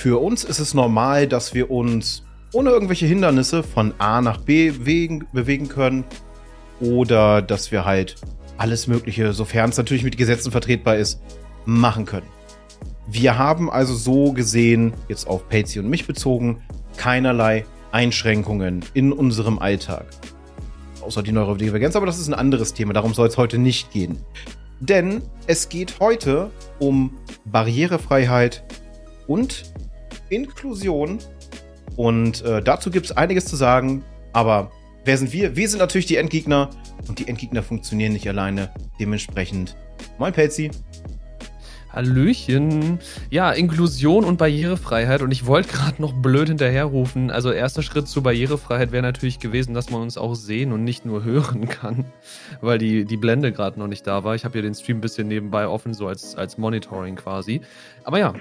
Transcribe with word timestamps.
Für 0.00 0.22
uns 0.22 0.44
ist 0.44 0.60
es 0.60 0.74
normal, 0.74 1.26
dass 1.26 1.54
wir 1.54 1.72
uns 1.72 2.22
ohne 2.52 2.70
irgendwelche 2.70 3.06
Hindernisse 3.06 3.64
von 3.64 3.94
A 3.98 4.20
nach 4.20 4.40
B 4.40 4.70
bewegen, 4.70 5.26
bewegen 5.32 5.68
können 5.68 6.04
oder 6.78 7.42
dass 7.42 7.72
wir 7.72 7.84
halt 7.84 8.14
alles 8.58 8.86
Mögliche, 8.86 9.32
sofern 9.32 9.70
es 9.70 9.76
natürlich 9.76 10.04
mit 10.04 10.16
Gesetzen 10.16 10.52
vertretbar 10.52 10.94
ist, 10.94 11.20
machen 11.64 12.04
können. 12.04 12.28
Wir 13.08 13.38
haben 13.38 13.68
also 13.72 13.92
so 13.92 14.32
gesehen, 14.32 14.92
jetzt 15.08 15.26
auf 15.26 15.48
Patsy 15.48 15.80
und 15.80 15.90
mich 15.90 16.06
bezogen, 16.06 16.62
keinerlei 16.96 17.64
Einschränkungen 17.90 18.84
in 18.94 19.12
unserem 19.12 19.58
Alltag. 19.58 20.06
Außer 21.00 21.24
die 21.24 21.32
Neurodivergenz, 21.32 21.96
aber 21.96 22.06
das 22.06 22.20
ist 22.20 22.28
ein 22.28 22.34
anderes 22.34 22.72
Thema, 22.72 22.92
darum 22.92 23.14
soll 23.14 23.26
es 23.26 23.36
heute 23.36 23.58
nicht 23.58 23.90
gehen. 23.90 24.16
Denn 24.78 25.22
es 25.48 25.68
geht 25.68 25.98
heute 25.98 26.52
um 26.78 27.18
Barrierefreiheit 27.46 28.62
und 29.26 29.64
Inklusion. 30.30 31.18
Und 31.96 32.44
äh, 32.44 32.62
dazu 32.62 32.90
gibt 32.90 33.06
es 33.06 33.16
einiges 33.16 33.46
zu 33.46 33.56
sagen, 33.56 34.04
aber 34.32 34.70
wer 35.04 35.18
sind 35.18 35.32
wir? 35.32 35.56
Wir 35.56 35.68
sind 35.68 35.78
natürlich 35.78 36.06
die 36.06 36.16
Endgegner 36.16 36.70
und 37.08 37.18
die 37.18 37.28
Endgegner 37.28 37.62
funktionieren 37.62 38.12
nicht 38.12 38.28
alleine. 38.28 38.70
Dementsprechend, 39.00 39.76
moin 40.18 40.32
Pelzi. 40.32 40.70
Hallöchen. 41.90 42.98
Ja, 43.30 43.50
Inklusion 43.50 44.24
und 44.24 44.36
Barrierefreiheit. 44.36 45.22
Und 45.22 45.30
ich 45.30 45.46
wollte 45.46 45.72
gerade 45.72 46.00
noch 46.00 46.12
blöd 46.12 46.48
hinterherrufen. 46.48 47.30
Also, 47.30 47.50
erster 47.50 47.82
Schritt 47.82 48.06
zur 48.08 48.22
Barrierefreiheit 48.22 48.92
wäre 48.92 49.02
natürlich 49.02 49.38
gewesen, 49.38 49.74
dass 49.74 49.90
man 49.90 50.02
uns 50.02 50.18
auch 50.18 50.34
sehen 50.34 50.72
und 50.72 50.84
nicht 50.84 51.06
nur 51.06 51.24
hören 51.24 51.68
kann, 51.68 52.04
weil 52.60 52.78
die, 52.78 53.04
die 53.04 53.16
Blende 53.16 53.52
gerade 53.52 53.78
noch 53.78 53.88
nicht 53.88 54.06
da 54.06 54.22
war. 54.22 54.34
Ich 54.34 54.44
habe 54.44 54.58
ja 54.58 54.62
den 54.62 54.74
Stream 54.74 54.98
ein 54.98 55.00
bisschen 55.00 55.28
nebenbei 55.28 55.66
offen, 55.66 55.94
so 55.94 56.06
als, 56.06 56.36
als 56.36 56.58
Monitoring 56.58 57.16
quasi. 57.16 57.62
Aber 58.04 58.18
ja, 58.18 58.34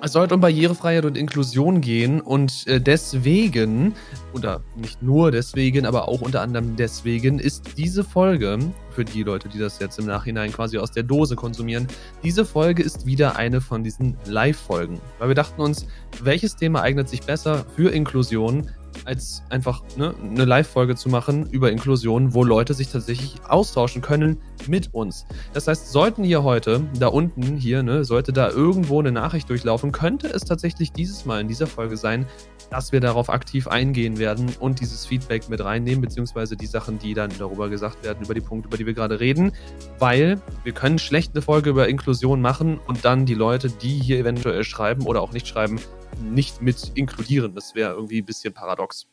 es 0.00 0.12
sollte 0.12 0.34
um 0.34 0.40
Barrierefreiheit 0.40 1.04
und 1.04 1.16
Inklusion 1.16 1.80
gehen 1.80 2.20
und 2.20 2.66
äh, 2.66 2.80
deswegen, 2.80 3.94
oder 4.34 4.62
nicht 4.76 5.02
nur 5.02 5.30
deswegen, 5.30 5.86
aber 5.86 6.08
auch 6.08 6.20
unter 6.20 6.40
anderem 6.40 6.76
deswegen, 6.76 7.38
ist 7.38 7.76
diese 7.76 8.02
Folge, 8.02 8.58
für 8.90 9.04
die 9.04 9.22
Leute, 9.22 9.48
die 9.48 9.58
das 9.58 9.78
jetzt 9.78 9.98
im 9.98 10.06
Nachhinein 10.06 10.52
quasi 10.52 10.78
aus 10.78 10.90
der 10.90 11.02
Dose 11.02 11.36
konsumieren, 11.36 11.86
diese 12.22 12.44
Folge 12.44 12.82
ist 12.82 13.06
wieder 13.06 13.36
eine 13.36 13.60
von 13.60 13.82
diesen 13.82 14.16
Live-Folgen. 14.26 15.00
Weil 15.18 15.28
wir 15.28 15.34
dachten 15.34 15.60
uns, 15.60 15.86
welches 16.22 16.56
Thema 16.56 16.82
eignet 16.82 17.08
sich 17.08 17.22
besser 17.22 17.64
für 17.76 17.90
Inklusion? 17.90 18.70
Als 19.04 19.42
einfach 19.50 19.82
ne, 19.96 20.14
eine 20.22 20.44
Live-Folge 20.44 20.94
zu 20.96 21.08
machen 21.08 21.46
über 21.50 21.70
Inklusion, 21.70 22.34
wo 22.34 22.44
Leute 22.44 22.74
sich 22.74 22.88
tatsächlich 22.88 23.36
austauschen 23.48 24.02
können 24.02 24.38
mit 24.66 24.92
uns. 24.92 25.26
Das 25.52 25.68
heißt, 25.68 25.90
sollten 25.90 26.24
hier 26.24 26.42
heute, 26.42 26.82
da 26.98 27.08
unten 27.08 27.56
hier, 27.56 27.82
ne, 27.82 28.04
sollte 28.04 28.32
da 28.32 28.50
irgendwo 28.50 29.00
eine 29.00 29.12
Nachricht 29.12 29.48
durchlaufen, 29.48 29.92
könnte 29.92 30.28
es 30.28 30.44
tatsächlich 30.44 30.92
dieses 30.92 31.24
Mal 31.24 31.40
in 31.40 31.48
dieser 31.48 31.66
Folge 31.66 31.96
sein, 31.96 32.26
dass 32.70 32.90
wir 32.90 33.00
darauf 33.00 33.28
aktiv 33.28 33.68
eingehen 33.68 34.18
werden 34.18 34.50
und 34.58 34.80
dieses 34.80 35.04
Feedback 35.04 35.48
mit 35.50 35.62
reinnehmen, 35.62 36.00
beziehungsweise 36.00 36.56
die 36.56 36.66
Sachen, 36.66 36.98
die 36.98 37.12
dann 37.12 37.30
darüber 37.38 37.68
gesagt 37.68 38.02
werden, 38.02 38.24
über 38.24 38.32
die 38.32 38.40
Punkte, 38.40 38.68
über 38.68 38.78
die 38.78 38.86
wir 38.86 38.94
gerade 38.94 39.20
reden, 39.20 39.52
weil 39.98 40.40
wir 40.64 40.72
können 40.72 40.98
schlecht 40.98 41.32
eine 41.34 41.42
Folge 41.42 41.70
über 41.70 41.88
Inklusion 41.88 42.40
machen 42.40 42.80
und 42.86 43.04
dann 43.04 43.26
die 43.26 43.34
Leute, 43.34 43.68
die 43.68 43.98
hier 43.98 44.18
eventuell 44.18 44.64
schreiben 44.64 45.06
oder 45.06 45.20
auch 45.20 45.32
nicht 45.32 45.46
schreiben, 45.46 45.78
nicht 46.20 46.62
mit 46.62 46.92
inkludieren. 46.94 47.54
Das 47.54 47.74
wäre 47.74 47.94
irgendwie 47.94 48.20
ein 48.20 48.26
bisschen 48.26 48.52
paradox. 48.52 49.06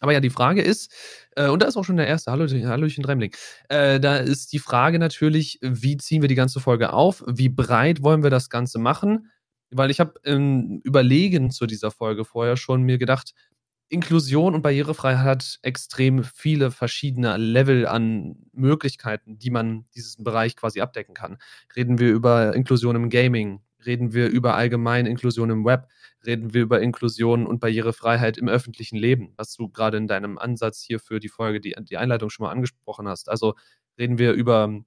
Aber 0.00 0.12
ja, 0.12 0.20
die 0.20 0.30
Frage 0.30 0.62
ist, 0.62 0.92
äh, 1.36 1.48
und 1.48 1.62
da 1.62 1.66
ist 1.66 1.76
auch 1.76 1.84
schon 1.84 1.96
der 1.96 2.06
erste, 2.06 2.32
Hallo, 2.32 2.46
Hallöchen 2.46 3.02
Dremling, 3.02 3.34
äh, 3.68 4.00
da 4.00 4.16
ist 4.16 4.52
die 4.52 4.58
Frage 4.58 4.98
natürlich, 4.98 5.58
wie 5.60 5.98
ziehen 5.98 6.22
wir 6.22 6.28
die 6.28 6.34
ganze 6.34 6.60
Folge 6.60 6.92
auf? 6.92 7.22
Wie 7.26 7.50
breit 7.50 8.02
wollen 8.02 8.22
wir 8.22 8.30
das 8.30 8.48
Ganze 8.48 8.78
machen? 8.78 9.30
Weil 9.70 9.90
ich 9.90 10.00
habe 10.00 10.14
im 10.24 10.80
Überlegen 10.84 11.50
zu 11.50 11.66
dieser 11.66 11.90
Folge 11.90 12.24
vorher 12.24 12.56
schon 12.56 12.82
mir 12.82 12.98
gedacht, 12.98 13.34
Inklusion 13.90 14.54
und 14.54 14.62
Barrierefreiheit 14.62 15.24
hat 15.24 15.58
extrem 15.62 16.22
viele 16.22 16.70
verschiedene 16.70 17.36
Level 17.36 17.86
an 17.86 18.36
Möglichkeiten, 18.52 19.38
die 19.38 19.50
man 19.50 19.84
diesen 19.94 20.22
Bereich 20.24 20.56
quasi 20.56 20.80
abdecken 20.80 21.14
kann. 21.14 21.38
Reden 21.74 21.98
wir 21.98 22.10
über 22.10 22.54
Inklusion 22.54 22.94
im 22.94 23.10
Gaming, 23.10 23.60
reden 23.84 24.12
wir 24.12 24.28
über 24.28 24.54
allgemein 24.54 25.06
Inklusion 25.06 25.50
im 25.50 25.64
Web, 25.64 25.88
reden 26.26 26.54
wir 26.54 26.62
über 26.62 26.80
Inklusion 26.80 27.46
und 27.46 27.60
Barrierefreiheit 27.60 28.38
im 28.38 28.48
öffentlichen 28.48 28.96
Leben, 28.96 29.32
was 29.36 29.54
du 29.54 29.68
gerade 29.68 29.96
in 29.96 30.06
deinem 30.06 30.38
Ansatz 30.38 30.82
hier 30.82 31.00
für 31.00 31.20
die 31.20 31.28
Folge, 31.28 31.60
die, 31.60 31.74
die 31.80 31.96
Einleitung 31.96 32.30
schon 32.30 32.44
mal 32.44 32.52
angesprochen 32.52 33.08
hast. 33.08 33.28
Also 33.28 33.54
reden 33.98 34.18
wir 34.18 34.32
über 34.32 34.82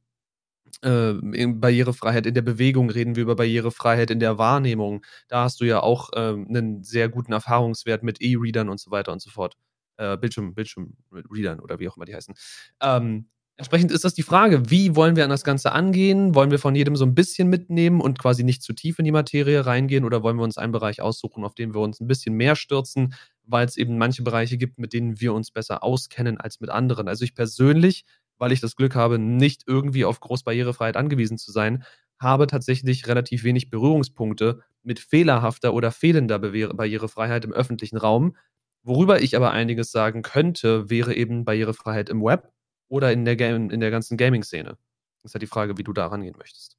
äh, 0.81 1.13
Barrierefreiheit 1.13 2.25
in 2.25 2.33
der 2.33 2.41
Bewegung, 2.41 2.89
reden 2.89 3.15
wir 3.15 3.23
über 3.23 3.35
Barrierefreiheit 3.35 4.11
in 4.11 4.19
der 4.19 4.37
Wahrnehmung. 4.37 5.05
Da 5.27 5.43
hast 5.43 5.61
du 5.61 5.65
ja 5.65 5.81
auch 5.81 6.11
äh, 6.13 6.17
einen 6.17 6.83
sehr 6.83 7.09
guten 7.09 7.33
Erfahrungswert 7.33 8.03
mit 8.03 8.21
E-Readern 8.21 8.69
und 8.69 8.79
so 8.79 8.91
weiter 8.91 9.11
und 9.11 9.21
so 9.21 9.29
fort. 9.29 9.55
Äh, 9.97 10.17
Bildschirm, 10.17 10.55
Bildschirmreadern 10.55 11.59
oder 11.59 11.79
wie 11.79 11.87
auch 11.87 11.97
immer 11.97 12.05
die 12.05 12.15
heißen. 12.15 12.33
Ähm, 12.81 13.29
Entsprechend 13.55 13.91
ist 13.91 14.03
das 14.03 14.15
die 14.15 14.23
Frage, 14.23 14.71
wie 14.71 14.95
wollen 14.95 15.15
wir 15.15 15.23
an 15.23 15.29
das 15.29 15.43
Ganze 15.43 15.73
angehen? 15.73 16.33
Wollen 16.33 16.49
wir 16.49 16.57
von 16.57 16.73
jedem 16.73 16.95
so 16.95 17.05
ein 17.05 17.13
bisschen 17.13 17.49
mitnehmen 17.49 18.01
und 18.01 18.17
quasi 18.17 18.43
nicht 18.43 18.63
zu 18.63 18.73
tief 18.73 18.97
in 18.97 19.05
die 19.05 19.11
Materie 19.11 19.63
reingehen 19.63 20.05
oder 20.05 20.23
wollen 20.23 20.37
wir 20.37 20.43
uns 20.43 20.57
einen 20.57 20.71
Bereich 20.71 21.01
aussuchen, 21.01 21.43
auf 21.43 21.53
den 21.53 21.73
wir 21.75 21.81
uns 21.81 21.99
ein 21.99 22.07
bisschen 22.07 22.33
mehr 22.33 22.55
stürzen, 22.55 23.13
weil 23.43 23.65
es 23.67 23.77
eben 23.77 23.99
manche 23.99 24.23
Bereiche 24.23 24.57
gibt, 24.57 24.79
mit 24.79 24.91
denen 24.93 25.21
wir 25.21 25.35
uns 25.35 25.51
besser 25.51 25.83
auskennen 25.83 26.39
als 26.39 26.61
mit 26.61 26.71
anderen? 26.71 27.07
Also 27.07 27.25
ich 27.25 27.35
persönlich, 27.35 28.05
weil 28.39 28.51
ich 28.51 28.59
das 28.59 28.75
Glück 28.75 28.95
habe, 28.95 29.19
nicht 29.19 29.63
irgendwie 29.67 30.05
auf 30.05 30.19
Großbarrierefreiheit 30.19 30.97
angewiesen 30.97 31.37
zu 31.37 31.51
sein, 31.51 31.83
habe 32.19 32.47
tatsächlich 32.47 33.07
relativ 33.07 33.43
wenig 33.43 33.69
Berührungspunkte 33.69 34.61
mit 34.81 34.99
fehlerhafter 34.99 35.75
oder 35.75 35.91
fehlender 35.91 36.39
Barrierefreiheit 36.39 37.45
im 37.45 37.53
öffentlichen 37.53 37.97
Raum. 37.97 38.35
Worüber 38.81 39.21
ich 39.21 39.35
aber 39.35 39.51
einiges 39.51 39.91
sagen 39.91 40.23
könnte, 40.23 40.89
wäre 40.89 41.13
eben 41.13 41.45
Barrierefreiheit 41.45 42.09
im 42.09 42.23
Web 42.23 42.52
oder 42.93 43.11
in 43.11 43.25
der, 43.25 43.35
Game, 43.35 43.71
in 43.71 43.79
der 43.79 43.89
ganzen 43.89 44.17
Gaming-Szene? 44.17 44.77
Ist 45.23 45.33
halt 45.33 45.41
die 45.41 45.47
Frage, 45.47 45.77
wie 45.77 45.83
du 45.83 45.93
da 45.93 46.07
rangehen 46.07 46.35
möchtest. 46.37 46.77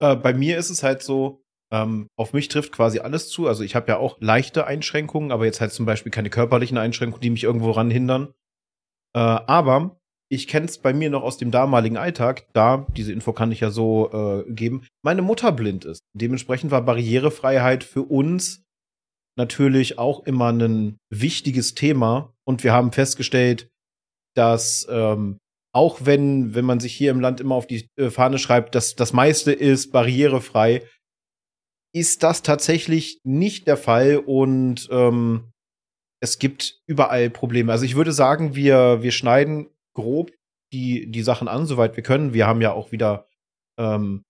Äh, 0.00 0.14
bei 0.14 0.32
mir 0.32 0.58
ist 0.58 0.70
es 0.70 0.84
halt 0.84 1.02
so, 1.02 1.42
ähm, 1.72 2.08
auf 2.16 2.32
mich 2.32 2.46
trifft 2.48 2.70
quasi 2.70 3.00
alles 3.00 3.28
zu. 3.28 3.48
Also 3.48 3.64
ich 3.64 3.74
habe 3.74 3.88
ja 3.88 3.96
auch 3.96 4.16
leichte 4.20 4.66
Einschränkungen, 4.66 5.32
aber 5.32 5.44
jetzt 5.44 5.60
halt 5.60 5.72
zum 5.72 5.84
Beispiel 5.84 6.12
keine 6.12 6.30
körperlichen 6.30 6.78
Einschränkungen, 6.78 7.20
die 7.20 7.30
mich 7.30 7.42
irgendwo 7.42 7.72
ran 7.72 7.90
hindern. 7.90 8.28
Äh, 9.14 9.18
aber 9.18 9.98
ich 10.28 10.46
kenne 10.46 10.66
es 10.66 10.78
bei 10.78 10.92
mir 10.92 11.10
noch 11.10 11.22
aus 11.22 11.36
dem 11.36 11.50
damaligen 11.50 11.96
Alltag, 11.96 12.46
da, 12.52 12.86
diese 12.96 13.12
Info 13.12 13.32
kann 13.32 13.50
ich 13.50 13.60
ja 13.60 13.70
so 13.70 14.44
äh, 14.46 14.52
geben, 14.52 14.86
meine 15.02 15.22
Mutter 15.22 15.50
blind 15.50 15.84
ist. 15.84 16.00
Dementsprechend 16.14 16.70
war 16.70 16.82
Barrierefreiheit 16.82 17.82
für 17.82 18.02
uns 18.02 18.64
natürlich 19.36 19.98
auch 19.98 20.26
immer 20.26 20.52
ein 20.52 20.98
wichtiges 21.10 21.74
Thema. 21.74 22.32
Und 22.44 22.62
wir 22.62 22.72
haben 22.72 22.92
festgestellt, 22.92 23.68
dass 24.34 24.86
ähm, 24.90 25.38
auch 25.76 26.06
wenn, 26.06 26.54
wenn 26.54 26.64
man 26.64 26.80
sich 26.80 26.94
hier 26.94 27.10
im 27.10 27.20
Land 27.20 27.38
immer 27.38 27.54
auf 27.54 27.66
die 27.66 27.90
äh, 27.96 28.08
Fahne 28.08 28.38
schreibt, 28.38 28.74
dass 28.74 28.96
das 28.96 29.12
meiste 29.12 29.52
ist 29.52 29.92
barrierefrei, 29.92 30.82
ist 31.94 32.22
das 32.22 32.42
tatsächlich 32.42 33.20
nicht 33.24 33.66
der 33.66 33.76
Fall 33.76 34.16
und 34.16 34.88
ähm, 34.90 35.52
es 36.22 36.38
gibt 36.38 36.80
überall 36.86 37.28
Probleme. 37.28 37.72
Also 37.72 37.84
ich 37.84 37.94
würde 37.94 38.12
sagen, 38.12 38.56
wir, 38.56 39.02
wir 39.02 39.12
schneiden 39.12 39.68
grob 39.94 40.32
die, 40.72 41.10
die 41.10 41.22
Sachen 41.22 41.46
an, 41.46 41.66
soweit 41.66 41.94
wir 41.94 42.02
können. 42.02 42.32
Wir 42.32 42.46
haben 42.46 42.62
ja 42.62 42.72
auch 42.72 42.90
wieder 42.90 43.28
ähm, 43.78 44.24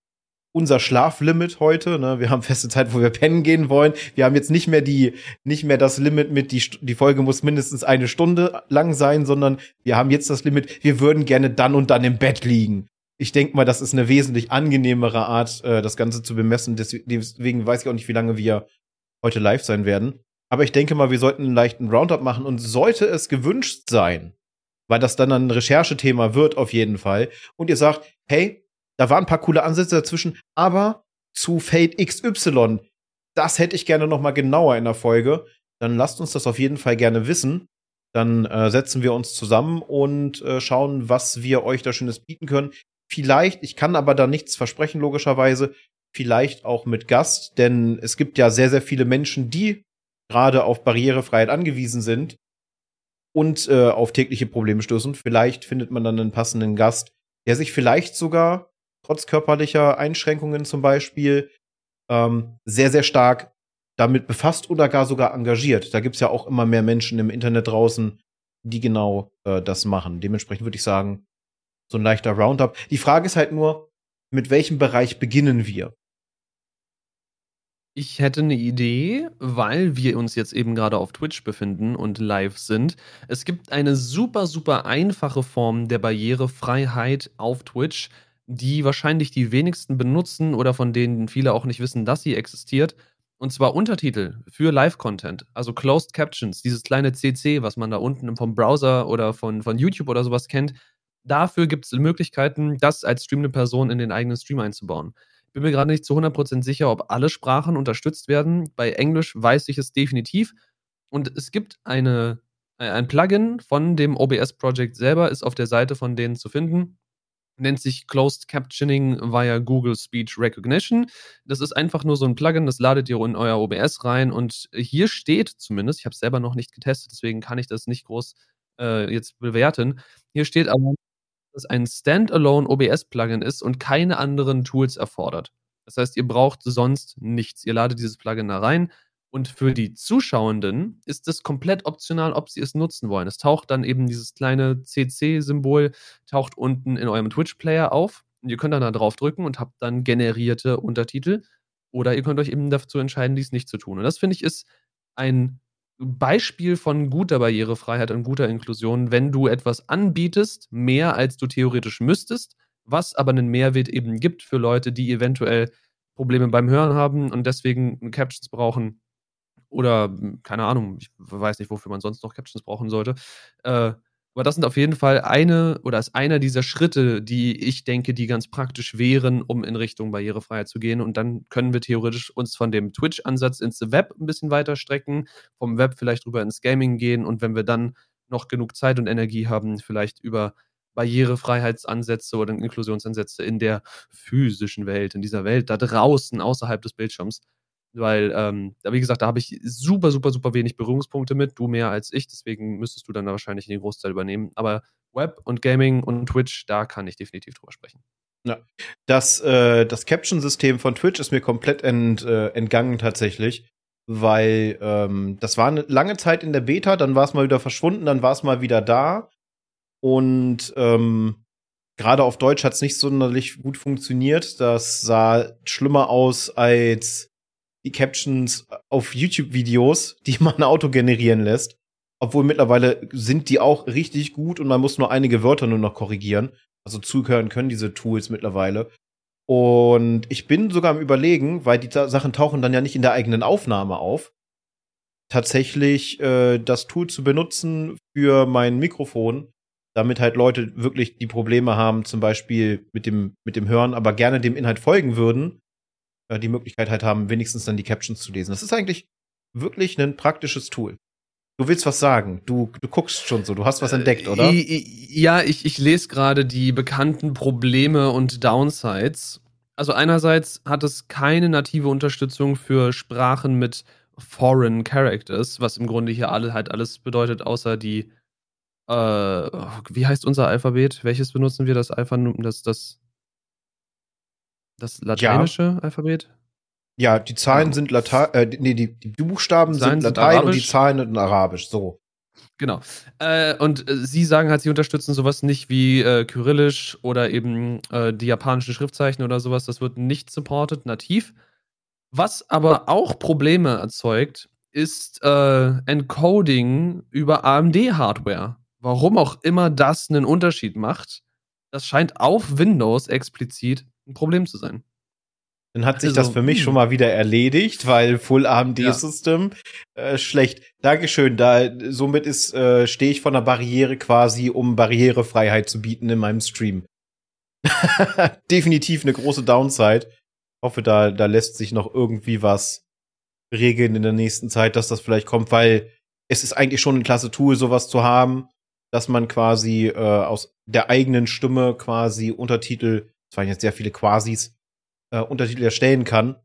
unser 0.51 0.79
Schlaflimit 0.79 1.59
heute. 1.59 1.99
Ne? 1.99 2.19
Wir 2.19 2.29
haben 2.29 2.41
feste 2.41 2.69
Zeit, 2.69 2.93
wo 2.93 3.01
wir 3.01 3.09
pennen 3.09 3.43
gehen 3.43 3.69
wollen. 3.69 3.93
Wir 4.15 4.25
haben 4.25 4.35
jetzt 4.35 4.51
nicht 4.51 4.67
mehr 4.67 4.81
die, 4.81 5.13
nicht 5.43 5.63
mehr 5.63 5.77
das 5.77 5.97
Limit 5.97 6.31
mit, 6.31 6.51
die, 6.51 6.63
die 6.81 6.95
Folge 6.95 7.21
muss 7.21 7.43
mindestens 7.43 7.83
eine 7.83 8.07
Stunde 8.07 8.63
lang 8.69 8.93
sein, 8.93 9.25
sondern 9.25 9.57
wir 9.83 9.95
haben 9.95 10.09
jetzt 10.09 10.29
das 10.29 10.43
Limit, 10.43 10.83
wir 10.83 10.99
würden 10.99 11.25
gerne 11.25 11.49
dann 11.49 11.75
und 11.75 11.89
dann 11.89 12.03
im 12.03 12.17
Bett 12.17 12.45
liegen. 12.45 12.87
Ich 13.19 13.31
denke 13.31 13.55
mal, 13.55 13.65
das 13.65 13.81
ist 13.81 13.93
eine 13.93 14.07
wesentlich 14.07 14.51
angenehmere 14.51 15.25
Art, 15.25 15.63
äh, 15.63 15.81
das 15.81 15.97
Ganze 15.97 16.21
zu 16.21 16.35
bemessen. 16.35 16.75
Deswegen 16.75 17.65
weiß 17.65 17.81
ich 17.81 17.89
auch 17.89 17.93
nicht, 17.93 18.07
wie 18.07 18.13
lange 18.13 18.37
wir 18.37 18.67
heute 19.23 19.39
live 19.39 19.63
sein 19.63 19.85
werden. 19.85 20.19
Aber 20.49 20.63
ich 20.63 20.71
denke 20.71 20.95
mal, 20.95 21.11
wir 21.11 21.19
sollten 21.19 21.43
einen 21.43 21.55
leichten 21.55 21.89
Roundup 21.89 22.21
machen 22.21 22.45
und 22.45 22.59
sollte 22.59 23.05
es 23.05 23.27
gewünscht 23.27 23.89
sein, 23.89 24.33
weil 24.87 24.99
das 24.99 25.15
dann 25.15 25.31
ein 25.31 25.51
Recherchethema 25.51 26.35
wird 26.35 26.57
auf 26.57 26.73
jeden 26.73 26.97
Fall, 26.97 27.29
und 27.57 27.69
ihr 27.69 27.75
sagt, 27.75 28.05
hey, 28.27 28.63
da 28.99 29.09
waren 29.09 29.23
ein 29.23 29.27
paar 29.27 29.41
coole 29.41 29.63
Ansätze 29.63 29.95
dazwischen, 29.95 30.39
aber 30.55 31.03
zu 31.35 31.59
Fate 31.59 31.97
XY, 31.97 32.79
das 33.35 33.59
hätte 33.59 33.75
ich 33.75 33.85
gerne 33.85 34.07
noch 34.07 34.19
mal 34.19 34.31
genauer 34.31 34.77
in 34.77 34.85
der 34.85 34.95
Folge. 34.95 35.45
Dann 35.79 35.95
lasst 35.95 36.19
uns 36.19 36.31
das 36.31 36.47
auf 36.47 36.57
jeden 36.57 36.77
Fall 36.77 36.97
gerne 36.97 37.27
wissen. 37.27 37.67
Dann 38.13 38.45
äh, 38.45 38.71
setzen 38.71 39.03
wir 39.03 39.13
uns 39.13 39.35
zusammen 39.35 39.81
und 39.83 40.41
äh, 40.41 40.59
schauen, 40.59 41.07
was 41.09 41.43
wir 41.43 41.63
euch 41.63 41.83
da 41.83 41.93
Schönes 41.93 42.19
bieten 42.19 42.47
können. 42.47 42.71
Vielleicht, 43.11 43.63
ich 43.63 43.75
kann 43.75 43.95
aber 43.95 44.15
da 44.15 44.25
nichts 44.25 44.55
versprechen, 44.55 44.99
logischerweise, 44.99 45.75
vielleicht 46.15 46.65
auch 46.65 46.85
mit 46.85 47.07
Gast, 47.07 47.57
denn 47.57 47.99
es 48.01 48.17
gibt 48.17 48.37
ja 48.37 48.49
sehr, 48.49 48.69
sehr 48.69 48.81
viele 48.81 49.05
Menschen, 49.05 49.51
die 49.51 49.83
gerade 50.29 50.63
auf 50.63 50.83
Barrierefreiheit 50.83 51.49
angewiesen 51.49 52.01
sind 52.01 52.37
und 53.35 53.67
äh, 53.67 53.89
auf 53.89 54.13
tägliche 54.13 54.47
Probleme 54.47 54.81
stoßen. 54.81 55.13
Vielleicht 55.13 55.63
findet 55.63 55.91
man 55.91 56.03
dann 56.03 56.19
einen 56.19 56.31
passenden 56.31 56.75
Gast, 56.75 57.11
der 57.47 57.55
sich 57.55 57.71
vielleicht 57.71 58.15
sogar 58.15 58.66
trotz 59.07 59.25
körperlicher 59.25 59.97
Einschränkungen 59.97 60.65
zum 60.65 60.81
Beispiel, 60.81 61.49
ähm, 62.09 62.57
sehr, 62.65 62.91
sehr 62.91 63.03
stark 63.03 63.53
damit 63.97 64.27
befasst 64.27 64.69
oder 64.69 64.89
gar 64.89 65.05
sogar 65.05 65.33
engagiert. 65.33 65.93
Da 65.93 66.01
gibt's 66.01 66.19
ja 66.19 66.29
auch 66.29 66.45
immer 66.45 66.65
mehr 66.65 66.83
Menschen 66.83 67.17
im 67.19 67.29
Internet 67.29 67.67
draußen, 67.67 68.19
die 68.63 68.79
genau 68.79 69.31
äh, 69.45 69.61
das 69.61 69.85
machen. 69.85 70.19
Dementsprechend 70.19 70.65
würde 70.65 70.75
ich 70.75 70.83
sagen, 70.83 71.25
so 71.89 71.97
ein 71.97 72.03
leichter 72.03 72.31
Roundup. 72.31 72.75
Die 72.89 72.97
Frage 72.97 73.25
ist 73.25 73.37
halt 73.37 73.53
nur, 73.53 73.89
mit 74.29 74.49
welchem 74.49 74.77
Bereich 74.77 75.19
beginnen 75.19 75.65
wir? 75.65 75.93
Ich 77.95 78.19
hätte 78.19 78.41
eine 78.41 78.53
Idee, 78.53 79.27
weil 79.39 79.97
wir 79.97 80.19
uns 80.19 80.35
jetzt 80.35 80.53
eben 80.53 80.75
gerade 80.75 80.97
auf 80.99 81.13
Twitch 81.13 81.43
befinden 81.43 81.95
und 81.95 82.19
live 82.19 82.59
sind. 82.59 82.95
Es 83.27 83.43
gibt 83.43 83.71
eine 83.71 83.95
super, 83.95 84.45
super 84.45 84.85
einfache 84.85 85.41
Form 85.41 85.87
der 85.87 85.97
Barrierefreiheit 85.97 87.31
auf 87.37 87.63
Twitch, 87.63 88.09
die 88.47 88.83
wahrscheinlich 88.85 89.29
die 89.31 89.51
wenigsten 89.51 89.97
benutzen 89.97 90.53
oder 90.55 90.73
von 90.73 90.93
denen 90.93 91.27
viele 91.27 91.53
auch 91.53 91.65
nicht 91.65 91.79
wissen, 91.79 92.05
dass 92.05 92.23
sie 92.23 92.35
existiert. 92.35 92.95
Und 93.37 93.51
zwar 93.53 93.75
Untertitel 93.75 94.37
für 94.47 94.71
Live-Content, 94.71 95.45
also 95.53 95.73
Closed 95.73 96.13
Captions, 96.13 96.61
dieses 96.61 96.81
kleine 96.81 97.11
CC, 97.11 97.61
was 97.61 97.77
man 97.77 97.91
da 97.91 97.97
unten 97.97 98.35
vom 98.35 98.55
Browser 98.55 99.07
oder 99.07 99.33
von, 99.33 99.61
von 99.61 99.77
YouTube 99.77 100.09
oder 100.09 100.23
sowas 100.23 100.47
kennt. 100.47 100.73
Dafür 101.23 101.67
gibt 101.67 101.85
es 101.85 101.91
Möglichkeiten, 101.91 102.77
das 102.77 103.03
als 103.03 103.25
streamende 103.25 103.49
Person 103.49 103.91
in 103.91 103.99
den 103.99 104.11
eigenen 104.11 104.37
Stream 104.37 104.59
einzubauen. 104.59 105.13
Bin 105.53 105.63
mir 105.63 105.71
gerade 105.71 105.91
nicht 105.91 106.05
zu 106.05 106.17
100% 106.17 106.63
sicher, 106.63 106.89
ob 106.89 107.11
alle 107.11 107.29
Sprachen 107.29 107.77
unterstützt 107.77 108.27
werden. 108.27 108.71
Bei 108.75 108.91
Englisch 108.91 109.33
weiß 109.35 109.67
ich 109.67 109.77
es 109.77 109.91
definitiv. 109.91 110.53
Und 111.09 111.35
es 111.37 111.51
gibt 111.51 111.79
eine, 111.83 112.39
ein 112.77 113.07
Plugin 113.07 113.59
von 113.59 113.95
dem 113.95 114.15
OBS-Projekt 114.15 114.95
selber, 114.95 115.29
ist 115.29 115.43
auf 115.43 115.55
der 115.55 115.67
Seite 115.67 115.95
von 115.95 116.15
denen 116.15 116.35
zu 116.35 116.49
finden. 116.49 116.97
Nennt 117.57 117.81
sich 117.81 118.07
Closed 118.07 118.47
Captioning 118.47 119.19
via 119.31 119.57
Google 119.57 119.95
Speech 119.95 120.37
Recognition. 120.37 121.07
Das 121.45 121.59
ist 121.59 121.73
einfach 121.73 122.03
nur 122.03 122.15
so 122.15 122.25
ein 122.25 122.35
Plugin, 122.35 122.65
das 122.65 122.79
ladet 122.79 123.09
ihr 123.09 123.19
in 123.21 123.35
euer 123.35 123.57
OBS 123.57 124.03
rein. 124.03 124.31
Und 124.31 124.69
hier 124.73 125.07
steht 125.07 125.49
zumindest, 125.49 125.99
ich 125.99 126.05
habe 126.05 126.13
es 126.13 126.19
selber 126.19 126.39
noch 126.39 126.55
nicht 126.55 126.73
getestet, 126.73 127.11
deswegen 127.11 127.41
kann 127.41 127.57
ich 127.57 127.67
das 127.67 127.87
nicht 127.87 128.05
groß 128.05 128.35
äh, 128.79 129.11
jetzt 129.11 129.39
bewerten. 129.39 129.99
Hier 130.33 130.45
steht 130.45 130.67
aber, 130.67 130.93
es 131.53 131.65
ein 131.65 131.87
Standalone 131.87 132.67
OBS-Plugin 132.69 133.41
ist 133.41 133.63
und 133.63 133.79
keine 133.79 134.17
anderen 134.17 134.63
Tools 134.63 134.95
erfordert. 134.95 135.51
Das 135.85 135.97
heißt, 135.97 136.17
ihr 136.17 136.27
braucht 136.27 136.61
sonst 136.63 137.15
nichts. 137.19 137.65
Ihr 137.65 137.73
ladet 137.73 137.99
dieses 137.99 138.17
Plugin 138.17 138.49
da 138.49 138.59
rein 138.59 138.91
und 139.29 139.49
für 139.49 139.73
die 139.73 139.93
Zuschauenden 139.93 141.01
ist 141.05 141.27
es 141.27 141.43
komplett 141.43 141.85
optional, 141.85 142.33
ob 142.33 142.49
sie 142.49 142.61
es 142.61 142.75
nutzen 142.75 143.09
wollen. 143.09 143.27
Es 143.27 143.37
taucht 143.37 143.69
dann 143.71 143.83
eben 143.83 144.07
dieses 144.07 144.33
kleine 144.33 144.81
CC-Symbol, 144.83 145.91
taucht 146.27 146.57
unten 146.57 146.97
in 146.97 147.07
eurem 147.07 147.29
Twitch-Player 147.29 147.91
auf. 147.91 148.23
Und 148.41 148.49
ihr 148.49 148.57
könnt 148.57 148.73
dann 148.73 148.81
da 148.81 148.91
drauf 148.91 149.15
drücken 149.15 149.45
und 149.45 149.59
habt 149.59 149.81
dann 149.81 150.03
generierte 150.03 150.79
Untertitel. 150.79 151.43
Oder 151.91 152.15
ihr 152.15 152.23
könnt 152.23 152.39
euch 152.39 152.49
eben 152.49 152.69
dazu 152.69 152.99
entscheiden, 152.99 153.35
dies 153.35 153.51
nicht 153.51 153.67
zu 153.67 153.77
tun. 153.77 153.97
Und 153.97 154.03
das 154.05 154.17
finde 154.17 154.35
ich 154.35 154.43
ist 154.43 154.65
ein 155.15 155.59
Beispiel 155.99 156.77
von 156.77 157.09
guter 157.09 157.39
Barrierefreiheit 157.39 158.11
und 158.11 158.23
guter 158.23 158.47
Inklusion, 158.47 159.11
wenn 159.11 159.31
du 159.31 159.47
etwas 159.47 159.89
anbietest, 159.89 160.67
mehr 160.71 161.15
als 161.15 161.37
du 161.37 161.47
theoretisch 161.47 162.01
müsstest, 162.01 162.55
was 162.85 163.15
aber 163.15 163.31
einen 163.31 163.47
Mehrwert 163.47 163.89
eben 163.89 164.19
gibt 164.19 164.43
für 164.43 164.57
Leute, 164.57 164.91
die 164.91 165.11
eventuell 165.11 165.71
Probleme 166.15 166.47
beim 166.49 166.69
Hören 166.69 166.93
haben 166.93 167.31
und 167.31 167.45
deswegen 167.47 168.11
Captions 168.11 168.49
brauchen. 168.49 169.01
Oder, 169.69 170.15
keine 170.43 170.63
Ahnung, 170.65 170.97
ich 170.99 171.09
weiß 171.17 171.59
nicht, 171.59 171.69
wofür 171.69 171.89
man 171.91 172.01
sonst 172.01 172.23
noch 172.23 172.33
Captions 172.33 172.63
brauchen 172.63 172.89
sollte. 172.89 173.15
Äh, 173.63 173.93
aber 174.37 174.43
das 174.43 174.53
sind 174.53 174.65
auf 174.65 174.77
jeden 174.77 174.95
Fall 174.95 175.21
eine 175.21 175.79
oder 175.83 175.97
ist 175.97 176.13
einer 176.13 176.37
dieser 176.37 176.61
Schritte, 176.61 177.23
die 177.23 177.59
ich 177.59 177.85
denke, 177.85 178.13
die 178.13 178.27
ganz 178.27 178.47
praktisch 178.47 178.95
wären, 178.99 179.41
um 179.41 179.63
in 179.63 179.75
Richtung 179.75 180.11
Barrierefreiheit 180.11 180.67
zu 180.67 180.77
gehen. 180.77 181.01
Und 181.01 181.17
dann 181.17 181.45
können 181.49 181.73
wir 181.73 181.81
theoretisch 181.81 182.29
uns 182.29 182.55
von 182.55 182.71
dem 182.71 182.93
Twitch-Ansatz 182.93 183.61
ins 183.61 183.81
Web 183.81 184.13
ein 184.19 184.27
bisschen 184.27 184.51
weiter 184.51 184.75
strecken, 184.75 185.27
vom 185.57 185.79
Web 185.79 185.95
vielleicht 185.97 186.27
rüber 186.27 186.43
ins 186.43 186.61
Gaming 186.61 186.97
gehen 186.99 187.25
und 187.25 187.41
wenn 187.41 187.55
wir 187.55 187.63
dann 187.63 187.95
noch 188.29 188.47
genug 188.47 188.75
Zeit 188.75 188.99
und 188.99 189.07
Energie 189.07 189.47
haben, 189.47 189.79
vielleicht 189.79 190.19
über 190.23 190.53
Barrierefreiheitsansätze 190.93 192.37
oder 192.37 192.53
Inklusionsansätze 192.53 193.43
in 193.43 193.57
der 193.57 193.81
physischen 194.11 194.85
Welt, 194.85 195.15
in 195.15 195.21
dieser 195.23 195.45
Welt 195.45 195.71
da 195.71 195.77
draußen, 195.77 196.41
außerhalb 196.41 196.79
des 196.81 196.93
Bildschirms, 196.93 197.41
weil, 197.97 198.31
ähm, 198.35 198.75
wie 198.83 198.99
gesagt, 198.99 199.21
da 199.21 199.27
habe 199.27 199.39
ich 199.39 199.59
super, 199.63 200.11
super, 200.11 200.31
super 200.31 200.53
wenig 200.53 200.77
Berührungspunkte 200.77 201.35
mit, 201.35 201.57
du 201.57 201.67
mehr 201.67 201.89
als 201.89 202.11
ich, 202.13 202.27
deswegen 202.27 202.77
müsstest 202.77 203.07
du 203.07 203.13
dann 203.13 203.25
da 203.25 203.31
wahrscheinlich 203.31 203.67
den 203.67 203.79
Großteil 203.79 204.11
übernehmen. 204.11 204.51
Aber 204.55 204.83
Web 205.13 205.39
und 205.43 205.61
Gaming 205.61 206.03
und 206.03 206.27
Twitch, 206.27 206.65
da 206.65 206.85
kann 206.85 207.07
ich 207.07 207.15
definitiv 207.15 207.55
drüber 207.55 207.71
sprechen. 207.71 208.01
Ja. 208.45 208.59
Das, 209.07 209.41
äh, 209.41 209.85
das 209.85 210.05
Caption-System 210.05 210.79
von 210.79 210.95
Twitch 210.95 211.19
ist 211.19 211.31
mir 211.31 211.41
komplett 211.41 211.83
ent, 211.83 212.23
äh, 212.23 212.49
entgangen 212.49 212.97
tatsächlich, 212.97 213.67
weil 214.07 214.77
ähm, 214.81 215.37
das 215.39 215.57
war 215.57 215.67
eine 215.67 215.81
lange 215.87 216.17
Zeit 216.17 216.43
in 216.43 216.53
der 216.53 216.61
Beta, 216.61 216.95
dann 216.95 217.15
war 217.15 217.25
es 217.25 217.33
mal 217.33 217.43
wieder 217.43 217.59
verschwunden, 217.59 218.05
dann 218.05 218.21
war 218.21 218.31
es 218.31 218.43
mal 218.43 218.61
wieder 218.61 218.81
da. 218.81 219.29
Und 220.01 220.73
ähm, 220.77 221.43
gerade 221.97 222.23
auf 222.23 222.37
Deutsch 222.37 222.63
hat 222.63 222.73
es 222.73 222.81
nicht 222.81 222.97
sonderlich 222.97 223.61
gut 223.61 223.77
funktioniert. 223.77 224.59
Das 224.61 225.01
sah 225.01 225.51
schlimmer 225.65 226.09
aus 226.09 226.49
als 226.49 227.31
die 227.87 227.91
Captions 227.93 228.67
auf 228.89 229.15
YouTube-Videos, 229.15 230.17
die 230.25 230.37
man 230.41 230.61
Auto 230.61 230.89
generieren 230.89 231.41
lässt. 231.41 231.77
Obwohl 232.19 232.43
mittlerweile 232.43 233.07
sind 233.11 233.49
die 233.49 233.59
auch 233.59 233.87
richtig 233.87 234.33
gut 234.33 234.59
und 234.59 234.67
man 234.67 234.81
muss 234.81 234.97
nur 234.97 235.11
einige 235.11 235.43
Wörter 235.43 235.67
nur 235.67 235.77
noch 235.77 235.93
korrigieren. 235.93 236.49
Also 236.83 236.99
zuhören 236.99 237.49
können 237.49 237.69
diese 237.69 237.93
Tools 237.93 238.29
mittlerweile. 238.29 238.89
Und 239.47 240.23
ich 240.29 240.47
bin 240.47 240.71
sogar 240.71 240.91
am 240.91 240.99
überlegen, 240.99 241.65
weil 241.65 241.79
die 241.79 241.89
Sachen 241.91 242.33
tauchen 242.33 242.61
dann 242.61 242.73
ja 242.73 242.81
nicht 242.81 242.95
in 242.95 243.01
der 243.01 243.13
eigenen 243.13 243.43
Aufnahme 243.43 243.97
auf, 243.97 244.33
tatsächlich 245.29 246.19
äh, 246.19 246.57
das 246.57 246.87
Tool 246.87 247.07
zu 247.07 247.23
benutzen 247.23 247.97
für 248.15 248.45
mein 248.45 248.79
Mikrofon, 248.79 249.51
damit 249.95 250.19
halt 250.19 250.35
Leute 250.35 250.73
wirklich 250.75 251.17
die 251.17 251.27
Probleme 251.27 251.77
haben, 251.77 252.03
zum 252.03 252.19
Beispiel 252.19 252.89
mit 252.91 253.05
dem, 253.05 253.35
mit 253.45 253.55
dem 253.55 253.69
Hören, 253.69 253.93
aber 253.93 254.11
gerne 254.13 254.41
dem 254.41 254.57
Inhalt 254.57 254.79
folgen 254.79 255.15
würden, 255.15 255.59
äh, 256.29 256.39
die 256.39 256.49
Möglichkeit 256.49 256.89
halt 256.89 257.03
haben, 257.03 257.29
wenigstens 257.29 257.65
dann 257.65 257.77
die 257.77 257.83
Captions 257.83 258.19
zu 258.19 258.31
lesen. 258.31 258.51
Das 258.51 258.63
ist 258.63 258.73
eigentlich 258.73 259.07
wirklich 259.53 259.99
ein 259.99 260.15
praktisches 260.17 260.69
Tool. 260.69 260.97
Du 261.59 261.67
willst 261.67 261.85
was 261.85 261.99
sagen. 261.99 262.41
Du, 262.45 262.71
du 262.81 262.87
guckst 262.87 263.25
schon 263.25 263.43
so. 263.43 263.55
Du 263.55 263.65
hast 263.65 263.81
was 263.81 263.91
entdeckt, 263.91 264.27
oder? 264.27 264.51
Äh, 264.51 264.83
ja, 265.09 265.41
ich, 265.41 265.65
ich 265.65 265.77
lese 265.79 266.07
gerade 266.07 266.45
die 266.45 266.71
bekannten 266.71 267.33
Probleme 267.33 268.11
und 268.11 268.43
Downsides. 268.43 269.41
Also 269.75 269.93
einerseits 269.93 270.61
hat 270.65 270.83
es 270.83 271.07
keine 271.07 271.49
native 271.49 271.87
Unterstützung 271.87 272.55
für 272.55 272.93
Sprachen 272.93 273.55
mit 273.55 273.83
Foreign 274.17 274.83
Characters, 274.83 275.59
was 275.59 275.77
im 275.77 275.87
Grunde 275.87 276.11
hier 276.11 276.31
alle 276.31 276.53
halt 276.53 276.71
alles 276.71 276.99
bedeutet, 276.99 277.43
außer 277.43 277.77
die 277.77 278.11
äh, 278.87 278.93
wie 278.93 280.07
heißt 280.07 280.25
unser 280.25 280.47
Alphabet? 280.47 281.03
Welches 281.03 281.33
benutzen 281.33 281.67
wir? 281.67 281.73
Das 281.73 281.91
Alpha, 281.91 282.17
das, 282.17 282.61
das 282.61 282.99
das 284.79 285.01
lateinische 285.01 285.63
ja. 285.63 285.79
Alphabet? 285.79 286.29
Ja, 286.99 287.19
die 287.19 287.35
Zahlen 287.35 287.69
ja. 287.69 287.73
sind 287.73 287.91
Latein, 287.91 288.33
äh, 288.33 288.57
nee, 288.59 288.73
die, 288.73 288.93
die 288.99 289.09
Buchstaben 289.09 289.73
die 289.73 289.79
sind 289.79 290.01
Latein 290.03 290.37
sind 290.37 290.45
und 290.45 290.55
die 290.55 290.65
Zahlen 290.65 290.97
sind 290.97 291.17
Arabisch, 291.17 291.69
so. 291.69 291.99
Genau. 292.57 292.81
Äh, 293.19 293.55
und 293.57 293.87
äh, 293.89 293.95
sie 293.97 294.25
sagen 294.25 294.49
halt, 294.49 294.61
sie 294.61 294.69
unterstützen 294.69 295.13
sowas 295.13 295.43
nicht 295.43 295.69
wie 295.69 296.01
äh, 296.01 296.25
Kyrillisch 296.25 296.97
oder 297.03 297.29
eben 297.29 297.81
äh, 297.91 298.13
die 298.13 298.25
japanischen 298.25 298.73
Schriftzeichen 298.73 299.23
oder 299.23 299.39
sowas. 299.39 299.65
Das 299.65 299.79
wird 299.79 299.97
nicht 299.97 300.31
supported, 300.31 300.85
nativ. 300.85 301.33
Was 302.11 302.49
aber 302.49 302.89
auch 302.89 303.19
Probleme 303.19 303.77
erzeugt, 303.77 304.49
ist 304.71 305.23
äh, 305.23 305.67
Encoding 305.85 307.03
über 307.11 307.43
AMD-Hardware. 307.45 308.57
Warum 308.79 309.17
auch 309.17 309.43
immer 309.43 309.69
das 309.69 310.09
einen 310.09 310.25
Unterschied 310.25 310.75
macht, 310.75 311.23
das 311.71 311.85
scheint 311.85 312.19
auf 312.19 312.57
Windows 312.57 313.07
explizit 313.07 313.85
ein 314.07 314.13
Problem 314.13 314.45
zu 314.45 314.57
sein. 314.57 314.83
Dann 315.73 315.85
hat 315.85 316.01
sich 316.01 316.09
also, 316.09 316.21
das 316.21 316.29
für 316.31 316.41
mich 316.41 316.59
hm. 316.59 316.63
schon 316.63 316.73
mal 316.73 316.89
wieder 316.89 317.11
erledigt, 317.11 317.85
weil 317.85 318.17
Full 318.17 318.47
AMD 318.47 318.79
ja. 318.79 318.93
System 318.93 319.51
äh, 319.95 320.17
schlecht. 320.17 320.61
Dankeschön. 320.81 321.37
Da 321.37 321.69
somit 321.91 322.25
ist 322.25 322.53
äh, 322.53 322.87
stehe 322.87 323.11
ich 323.11 323.21
vor 323.21 323.31
einer 323.31 323.41
Barriere 323.41 323.97
quasi, 323.97 324.49
um 324.49 324.75
Barrierefreiheit 324.75 325.69
zu 325.69 325.81
bieten 325.81 326.09
in 326.09 326.17
meinem 326.17 326.41
Stream. 326.41 326.85
Definitiv 328.49 329.03
eine 329.03 329.13
große 329.13 329.43
Downside. 329.43 330.07
Ich 330.07 330.65
hoffe, 330.65 330.81
da 330.81 331.11
da 331.11 331.27
lässt 331.27 331.57
sich 331.57 331.71
noch 331.71 331.93
irgendwie 331.93 332.41
was 332.41 332.87
regeln 333.53 333.95
in 333.95 334.03
der 334.03 334.13
nächsten 334.13 334.49
Zeit, 334.49 334.75
dass 334.75 334.87
das 334.87 335.01
vielleicht 335.01 335.27
kommt, 335.27 335.51
weil 335.51 335.91
es 336.27 336.43
ist 336.43 336.53
eigentlich 336.53 336.81
schon 336.81 336.97
ein 336.97 337.03
klasse 337.03 337.31
Tool, 337.31 337.55
sowas 337.55 337.87
zu 337.87 338.03
haben, 338.03 338.49
dass 338.91 339.07
man 339.07 339.27
quasi 339.27 339.87
äh, 339.87 339.95
aus 339.95 340.53
der 340.65 340.89
eigenen 340.89 341.27
Stimme 341.27 341.75
quasi 341.75 342.31
Untertitel 342.31 343.09
es 343.31 343.37
waren 343.37 343.47
jetzt 343.47 343.61
sehr 343.61 343.73
viele 343.73 343.91
Quasis, 343.91 344.55
äh, 345.11 345.19
Untertitel 345.19 345.63
erstellen 345.63 346.03
kann, 346.03 346.35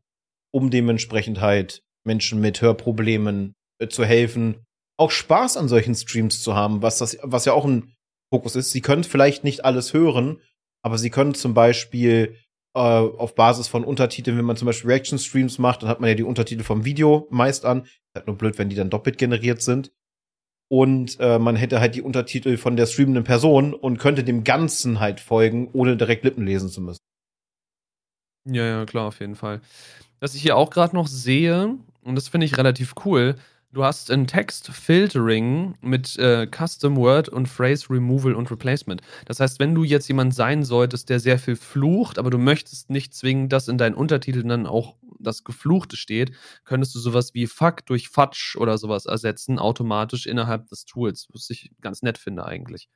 um 0.51 0.69
dementsprechend 0.69 1.41
halt 1.41 1.83
Menschen 2.05 2.41
mit 2.41 2.61
Hörproblemen 2.61 3.55
äh, 3.79 3.87
zu 3.87 4.05
helfen, 4.05 4.65
auch 4.97 5.11
Spaß 5.11 5.57
an 5.57 5.67
solchen 5.67 5.95
Streams 5.95 6.41
zu 6.41 6.55
haben, 6.55 6.81
was 6.81 6.97
das, 6.97 7.17
was 7.23 7.45
ja 7.45 7.53
auch 7.53 7.65
ein 7.65 7.93
Fokus 8.31 8.55
ist. 8.55 8.71
Sie 8.71 8.81
können 8.81 9.03
vielleicht 9.03 9.43
nicht 9.43 9.65
alles 9.65 9.93
hören, 9.93 10.41
aber 10.83 10.97
sie 10.97 11.09
können 11.09 11.33
zum 11.33 11.53
Beispiel 11.53 12.37
äh, 12.75 12.79
auf 12.79 13.35
Basis 13.35 13.67
von 13.67 13.83
Untertiteln, 13.83 14.37
wenn 14.37 14.45
man 14.45 14.57
zum 14.57 14.65
Beispiel 14.65 14.91
Reaction-Streams 14.91 15.59
macht, 15.59 15.83
dann 15.83 15.89
hat 15.89 15.99
man 15.99 16.09
ja 16.09 16.15
die 16.15 16.23
Untertitel 16.23 16.63
vom 16.63 16.85
Video 16.85 17.27
meist 17.29 17.65
an. 17.65 17.83
Ist 17.83 18.15
halt 18.15 18.27
nur 18.27 18.37
blöd, 18.37 18.57
wenn 18.57 18.69
die 18.69 18.75
dann 18.75 18.89
doppelt 18.89 19.17
generiert 19.17 19.61
sind. 19.61 19.91
Und 20.69 21.19
äh, 21.19 21.39
man 21.39 21.55
hätte 21.55 21.79
halt 21.79 21.95
die 21.95 22.01
Untertitel 22.01 22.57
von 22.57 22.75
der 22.75 22.85
streamenden 22.85 23.23
Person 23.23 23.73
und 23.73 23.97
könnte 23.99 24.23
dem 24.23 24.43
Ganzen 24.43 24.99
halt 24.99 25.19
folgen, 25.19 25.69
ohne 25.73 25.97
direkt 25.97 26.23
Lippen 26.23 26.45
lesen 26.45 26.69
zu 26.69 26.81
müssen. 26.81 26.99
Ja, 28.45 28.65
ja, 28.65 28.85
klar, 28.85 29.07
auf 29.07 29.19
jeden 29.19 29.35
Fall. 29.35 29.61
Was 30.19 30.35
ich 30.35 30.41
hier 30.41 30.57
auch 30.57 30.69
gerade 30.69 30.95
noch 30.95 31.07
sehe, 31.07 31.77
und 32.01 32.15
das 32.15 32.27
finde 32.27 32.45
ich 32.45 32.57
relativ 32.57 32.93
cool, 33.05 33.35
Du 33.73 33.83
hast 33.83 34.11
ein 34.11 34.27
Text-Filtering 34.27 35.79
mit 35.81 36.15
äh, 36.19 36.45
Custom 36.45 36.95
Word 36.95 37.27
und 37.27 37.47
Phrase 37.47 37.89
Removal 37.89 38.35
und 38.35 38.51
Replacement. 38.51 39.01
Das 39.25 39.39
heißt, 39.39 39.59
wenn 39.59 39.73
du 39.73 39.83
jetzt 39.83 40.07
jemand 40.07 40.35
sein 40.35 40.63
solltest, 40.63 41.09
der 41.09 41.19
sehr 41.19 41.39
viel 41.39 41.55
flucht, 41.55 42.19
aber 42.19 42.29
du 42.29 42.37
möchtest 42.37 42.91
nicht 42.91 43.15
zwingend, 43.15 43.51
dass 43.51 43.67
in 43.67 43.79
deinen 43.79 43.95
Untertiteln 43.95 44.47
dann 44.47 44.67
auch 44.67 44.95
das 45.19 45.43
Gefluchte 45.43 45.97
steht, 45.97 46.35
könntest 46.65 46.93
du 46.93 46.99
sowas 46.99 47.33
wie 47.33 47.47
Fuck 47.47 47.87
durch 47.87 48.09
Fatsch 48.09 48.55
oder 48.57 48.77
sowas 48.77 49.07
ersetzen, 49.07 49.57
automatisch 49.57 50.27
innerhalb 50.27 50.67
des 50.67 50.85
Tools, 50.85 51.27
was 51.33 51.49
ich 51.49 51.71
ganz 51.81 52.03
nett 52.03 52.19
finde 52.19 52.45
eigentlich. 52.45 52.89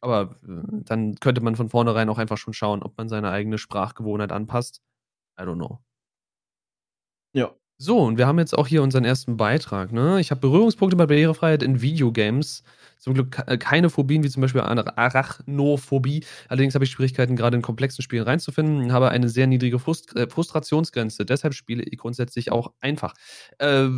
Aber 0.00 0.34
äh, 0.48 0.62
dann 0.84 1.16
könnte 1.16 1.42
man 1.42 1.56
von 1.56 1.68
vornherein 1.68 2.08
auch 2.08 2.18
einfach 2.18 2.38
schon 2.38 2.54
schauen, 2.54 2.82
ob 2.82 2.96
man 2.96 3.10
seine 3.10 3.30
eigene 3.32 3.58
Sprachgewohnheit 3.58 4.32
anpasst. 4.32 4.80
I 5.38 5.42
don't 5.42 5.56
know. 5.56 5.80
Ja, 7.34 7.54
so, 7.78 7.98
und 8.00 8.16
wir 8.16 8.26
haben 8.26 8.38
jetzt 8.38 8.56
auch 8.56 8.66
hier 8.66 8.82
unseren 8.82 9.04
ersten 9.04 9.36
Beitrag. 9.36 9.92
Ne? 9.92 10.18
Ich 10.18 10.30
habe 10.30 10.40
Berührungspunkte 10.40 10.96
bei 10.96 11.06
Barrierefreiheit 11.06 11.62
in 11.62 11.82
Videogames. 11.82 12.62
Zum 12.98 13.12
Glück 13.12 13.42
äh, 13.46 13.58
keine 13.58 13.90
Phobien, 13.90 14.22
wie 14.22 14.30
zum 14.30 14.40
Beispiel 14.40 14.62
Arachnophobie. 14.62 16.24
Allerdings 16.48 16.74
habe 16.74 16.84
ich 16.84 16.90
Schwierigkeiten, 16.90 17.36
gerade 17.36 17.56
in 17.56 17.62
komplexen 17.62 18.02
Spielen 18.02 18.24
reinzufinden. 18.24 18.92
Habe 18.92 19.10
eine 19.10 19.28
sehr 19.28 19.46
niedrige 19.46 19.78
Frust 19.78 20.16
äh, 20.16 20.26
Frustrationsgrenze. 20.26 21.26
Deshalb 21.26 21.52
spiele 21.52 21.82
ich 21.82 21.98
grundsätzlich 21.98 22.50
auch 22.50 22.72
einfach. 22.80 23.12
Äh, 23.58 23.88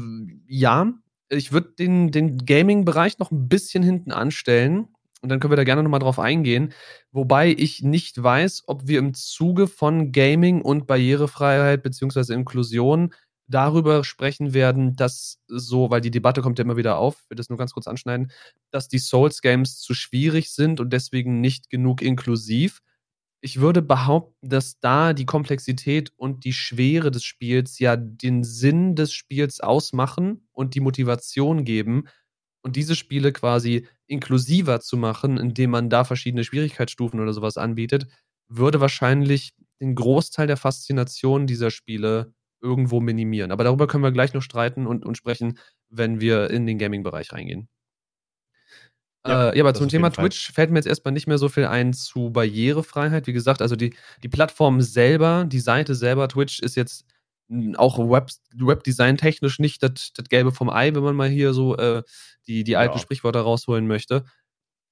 ja, 0.48 0.92
ich 1.28 1.52
würde 1.52 1.68
den, 1.78 2.10
den 2.10 2.38
Gaming-Bereich 2.44 3.20
noch 3.20 3.30
ein 3.30 3.48
bisschen 3.48 3.84
hinten 3.84 4.10
anstellen. 4.10 4.88
Und 5.20 5.30
dann 5.30 5.40
können 5.40 5.52
wir 5.52 5.56
da 5.56 5.64
gerne 5.64 5.82
nochmal 5.82 6.00
drauf 6.00 6.18
eingehen. 6.18 6.72
Wobei 7.12 7.54
ich 7.56 7.82
nicht 7.82 8.20
weiß, 8.22 8.64
ob 8.66 8.86
wir 8.86 8.98
im 8.98 9.14
Zuge 9.14 9.66
von 9.66 10.12
Gaming 10.12 10.62
und 10.62 10.86
Barrierefreiheit 10.86 11.82
bzw. 11.82 12.34
Inklusion 12.34 13.12
darüber 13.48 14.04
sprechen 14.04 14.54
werden, 14.54 14.94
dass 14.96 15.40
so, 15.48 15.90
weil 15.90 16.00
die 16.00 16.10
Debatte 16.10 16.42
kommt 16.42 16.58
ja 16.58 16.64
immer 16.64 16.76
wieder 16.76 16.98
auf, 16.98 17.20
ich 17.24 17.30
will 17.30 17.36
das 17.36 17.48
nur 17.48 17.58
ganz 17.58 17.72
kurz 17.72 17.86
anschneiden, 17.86 18.30
dass 18.70 18.88
die 18.88 18.98
Souls-Games 18.98 19.80
zu 19.80 19.94
schwierig 19.94 20.50
sind 20.52 20.80
und 20.80 20.92
deswegen 20.92 21.40
nicht 21.40 21.70
genug 21.70 22.02
inklusiv. 22.02 22.80
Ich 23.40 23.60
würde 23.60 23.82
behaupten, 23.82 24.48
dass 24.48 24.80
da 24.80 25.12
die 25.12 25.26
Komplexität 25.26 26.12
und 26.16 26.44
die 26.44 26.52
Schwere 26.52 27.10
des 27.10 27.24
Spiels 27.24 27.78
ja 27.78 27.96
den 27.96 28.42
Sinn 28.44 28.96
des 28.96 29.12
Spiels 29.12 29.60
ausmachen 29.60 30.48
und 30.52 30.74
die 30.74 30.80
Motivation 30.80 31.64
geben 31.64 32.04
und 32.62 32.76
diese 32.76 32.96
Spiele 32.96 33.32
quasi 33.32 33.86
inklusiver 34.08 34.80
zu 34.80 34.96
machen, 34.96 35.38
indem 35.38 35.70
man 35.70 35.90
da 35.90 36.04
verschiedene 36.04 36.44
Schwierigkeitsstufen 36.44 37.20
oder 37.20 37.32
sowas 37.32 37.56
anbietet, 37.56 38.08
würde 38.48 38.80
wahrscheinlich 38.80 39.54
den 39.80 39.94
Großteil 39.94 40.46
der 40.46 40.56
Faszination 40.56 41.46
dieser 41.46 41.70
Spiele 41.70 42.32
irgendwo 42.60 43.00
minimieren. 43.00 43.52
Aber 43.52 43.64
darüber 43.64 43.86
können 43.86 44.04
wir 44.04 44.12
gleich 44.12 44.34
noch 44.34 44.42
streiten 44.42 44.86
und, 44.86 45.04
und 45.04 45.16
sprechen, 45.16 45.58
wenn 45.88 46.20
wir 46.20 46.50
in 46.50 46.66
den 46.66 46.78
Gaming-Bereich 46.78 47.32
reingehen. 47.32 47.68
Ja, 49.26 49.50
äh, 49.50 49.58
ja 49.58 49.64
aber 49.64 49.74
zum 49.74 49.88
Thema 49.88 50.10
Twitch 50.10 50.52
fällt 50.52 50.70
mir 50.70 50.78
jetzt 50.78 50.86
erstmal 50.86 51.12
nicht 51.12 51.26
mehr 51.26 51.38
so 51.38 51.48
viel 51.48 51.66
ein 51.66 51.92
zu 51.92 52.30
Barrierefreiheit. 52.30 53.26
Wie 53.26 53.32
gesagt, 53.32 53.62
also 53.62 53.76
die, 53.76 53.94
die 54.22 54.28
Plattform 54.28 54.80
selber, 54.80 55.44
die 55.46 55.60
Seite 55.60 55.94
selber, 55.94 56.28
Twitch, 56.28 56.60
ist 56.60 56.76
jetzt 56.76 57.04
auch 57.76 57.98
Web, 57.98 58.30
Webdesign 58.54 59.16
technisch 59.16 59.58
nicht 59.58 59.82
das 59.82 60.12
Gelbe 60.28 60.52
vom 60.52 60.68
Ei, 60.68 60.94
wenn 60.94 61.02
man 61.02 61.16
mal 61.16 61.28
hier 61.28 61.54
so 61.54 61.76
äh, 61.76 62.02
die, 62.46 62.62
die 62.62 62.76
alten 62.76 62.96
ja. 62.96 63.00
Sprichwörter 63.00 63.40
rausholen 63.40 63.86
möchte. 63.86 64.24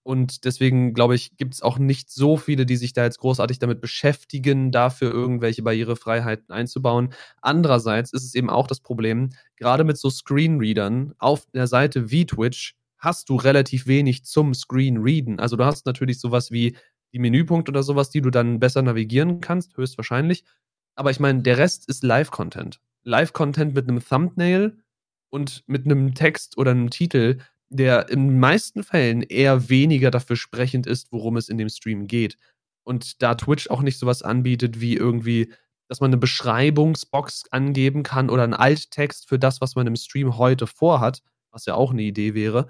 Und 0.06 0.44
deswegen, 0.44 0.94
glaube 0.94 1.16
ich, 1.16 1.36
gibt 1.36 1.54
es 1.54 1.62
auch 1.62 1.78
nicht 1.80 2.10
so 2.10 2.36
viele, 2.36 2.64
die 2.64 2.76
sich 2.76 2.92
da 2.92 3.02
jetzt 3.02 3.18
großartig 3.18 3.58
damit 3.58 3.80
beschäftigen, 3.80 4.70
dafür 4.70 5.10
irgendwelche 5.10 5.64
Barrierefreiheiten 5.64 6.54
einzubauen. 6.54 7.12
Andererseits 7.42 8.12
ist 8.12 8.22
es 8.22 8.36
eben 8.36 8.48
auch 8.48 8.68
das 8.68 8.78
Problem, 8.78 9.30
gerade 9.56 9.82
mit 9.82 9.98
so 9.98 10.08
Screenreadern 10.08 11.14
auf 11.18 11.46
der 11.46 11.66
Seite 11.66 12.08
wie 12.12 12.24
Twitch 12.24 12.76
hast 12.98 13.30
du 13.30 13.34
relativ 13.34 13.88
wenig 13.88 14.24
zum 14.24 14.54
Screenreaden. 14.54 15.40
Also 15.40 15.56
du 15.56 15.64
hast 15.64 15.86
natürlich 15.86 16.20
sowas 16.20 16.52
wie 16.52 16.76
die 17.12 17.18
Menüpunkte 17.18 17.72
oder 17.72 17.82
sowas, 17.82 18.08
die 18.08 18.20
du 18.20 18.30
dann 18.30 18.60
besser 18.60 18.82
navigieren 18.82 19.40
kannst, 19.40 19.76
höchstwahrscheinlich. 19.76 20.44
Aber 20.94 21.10
ich 21.10 21.18
meine, 21.18 21.42
der 21.42 21.58
Rest 21.58 21.88
ist 21.88 22.04
Live-Content. 22.04 22.80
Live-Content 23.02 23.74
mit 23.74 23.88
einem 23.88 23.98
Thumbnail 23.98 24.76
und 25.30 25.64
mit 25.66 25.84
einem 25.84 26.14
Text 26.14 26.56
oder 26.58 26.70
einem 26.70 26.90
Titel, 26.90 27.38
der 27.68 28.08
in 28.08 28.28
den 28.28 28.40
meisten 28.40 28.82
Fällen 28.82 29.22
eher 29.22 29.68
weniger 29.68 30.10
dafür 30.10 30.36
sprechend 30.36 30.86
ist, 30.86 31.12
worum 31.12 31.36
es 31.36 31.48
in 31.48 31.58
dem 31.58 31.68
Stream 31.68 32.06
geht. 32.06 32.36
Und 32.84 33.22
da 33.22 33.34
Twitch 33.34 33.68
auch 33.68 33.82
nicht 33.82 33.98
sowas 33.98 34.22
anbietet 34.22 34.80
wie 34.80 34.94
irgendwie, 34.94 35.52
dass 35.88 36.00
man 36.00 36.10
eine 36.10 36.18
Beschreibungsbox 36.18 37.44
angeben 37.50 38.02
kann 38.02 38.30
oder 38.30 38.44
einen 38.44 38.54
Alttext 38.54 39.28
für 39.28 39.38
das, 39.38 39.60
was 39.60 39.74
man 39.74 39.86
im 39.86 39.96
Stream 39.96 40.36
heute 40.38 40.66
vorhat, 40.66 41.22
was 41.50 41.66
ja 41.66 41.74
auch 41.74 41.90
eine 41.90 42.02
Idee 42.02 42.34
wäre, 42.34 42.68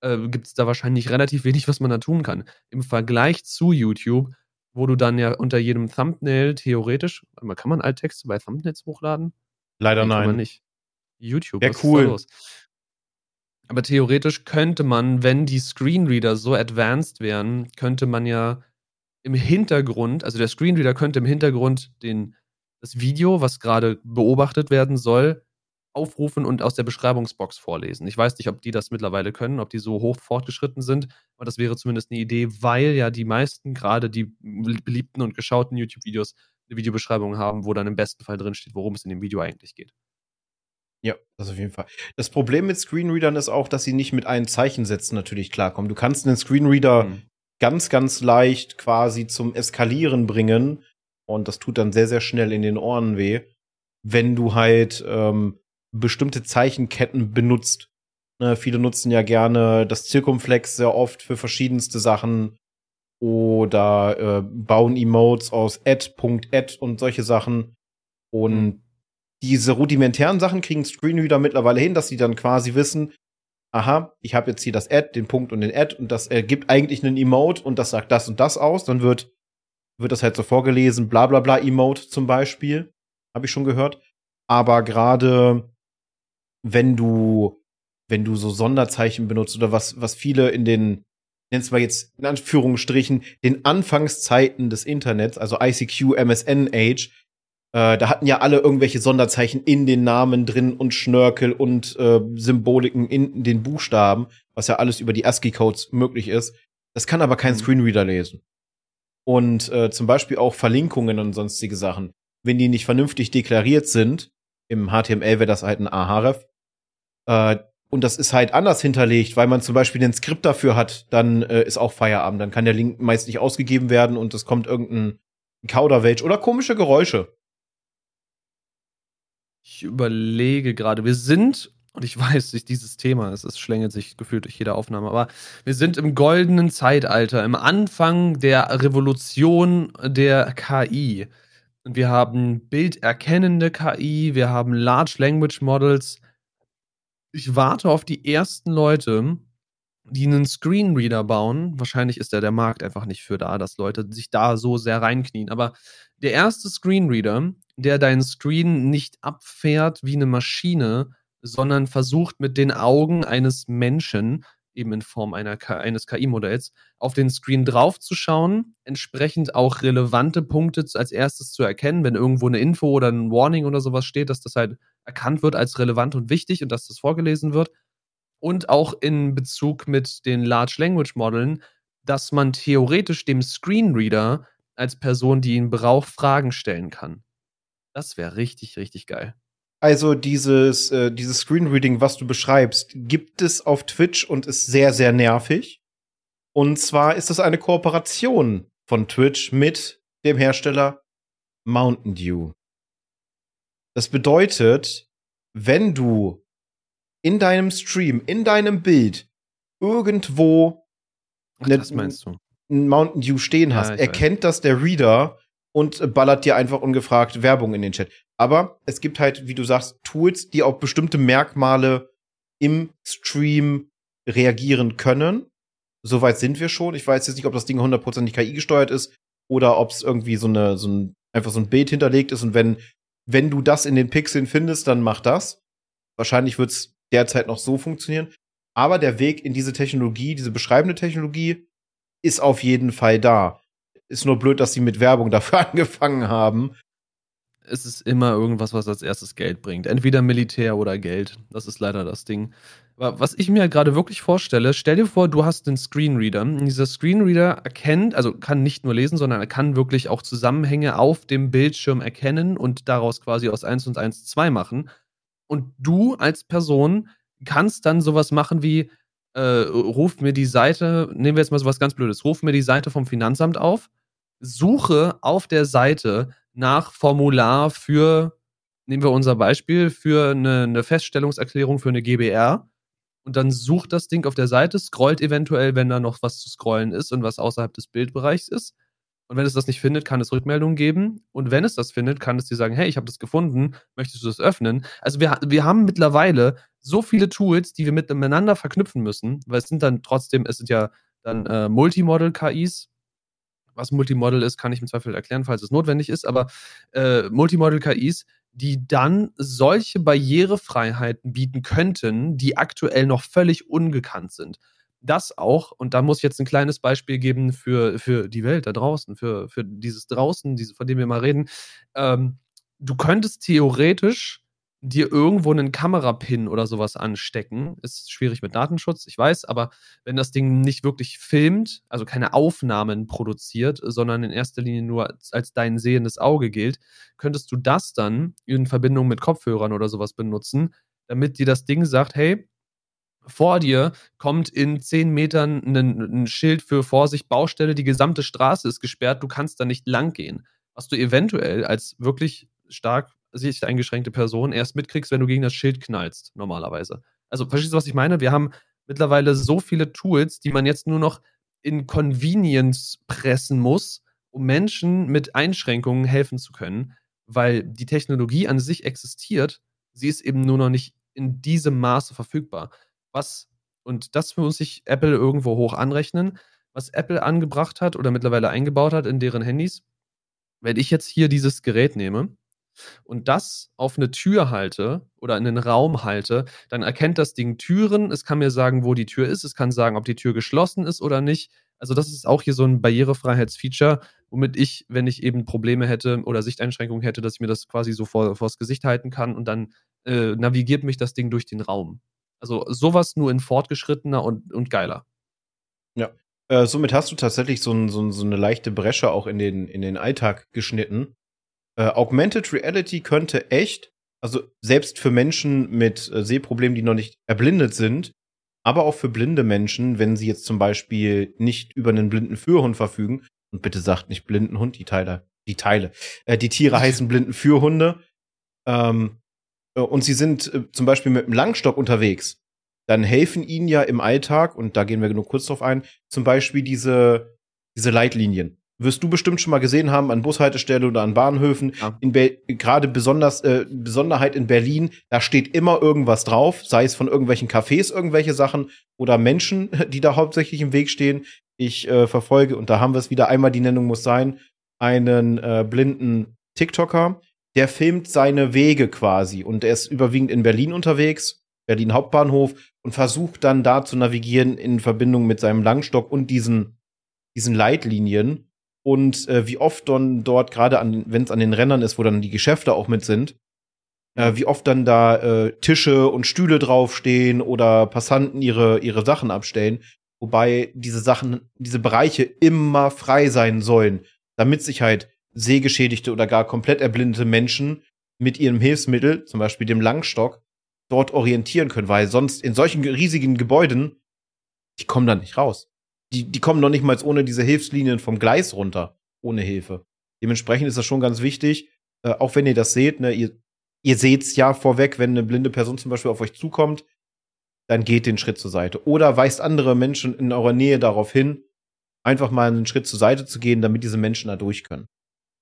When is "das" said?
22.80-22.98, 28.70-28.90, 31.44-31.58, 41.38-41.50, 42.16-42.30, 51.46-51.58, 59.86-60.04, 74.72-74.90, 76.10-76.26, 77.78-77.90, 78.10-78.28, 78.40-78.58, 80.12-80.22, 106.94-107.06, 115.46-115.62, 118.02-118.16, 174.40-174.56, 176.88-176.98, 187.98-188.16, 197.28-197.40, 203.96-204.08, 211.66-211.90, 214.42-214.60, 227.52-227.66, 233.60-233.84, 235.20-235.60, 251.50-251.66, 252.04-252.24, 283.92-284.08, 289.52-289.66, 291.74-291.92, 293.04-293.18, 294.28-294.40, 315.00-315.36, 330.16-330.30, 337.56-337.92, 341.46-341.64, 355.42-355.54, 374.14-374.36, 383.28-383.70, 387.18-387.34, 391.94-392.08, 397.46-397.68, 400.96-401.14, 500.78-500.86, 502.54-502.72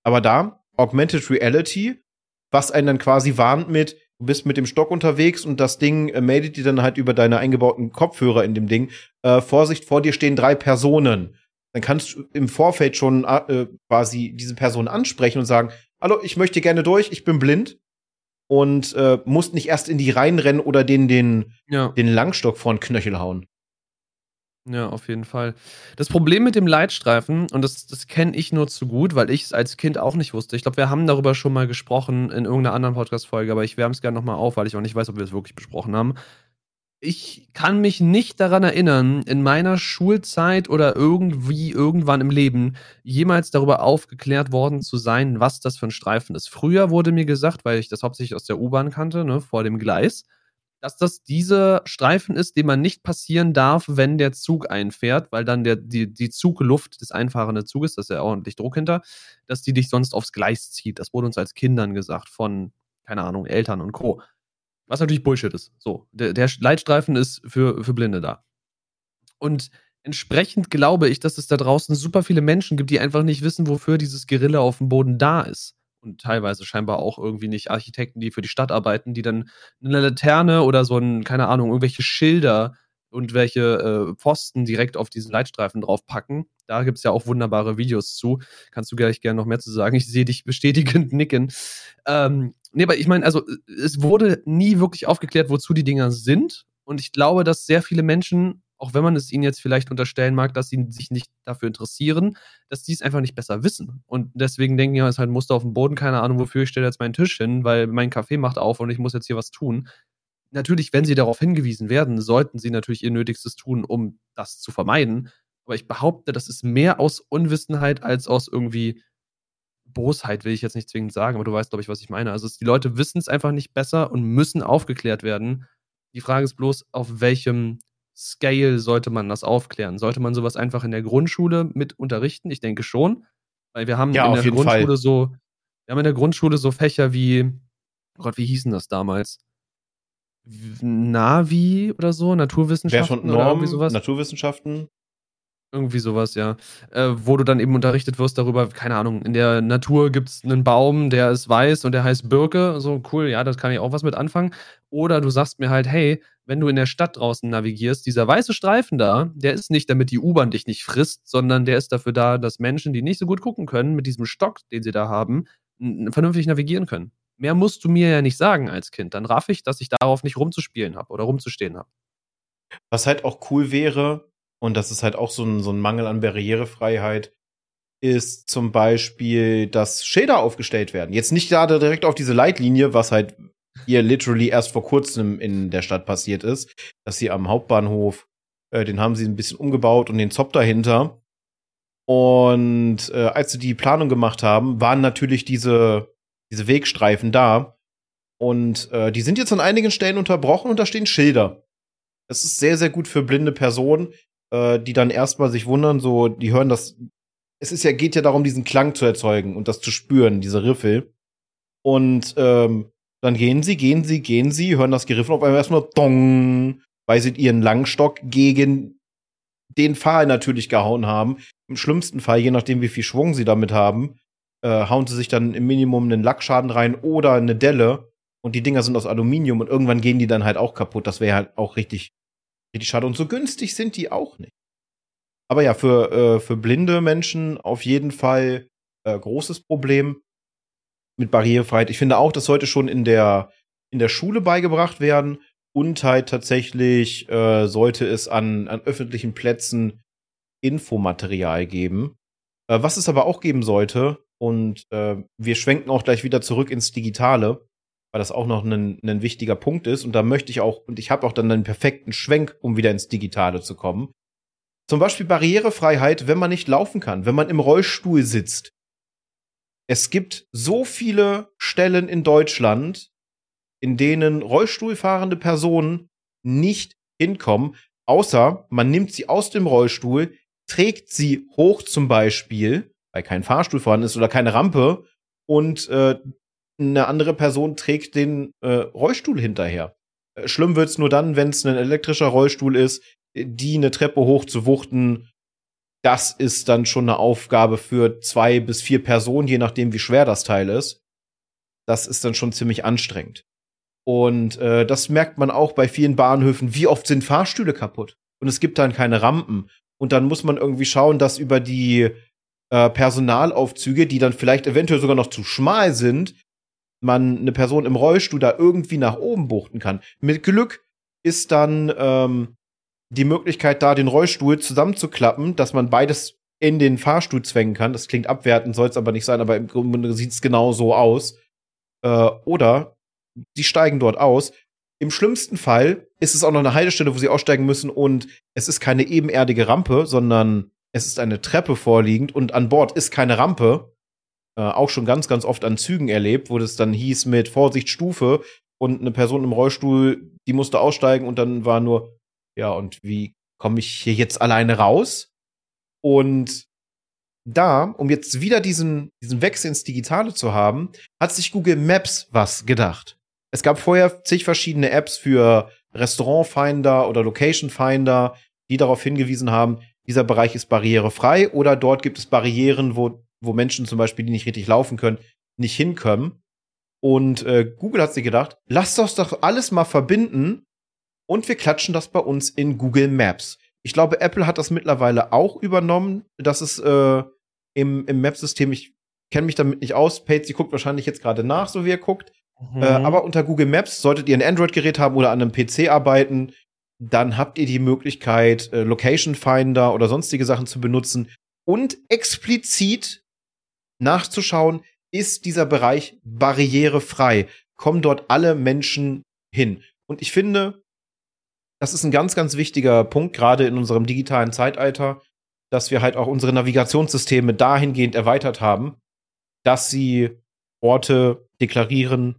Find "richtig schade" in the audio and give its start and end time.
232.72-233.08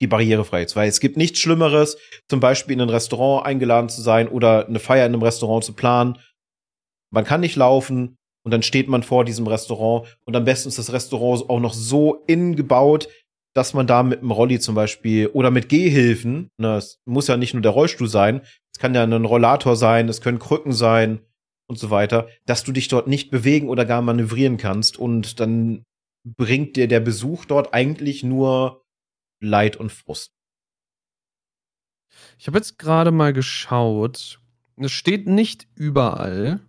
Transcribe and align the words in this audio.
die 0.00 0.06
barrierefrei 0.06 0.64
ist. 0.64 0.76
Weil 0.76 0.88
es 0.88 1.00
gibt 1.00 1.16
nichts 1.16 1.38
Schlimmeres, 1.38 1.96
zum 2.28 2.40
Beispiel 2.40 2.74
in 2.74 2.82
ein 2.82 2.90
Restaurant 2.90 3.46
eingeladen 3.46 3.88
zu 3.88 4.02
sein 4.02 4.28
oder 4.28 4.66
eine 4.66 4.80
Feier 4.80 5.06
in 5.06 5.14
einem 5.14 5.22
Restaurant 5.22 5.64
zu 5.64 5.72
planen. 5.72 6.18
Man 7.10 7.24
kann 7.24 7.40
nicht 7.40 7.56
laufen 7.56 8.16
und 8.44 8.50
dann 8.50 8.62
steht 8.62 8.88
man 8.88 9.02
vor 9.02 9.24
diesem 9.24 9.46
Restaurant 9.46 10.18
und 10.24 10.36
am 10.36 10.44
besten 10.44 10.68
ist 10.68 10.78
das 10.78 10.92
Restaurant 10.92 11.48
auch 11.48 11.60
noch 11.60 11.74
so 11.74 12.24
innen 12.26 12.56
gebaut, 12.56 13.08
dass 13.56 13.72
man 13.72 13.86
da 13.86 14.02
mit 14.02 14.18
einem 14.18 14.32
Rolli 14.32 14.60
zum 14.60 14.74
Beispiel 14.74 15.28
oder 15.28 15.50
mit 15.50 15.70
Gehhilfen, 15.70 16.50
ne, 16.58 16.76
es 16.76 17.00
muss 17.06 17.26
ja 17.26 17.38
nicht 17.38 17.54
nur 17.54 17.62
der 17.62 17.72
Rollstuhl 17.72 18.06
sein, 18.06 18.42
es 18.70 18.78
kann 18.78 18.94
ja 18.94 19.02
ein 19.02 19.24
Rollator 19.24 19.76
sein, 19.76 20.10
es 20.10 20.20
können 20.20 20.38
Krücken 20.38 20.74
sein 20.74 21.20
und 21.66 21.78
so 21.78 21.88
weiter, 21.88 22.28
dass 22.44 22.64
du 22.64 22.72
dich 22.72 22.88
dort 22.88 23.06
nicht 23.06 23.30
bewegen 23.30 23.70
oder 23.70 23.86
gar 23.86 24.02
manövrieren 24.02 24.58
kannst 24.58 24.98
und 24.98 25.40
dann 25.40 25.84
bringt 26.36 26.76
dir 26.76 26.86
der 26.86 27.00
Besuch 27.00 27.46
dort 27.46 27.72
eigentlich 27.72 28.22
nur 28.22 28.84
Leid 29.40 29.76
und 29.76 29.90
Frust. 29.90 30.32
Ich 32.38 32.48
habe 32.48 32.58
jetzt 32.58 32.78
gerade 32.78 33.10
mal 33.10 33.32
geschaut. 33.32 34.38
Es 34.76 34.92
steht 34.92 35.26
nicht 35.26 35.66
überall, 35.74 36.60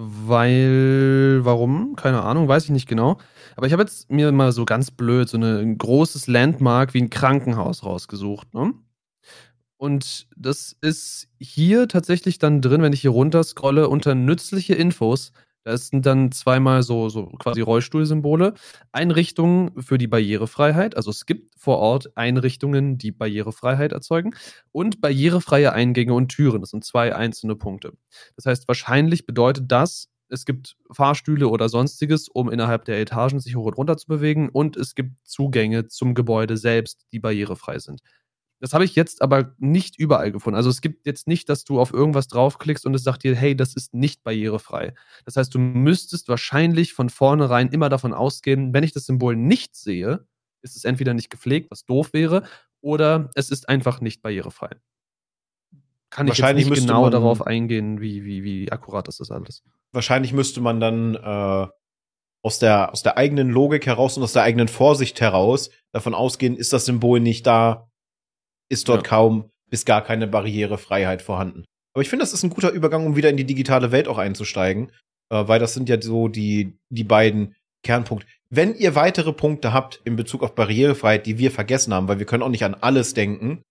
weil, 0.00 1.40
warum? 1.42 1.96
Keine 1.96 2.22
Ahnung, 2.22 2.46
weiß 2.46 2.64
ich 2.64 2.70
nicht 2.70 2.88
genau. 2.88 3.18
Aber 3.56 3.66
ich 3.66 3.72
habe 3.72 3.82
jetzt 3.82 4.10
mir 4.12 4.30
mal 4.30 4.52
so 4.52 4.64
ganz 4.64 4.92
blöd 4.92 5.28
so 5.28 5.36
eine, 5.36 5.58
ein 5.58 5.76
großes 5.76 6.28
Landmark 6.28 6.94
wie 6.94 7.02
ein 7.02 7.10
Krankenhaus 7.10 7.82
rausgesucht. 7.82 8.54
Ne? 8.54 8.74
Und 9.76 10.28
das 10.36 10.76
ist 10.80 11.28
hier 11.40 11.88
tatsächlich 11.88 12.38
dann 12.38 12.62
drin, 12.62 12.80
wenn 12.82 12.92
ich 12.92 13.00
hier 13.00 13.10
runter 13.10 13.42
scrolle, 13.42 13.88
unter 13.88 14.14
nützliche 14.14 14.74
Infos. 14.74 15.32
Das 15.68 15.88
sind 15.88 16.06
dann 16.06 16.32
zweimal 16.32 16.82
so, 16.82 17.10
so 17.10 17.26
quasi 17.26 17.60
Rollstuhlsymbole. 17.60 18.54
Einrichtungen 18.90 19.82
für 19.82 19.98
die 19.98 20.06
Barrierefreiheit. 20.06 20.96
Also 20.96 21.10
es 21.10 21.26
gibt 21.26 21.54
vor 21.58 21.76
Ort 21.76 22.16
Einrichtungen, 22.16 22.96
die 22.96 23.12
Barrierefreiheit 23.12 23.92
erzeugen. 23.92 24.34
Und 24.72 25.02
barrierefreie 25.02 25.74
Eingänge 25.74 26.14
und 26.14 26.28
Türen. 26.28 26.62
Das 26.62 26.70
sind 26.70 26.84
zwei 26.86 27.14
einzelne 27.14 27.54
Punkte. 27.54 27.92
Das 28.34 28.46
heißt, 28.46 28.66
wahrscheinlich 28.66 29.26
bedeutet 29.26 29.70
das, 29.70 30.08
es 30.30 30.46
gibt 30.46 30.76
Fahrstühle 30.90 31.48
oder 31.48 31.68
sonstiges, 31.68 32.28
um 32.28 32.50
innerhalb 32.50 32.86
der 32.86 32.98
Etagen 32.98 33.38
sich 33.38 33.54
hoch 33.54 33.66
und 33.66 33.74
runter 33.74 33.98
zu 33.98 34.06
bewegen. 34.06 34.48
Und 34.48 34.74
es 34.78 34.94
gibt 34.94 35.12
Zugänge 35.24 35.88
zum 35.88 36.14
Gebäude 36.14 36.56
selbst, 36.56 37.06
die 37.12 37.18
barrierefrei 37.18 37.78
sind. 37.78 38.00
Das 38.60 38.72
habe 38.72 38.84
ich 38.84 38.96
jetzt 38.96 39.22
aber 39.22 39.54
nicht 39.58 39.98
überall 39.98 40.32
gefunden. 40.32 40.56
Also 40.56 40.68
es 40.68 40.80
gibt 40.80 41.06
jetzt 41.06 41.28
nicht, 41.28 41.48
dass 41.48 41.64
du 41.64 41.80
auf 41.80 41.92
irgendwas 41.92 42.26
draufklickst 42.26 42.86
und 42.86 42.94
es 42.94 43.04
sagt 43.04 43.22
dir, 43.22 43.36
hey, 43.36 43.54
das 43.54 43.74
ist 43.74 43.94
nicht 43.94 44.24
barrierefrei. 44.24 44.94
Das 45.24 45.36
heißt, 45.36 45.54
du 45.54 45.58
müsstest 45.58 46.28
wahrscheinlich 46.28 46.92
von 46.92 47.08
vornherein 47.08 47.68
immer 47.68 47.88
davon 47.88 48.12
ausgehen, 48.12 48.74
wenn 48.74 48.82
ich 48.82 48.92
das 48.92 49.06
Symbol 49.06 49.36
nicht 49.36 49.76
sehe, 49.76 50.26
ist 50.62 50.76
es 50.76 50.84
entweder 50.84 51.14
nicht 51.14 51.30
gepflegt, 51.30 51.70
was 51.70 51.84
doof 51.84 52.12
wäre, 52.12 52.42
oder 52.80 53.30
es 53.34 53.50
ist 53.50 53.68
einfach 53.68 54.00
nicht 54.00 54.22
barrierefrei. 54.22 54.70
Kann 56.10 56.26
ich 56.26 56.38
jetzt 56.38 56.54
nicht 56.54 56.74
genau 56.74 57.10
darauf 57.10 57.46
eingehen, 57.46 58.00
wie, 58.00 58.24
wie, 58.24 58.42
wie 58.42 58.72
akkurat 58.72 59.06
das 59.06 59.20
ist 59.20 59.30
alles. 59.30 59.62
Wahrscheinlich 59.92 60.32
müsste 60.32 60.60
man 60.60 60.80
dann 60.80 61.14
äh, 61.14 61.66
aus, 62.42 62.58
der, 62.58 62.92
aus 62.92 63.02
der 63.02 63.18
eigenen 63.18 63.50
Logik 63.50 63.86
heraus 63.86 64.16
und 64.16 64.22
aus 64.22 64.32
der 64.32 64.42
eigenen 64.42 64.68
Vorsicht 64.68 65.20
heraus 65.20 65.70
davon 65.92 66.14
ausgehen, 66.14 66.56
ist 66.56 66.72
das 66.72 66.86
Symbol 66.86 67.20
nicht 67.20 67.46
da, 67.46 67.87
ist 68.68 68.88
dort 68.88 69.04
ja. 69.04 69.08
kaum 69.08 69.50
bis 69.70 69.84
gar 69.84 70.02
keine 70.02 70.26
Barrierefreiheit 70.26 71.22
vorhanden. 71.22 71.64
Aber 71.94 72.02
ich 72.02 72.08
finde, 72.08 72.22
das 72.22 72.32
ist 72.32 72.42
ein 72.42 72.50
guter 72.50 72.70
Übergang, 72.70 73.06
um 73.06 73.16
wieder 73.16 73.30
in 73.30 73.36
die 73.36 73.44
digitale 73.44 73.92
Welt 73.92 74.08
auch 74.08 74.18
einzusteigen, 74.18 74.92
äh, 75.30 75.46
weil 75.46 75.58
das 75.58 75.74
sind 75.74 75.88
ja 75.88 76.00
so 76.00 76.28
die, 76.28 76.78
die 76.90 77.04
beiden 77.04 77.54
Kernpunkte. 77.82 78.26
Wenn 78.50 78.74
ihr 78.74 78.94
weitere 78.94 79.32
Punkte 79.32 79.72
habt 79.72 80.00
in 80.04 80.16
Bezug 80.16 80.42
auf 80.42 80.54
Barrierefreiheit, 80.54 81.26
die 81.26 81.38
wir 81.38 81.50
vergessen 81.50 81.92
haben, 81.92 82.08
weil 82.08 82.18
wir 82.18 82.26
können 82.26 82.42
auch 82.42 82.48
nicht 82.48 82.64
an 82.64 82.74
alles 82.74 83.14
denken, 83.14 83.62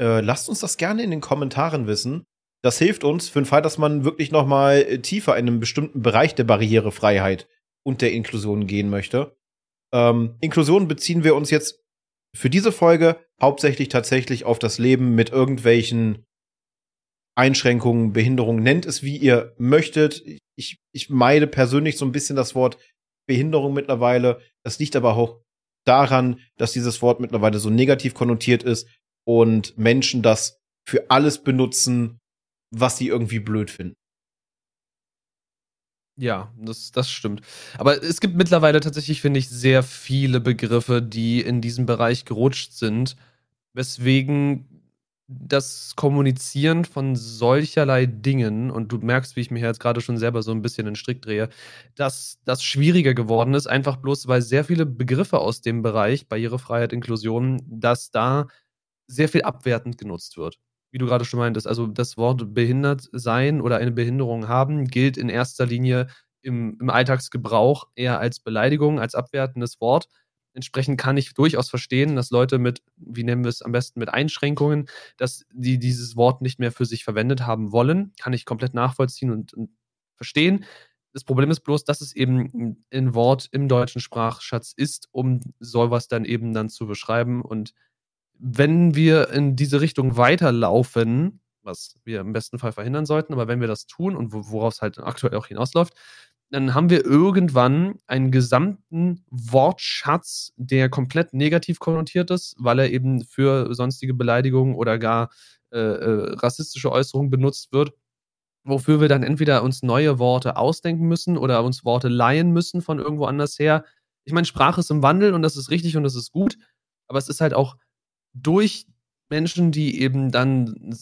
äh, 0.00 0.20
lasst 0.20 0.48
uns 0.48 0.60
das 0.60 0.76
gerne 0.76 1.02
in 1.02 1.10
den 1.10 1.20
Kommentaren 1.20 1.86
wissen. 1.86 2.24
Das 2.62 2.78
hilft 2.78 3.04
uns 3.04 3.28
für 3.28 3.40
den 3.40 3.46
Fall, 3.46 3.62
dass 3.62 3.76
man 3.76 4.04
wirklich 4.04 4.32
noch 4.32 4.46
mal 4.46 4.78
äh, 4.78 4.98
tiefer 4.98 5.36
in 5.36 5.46
einem 5.46 5.60
bestimmten 5.60 6.02
Bereich 6.02 6.34
der 6.34 6.44
Barrierefreiheit 6.44 7.48
und 7.84 8.00
der 8.00 8.12
Inklusion 8.12 8.66
gehen 8.66 8.88
möchte. 8.88 9.36
Ähm, 9.92 10.36
Inklusion 10.40 10.88
beziehen 10.88 11.22
wir 11.22 11.34
uns 11.34 11.50
jetzt 11.50 11.84
für 12.34 12.50
diese 12.50 12.72
Folge 12.72 13.23
hauptsächlich 13.40 13.88
tatsächlich 13.88 14.44
auf 14.44 14.58
das 14.58 14.78
Leben 14.78 15.14
mit 15.14 15.30
irgendwelchen 15.30 16.24
Einschränkungen, 17.36 18.12
Behinderungen, 18.12 18.62
nennt 18.62 18.86
es 18.86 19.02
wie 19.02 19.16
ihr 19.16 19.54
möchtet. 19.58 20.22
Ich, 20.56 20.78
ich 20.92 21.10
meide 21.10 21.46
persönlich 21.46 21.96
so 21.96 22.04
ein 22.04 22.12
bisschen 22.12 22.36
das 22.36 22.54
Wort 22.54 22.78
Behinderung 23.26 23.74
mittlerweile. 23.74 24.40
Das 24.62 24.78
liegt 24.78 24.94
aber 24.96 25.16
auch 25.16 25.42
daran, 25.84 26.40
dass 26.56 26.72
dieses 26.72 27.02
Wort 27.02 27.20
mittlerweile 27.20 27.58
so 27.58 27.70
negativ 27.70 28.14
konnotiert 28.14 28.62
ist 28.62 28.88
und 29.26 29.76
Menschen 29.76 30.22
das 30.22 30.60
für 30.86 31.10
alles 31.10 31.42
benutzen, 31.42 32.20
was 32.70 32.98
sie 32.98 33.08
irgendwie 33.08 33.40
blöd 33.40 33.70
finden. 33.70 33.94
Ja, 36.18 36.52
das, 36.58 36.92
das 36.92 37.10
stimmt. 37.10 37.40
Aber 37.76 38.00
es 38.02 38.20
gibt 38.20 38.36
mittlerweile 38.36 38.80
tatsächlich, 38.80 39.20
finde 39.20 39.38
ich, 39.40 39.48
sehr 39.48 39.82
viele 39.82 40.40
Begriffe, 40.40 41.02
die 41.02 41.40
in 41.40 41.60
diesem 41.60 41.86
Bereich 41.86 42.24
gerutscht 42.24 42.72
sind, 42.72 43.16
weswegen 43.74 44.66
das 45.28 45.94
Kommunizieren 45.96 46.84
von 46.84 47.16
solcherlei 47.16 48.06
Dingen, 48.06 48.70
und 48.70 48.92
du 48.92 48.98
merkst, 48.98 49.36
wie 49.36 49.40
ich 49.40 49.50
mich 49.50 49.62
jetzt 49.62 49.80
gerade 49.80 50.00
schon 50.02 50.18
selber 50.18 50.42
so 50.42 50.52
ein 50.52 50.62
bisschen 50.62 50.86
in 50.86 50.92
den 50.92 50.96
Strick 50.96 51.22
drehe, 51.22 51.48
dass 51.96 52.38
das 52.44 52.62
schwieriger 52.62 53.14
geworden 53.14 53.54
ist, 53.54 53.66
einfach 53.66 53.96
bloß, 53.96 54.28
weil 54.28 54.42
sehr 54.42 54.64
viele 54.64 54.86
Begriffe 54.86 55.38
aus 55.38 55.62
dem 55.62 55.82
Bereich 55.82 56.28
Barrierefreiheit, 56.28 56.92
Inklusion, 56.92 57.62
dass 57.66 58.10
da 58.10 58.48
sehr 59.08 59.28
viel 59.30 59.42
abwertend 59.42 59.98
genutzt 59.98 60.36
wird 60.38 60.58
wie 60.94 60.98
du 60.98 61.06
gerade 61.06 61.24
schon 61.24 61.40
meintest, 61.40 61.66
also 61.66 61.88
das 61.88 62.16
Wort 62.16 62.54
behindert 62.54 63.08
sein 63.10 63.60
oder 63.60 63.78
eine 63.78 63.90
Behinderung 63.90 64.46
haben 64.46 64.84
gilt 64.84 65.16
in 65.16 65.28
erster 65.28 65.66
Linie 65.66 66.06
im, 66.40 66.78
im 66.80 66.88
Alltagsgebrauch 66.88 67.88
eher 67.96 68.20
als 68.20 68.38
Beleidigung, 68.38 69.00
als 69.00 69.16
abwertendes 69.16 69.80
Wort. 69.80 70.06
Entsprechend 70.52 71.00
kann 71.00 71.16
ich 71.16 71.34
durchaus 71.34 71.68
verstehen, 71.68 72.14
dass 72.14 72.30
Leute 72.30 72.60
mit, 72.60 72.80
wie 72.94 73.24
nennen 73.24 73.42
wir 73.42 73.48
es 73.48 73.60
am 73.60 73.72
besten, 73.72 73.98
mit 73.98 74.08
Einschränkungen, 74.08 74.86
dass 75.16 75.44
die 75.52 75.80
dieses 75.80 76.14
Wort 76.14 76.42
nicht 76.42 76.60
mehr 76.60 76.70
für 76.70 76.86
sich 76.86 77.02
verwendet 77.02 77.44
haben 77.44 77.72
wollen. 77.72 78.12
Kann 78.20 78.32
ich 78.32 78.44
komplett 78.44 78.72
nachvollziehen 78.72 79.32
und, 79.32 79.52
und 79.52 79.70
verstehen. 80.14 80.64
Das 81.12 81.24
Problem 81.24 81.50
ist 81.50 81.62
bloß, 81.62 81.82
dass 81.82 82.02
es 82.02 82.14
eben 82.14 82.84
ein 82.92 83.16
Wort 83.16 83.48
im 83.50 83.66
deutschen 83.66 84.00
Sprachschatz 84.00 84.72
ist, 84.76 85.08
um 85.10 85.40
sowas 85.58 86.06
dann 86.06 86.24
eben 86.24 86.52
dann 86.54 86.68
zu 86.68 86.86
beschreiben. 86.86 87.42
Und 87.42 87.74
wenn 88.38 88.94
wir 88.94 89.30
in 89.30 89.56
diese 89.56 89.80
Richtung 89.80 90.16
weiterlaufen, 90.16 91.40
was 91.62 91.96
wir 92.04 92.20
im 92.20 92.32
besten 92.32 92.58
Fall 92.58 92.72
verhindern 92.72 93.06
sollten, 93.06 93.32
aber 93.32 93.48
wenn 93.48 93.60
wir 93.60 93.68
das 93.68 93.86
tun 93.86 94.16
und 94.16 94.32
woraus 94.32 94.76
es 94.76 94.82
halt 94.82 94.98
aktuell 94.98 95.36
auch 95.36 95.46
hinausläuft, 95.46 95.94
dann 96.50 96.74
haben 96.74 96.90
wir 96.90 97.04
irgendwann 97.04 97.98
einen 98.06 98.30
gesamten 98.30 99.24
Wortschatz, 99.30 100.52
der 100.56 100.88
komplett 100.88 101.32
negativ 101.32 101.80
konnotiert 101.80 102.30
ist, 102.30 102.54
weil 102.58 102.78
er 102.78 102.90
eben 102.90 103.24
für 103.24 103.74
sonstige 103.74 104.14
Beleidigungen 104.14 104.74
oder 104.74 104.98
gar 104.98 105.30
äh, 105.72 105.78
äh, 105.78 106.34
rassistische 106.36 106.92
Äußerungen 106.92 107.30
benutzt 107.30 107.72
wird, 107.72 107.92
wofür 108.62 109.00
wir 109.00 109.08
dann 109.08 109.22
entweder 109.24 109.62
uns 109.62 109.82
neue 109.82 110.18
Worte 110.18 110.56
ausdenken 110.56 111.06
müssen 111.06 111.36
oder 111.36 111.64
uns 111.64 111.84
Worte 111.84 112.08
leihen 112.08 112.52
müssen 112.52 112.82
von 112.82 112.98
irgendwo 113.00 113.24
anders 113.26 113.58
her. 113.58 113.84
Ich 114.24 114.32
meine, 114.32 114.46
Sprache 114.46 114.80
ist 114.80 114.90
im 114.90 115.02
Wandel 115.02 115.34
und 115.34 115.42
das 115.42 115.56
ist 115.56 115.70
richtig 115.70 115.96
und 115.96 116.04
das 116.04 116.14
ist 116.14 116.30
gut, 116.30 116.56
aber 117.08 117.18
es 117.18 117.28
ist 117.28 117.40
halt 117.40 117.54
auch 117.54 117.76
durch 118.34 118.86
Menschen, 119.30 119.72
die 119.72 120.00
eben 120.00 120.30
dann 120.30 120.94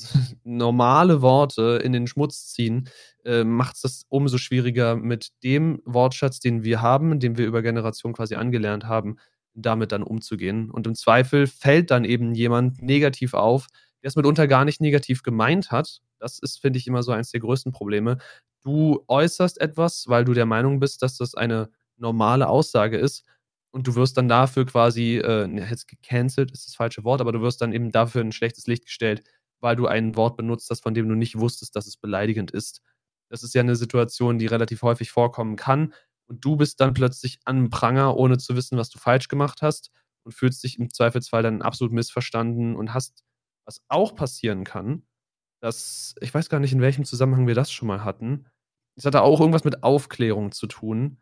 normale 0.44 1.22
Worte 1.22 1.80
in 1.82 1.92
den 1.92 2.06
Schmutz 2.06 2.46
ziehen, 2.46 2.88
äh, 3.24 3.44
macht 3.44 3.74
es 3.76 3.82
das 3.82 4.06
umso 4.08 4.38
schwieriger 4.38 4.96
mit 4.96 5.30
dem 5.42 5.82
Wortschatz, 5.84 6.38
den 6.40 6.62
wir 6.62 6.80
haben, 6.80 7.18
den 7.18 7.36
wir 7.36 7.46
über 7.46 7.62
Generationen 7.62 8.14
quasi 8.14 8.36
angelernt 8.36 8.84
haben, 8.84 9.16
damit 9.54 9.92
dann 9.92 10.02
umzugehen. 10.02 10.70
Und 10.70 10.86
im 10.86 10.94
Zweifel 10.94 11.46
fällt 11.46 11.90
dann 11.90 12.04
eben 12.04 12.34
jemand 12.34 12.80
negativ 12.80 13.34
auf, 13.34 13.66
der 14.02 14.08
es 14.08 14.16
mitunter 14.16 14.46
gar 14.46 14.64
nicht 14.64 14.80
negativ 14.80 15.22
gemeint 15.22 15.70
hat. 15.70 16.00
Das 16.18 16.38
ist, 16.38 16.60
finde 16.60 16.78
ich, 16.78 16.86
immer 16.86 17.02
so 17.02 17.12
eines 17.12 17.32
der 17.32 17.40
größten 17.40 17.72
Probleme. 17.72 18.18
Du 18.62 19.02
äußerst 19.08 19.60
etwas, 19.60 20.04
weil 20.06 20.24
du 20.24 20.32
der 20.32 20.46
Meinung 20.46 20.78
bist, 20.80 21.02
dass 21.02 21.16
das 21.16 21.34
eine 21.34 21.68
normale 21.96 22.48
Aussage 22.48 22.96
ist 22.98 23.24
und 23.72 23.87
du 23.87 23.94
wirst 23.94 24.16
dann 24.16 24.28
dafür 24.28 24.66
quasi, 24.66 25.16
äh, 25.16 25.46
jetzt 25.68 25.88
gecancelt 25.88 26.52
ist 26.52 26.66
das 26.66 26.74
falsche 26.76 27.04
Wort, 27.04 27.20
aber 27.20 27.32
du 27.32 27.40
wirst 27.40 27.61
dann 27.62 27.72
eben 27.72 27.90
dafür 27.90 28.20
ein 28.20 28.32
schlechtes 28.32 28.66
Licht 28.66 28.85
gestellt, 28.85 29.22
weil 29.61 29.76
du 29.76 29.87
ein 29.87 30.14
Wort 30.14 30.37
benutzt 30.37 30.68
hast, 30.70 30.82
von 30.82 30.94
dem 30.94 31.08
du 31.08 31.14
nicht 31.14 31.38
wusstest, 31.38 31.74
dass 31.74 31.87
es 31.87 31.96
beleidigend 31.96 32.50
ist. 32.50 32.82
Das 33.30 33.42
ist 33.42 33.54
ja 33.54 33.62
eine 33.62 33.76
Situation, 33.76 34.38
die 34.38 34.46
relativ 34.46 34.82
häufig 34.82 35.11
vorkommen 35.11 35.56
kann. 35.56 35.94
Und 36.28 36.44
du 36.44 36.56
bist 36.56 36.80
dann 36.80 36.92
plötzlich 36.92 37.40
an 37.46 37.70
Pranger, 37.70 38.16
ohne 38.16 38.37
zu 38.38 38.56
wissen, 38.56 38.76
was 38.76 38.90
du 38.90 38.98
falsch 38.98 39.28
gemacht 39.28 39.62
hast 39.62 39.90
und 40.24 40.32
fühlst 40.32 40.62
dich 40.62 40.78
im 40.78 40.90
Zweifelsfall 40.90 41.42
dann 41.42 41.62
absolut 41.62 41.92
missverstanden 41.94 42.76
und 42.76 42.92
hast, 42.92 43.24
was 43.64 43.80
auch 43.88 44.14
passieren 44.14 44.64
kann, 44.64 45.04
dass, 45.62 46.14
ich 46.20 46.35
weiß 46.35 46.50
gar 46.50 46.61
nicht, 46.61 46.72
in 46.72 46.82
welchem 46.82 47.04
Zusammenhang 47.04 47.46
wir 47.46 47.54
das 47.54 47.72
schon 47.72 47.88
mal 47.88 48.04
hatten. 48.04 48.46
Es 48.96 49.06
hatte 49.06 49.22
auch 49.22 49.40
irgendwas 49.40 49.64
mit 49.64 49.82
Aufklärung 49.82 50.52
zu 50.52 50.66
tun 50.66 51.21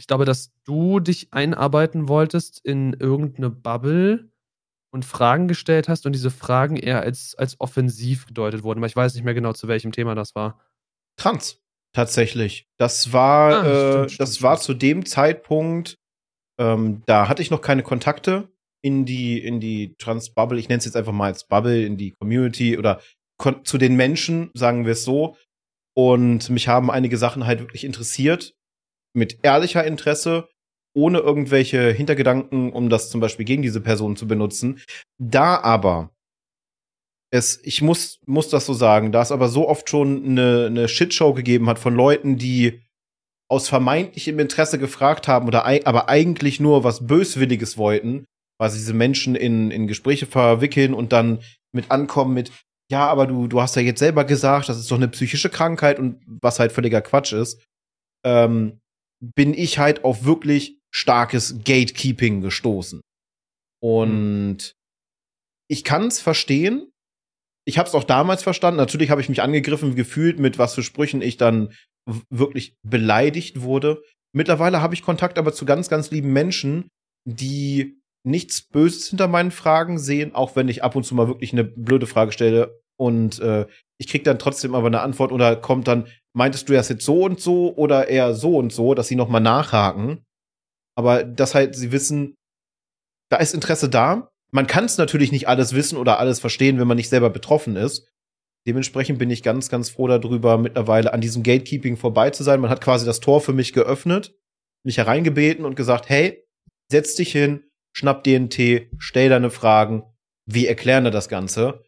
ich 0.00 0.06
glaube, 0.06 0.24
dass 0.24 0.50
du 0.64 0.98
dich 0.98 1.28
einarbeiten 1.30 2.08
wolltest 2.08 2.64
in 2.64 2.94
irgendeine 2.94 3.50
Bubble 3.50 4.30
und 4.90 5.04
Fragen 5.04 5.46
gestellt 5.46 5.90
hast 5.90 6.06
und 6.06 6.14
diese 6.14 6.30
Fragen 6.30 6.76
eher 6.76 7.02
als, 7.02 7.34
als 7.36 7.60
offensiv 7.60 8.24
gedeutet 8.24 8.62
wurden. 8.62 8.78
Aber 8.78 8.86
ich 8.86 8.96
weiß 8.96 9.14
nicht 9.14 9.24
mehr 9.24 9.34
genau, 9.34 9.52
zu 9.52 9.68
welchem 9.68 9.92
Thema 9.92 10.14
das 10.14 10.34
war. 10.34 10.58
Trans, 11.16 11.60
tatsächlich. 11.92 12.66
Das 12.78 13.12
war, 13.12 13.52
ah, 13.52 13.58
äh, 13.58 13.62
stimmt, 13.62 14.10
stimmt, 14.10 14.20
das 14.20 14.30
stimmt. 14.36 14.42
war 14.42 14.58
zu 14.58 14.72
dem 14.72 15.04
Zeitpunkt, 15.04 15.98
ähm, 16.58 17.02
da 17.04 17.28
hatte 17.28 17.42
ich 17.42 17.50
noch 17.50 17.60
keine 17.60 17.82
Kontakte 17.82 18.48
in 18.80 19.04
die, 19.04 19.38
in 19.38 19.60
die 19.60 19.96
Trans-Bubble. 19.98 20.58
Ich 20.58 20.70
nenne 20.70 20.78
es 20.78 20.86
jetzt 20.86 20.96
einfach 20.96 21.12
mal 21.12 21.26
als 21.26 21.46
Bubble, 21.46 21.84
in 21.84 21.98
die 21.98 22.12
Community 22.12 22.78
oder 22.78 23.02
zu 23.64 23.76
den 23.76 23.96
Menschen, 23.96 24.50
sagen 24.54 24.86
wir 24.86 24.92
es 24.92 25.04
so. 25.04 25.36
Und 25.94 26.48
mich 26.48 26.68
haben 26.68 26.90
einige 26.90 27.18
Sachen 27.18 27.44
halt 27.44 27.60
wirklich 27.60 27.84
interessiert 27.84 28.54
mit 29.12 29.38
ehrlicher 29.42 29.84
Interesse, 29.84 30.48
ohne 30.94 31.18
irgendwelche 31.18 31.90
Hintergedanken, 31.92 32.72
um 32.72 32.88
das 32.88 33.10
zum 33.10 33.20
Beispiel 33.20 33.44
gegen 33.44 33.62
diese 33.62 33.80
Person 33.80 34.16
zu 34.16 34.26
benutzen. 34.26 34.80
Da 35.18 35.60
aber 35.60 36.10
es, 37.32 37.60
ich 37.62 37.80
muss, 37.80 38.18
muss 38.26 38.48
das 38.48 38.66
so 38.66 38.74
sagen, 38.74 39.12
da 39.12 39.22
es 39.22 39.30
aber 39.30 39.48
so 39.48 39.68
oft 39.68 39.88
schon 39.88 40.24
eine, 40.24 40.66
eine 40.66 40.88
Shitshow 40.88 41.32
gegeben 41.32 41.68
hat 41.68 41.78
von 41.78 41.94
Leuten, 41.94 42.36
die 42.36 42.82
aus 43.48 43.68
vermeintlichem 43.68 44.38
Interesse 44.38 44.78
gefragt 44.78 45.28
haben 45.28 45.46
oder 45.48 45.64
aber 45.64 46.08
eigentlich 46.08 46.60
nur 46.60 46.84
was 46.84 47.06
Böswilliges 47.06 47.76
wollten, 47.76 48.24
sie 48.68 48.78
diese 48.78 48.94
Menschen 48.94 49.34
in, 49.36 49.70
in 49.70 49.86
Gespräche 49.86 50.26
verwickeln 50.26 50.92
und 50.92 51.12
dann 51.12 51.40
mit 51.72 51.90
ankommen 51.90 52.34
mit, 52.34 52.52
ja, 52.90 53.06
aber 53.06 53.26
du, 53.26 53.46
du 53.46 53.60
hast 53.60 53.76
ja 53.76 53.82
jetzt 53.82 54.00
selber 54.00 54.24
gesagt, 54.24 54.68
das 54.68 54.78
ist 54.78 54.90
doch 54.90 54.96
eine 54.96 55.08
psychische 55.08 55.48
Krankheit 55.48 55.98
und 55.98 56.20
was 56.26 56.58
halt 56.58 56.72
völliger 56.72 57.00
Quatsch 57.00 57.32
ist. 57.32 57.64
Ähm, 58.24 58.80
bin 59.20 59.54
ich 59.54 59.78
halt 59.78 60.04
auf 60.04 60.24
wirklich 60.24 60.78
starkes 60.92 61.58
Gatekeeping 61.64 62.40
gestoßen. 62.40 63.00
Und 63.82 64.56
mhm. 64.56 64.58
ich 65.68 65.84
kann 65.84 66.06
es 66.06 66.20
verstehen. 66.20 66.90
Ich 67.66 67.78
habe 67.78 67.88
es 67.88 67.94
auch 67.94 68.04
damals 68.04 68.42
verstanden. 68.42 68.78
Natürlich 68.78 69.10
habe 69.10 69.20
ich 69.20 69.28
mich 69.28 69.42
angegriffen 69.42 69.94
gefühlt, 69.94 70.38
mit 70.38 70.58
was 70.58 70.74
für 70.74 70.82
Sprüchen 70.82 71.22
ich 71.22 71.36
dann 71.36 71.72
wirklich 72.30 72.74
beleidigt 72.82 73.62
wurde. 73.62 74.02
Mittlerweile 74.34 74.80
habe 74.80 74.94
ich 74.94 75.02
Kontakt 75.02 75.38
aber 75.38 75.52
zu 75.52 75.64
ganz, 75.64 75.88
ganz 75.88 76.10
lieben 76.10 76.32
Menschen, 76.32 76.88
die 77.28 78.00
nichts 78.26 78.62
Böses 78.62 79.08
hinter 79.08 79.28
meinen 79.28 79.50
Fragen 79.50 79.98
sehen, 79.98 80.34
auch 80.34 80.56
wenn 80.56 80.68
ich 80.68 80.82
ab 80.82 80.96
und 80.96 81.04
zu 81.04 81.14
mal 81.14 81.28
wirklich 81.28 81.52
eine 81.52 81.64
blöde 81.64 82.06
Frage 82.06 82.32
stelle 82.32 82.80
und 83.00 83.38
äh, 83.40 83.66
ich 83.98 84.08
krieg 84.08 84.24
dann 84.24 84.38
trotzdem 84.38 84.74
aber 84.74 84.88
eine 84.88 85.00
Antwort 85.00 85.32
oder 85.32 85.56
kommt 85.56 85.88
dann, 85.88 86.06
meintest 86.32 86.68
du 86.68 86.72
das 86.72 86.88
jetzt 86.88 87.04
so 87.04 87.24
und 87.24 87.40
so 87.40 87.74
oder 87.76 88.08
eher 88.08 88.34
so 88.34 88.56
und 88.56 88.72
so, 88.72 88.94
dass 88.94 89.08
sie 89.08 89.16
noch 89.16 89.28
mal 89.28 89.40
nachhaken. 89.40 90.24
Aber 90.96 91.24
dass 91.24 91.54
halt 91.54 91.74
sie 91.74 91.92
wissen, 91.92 92.34
da 93.30 93.38
ist 93.38 93.54
Interesse 93.54 93.88
da. 93.88 94.30
Man 94.52 94.66
kann 94.66 94.84
es 94.84 94.98
natürlich 94.98 95.32
nicht 95.32 95.48
alles 95.48 95.74
wissen 95.74 95.96
oder 95.96 96.18
alles 96.18 96.40
verstehen, 96.40 96.78
wenn 96.78 96.88
man 96.88 96.96
nicht 96.96 97.08
selber 97.08 97.30
betroffen 97.30 97.76
ist. 97.76 98.08
Dementsprechend 98.66 99.18
bin 99.18 99.30
ich 99.30 99.42
ganz, 99.42 99.68
ganz 99.68 99.88
froh 99.88 100.06
darüber, 100.06 100.58
mittlerweile 100.58 101.12
an 101.12 101.20
diesem 101.20 101.42
Gatekeeping 101.42 101.96
vorbei 101.96 102.30
zu 102.30 102.42
sein. 102.42 102.60
Man 102.60 102.70
hat 102.70 102.82
quasi 102.82 103.06
das 103.06 103.20
Tor 103.20 103.40
für 103.40 103.52
mich 103.52 103.72
geöffnet, 103.72 104.34
mich 104.84 104.98
hereingebeten 104.98 105.64
und 105.64 105.76
gesagt, 105.76 106.08
hey, 106.08 106.44
setz 106.90 107.14
dich 107.14 107.32
hin, 107.32 107.64
schnapp 107.96 108.24
dir 108.24 108.36
einen 108.36 108.50
Tee, 108.50 108.90
stell 108.98 109.28
deine 109.28 109.50
Fragen, 109.50 110.02
wie 110.46 110.66
erklären 110.66 111.04
wir 111.04 111.10
das 111.10 111.28
Ganze? 111.28 111.84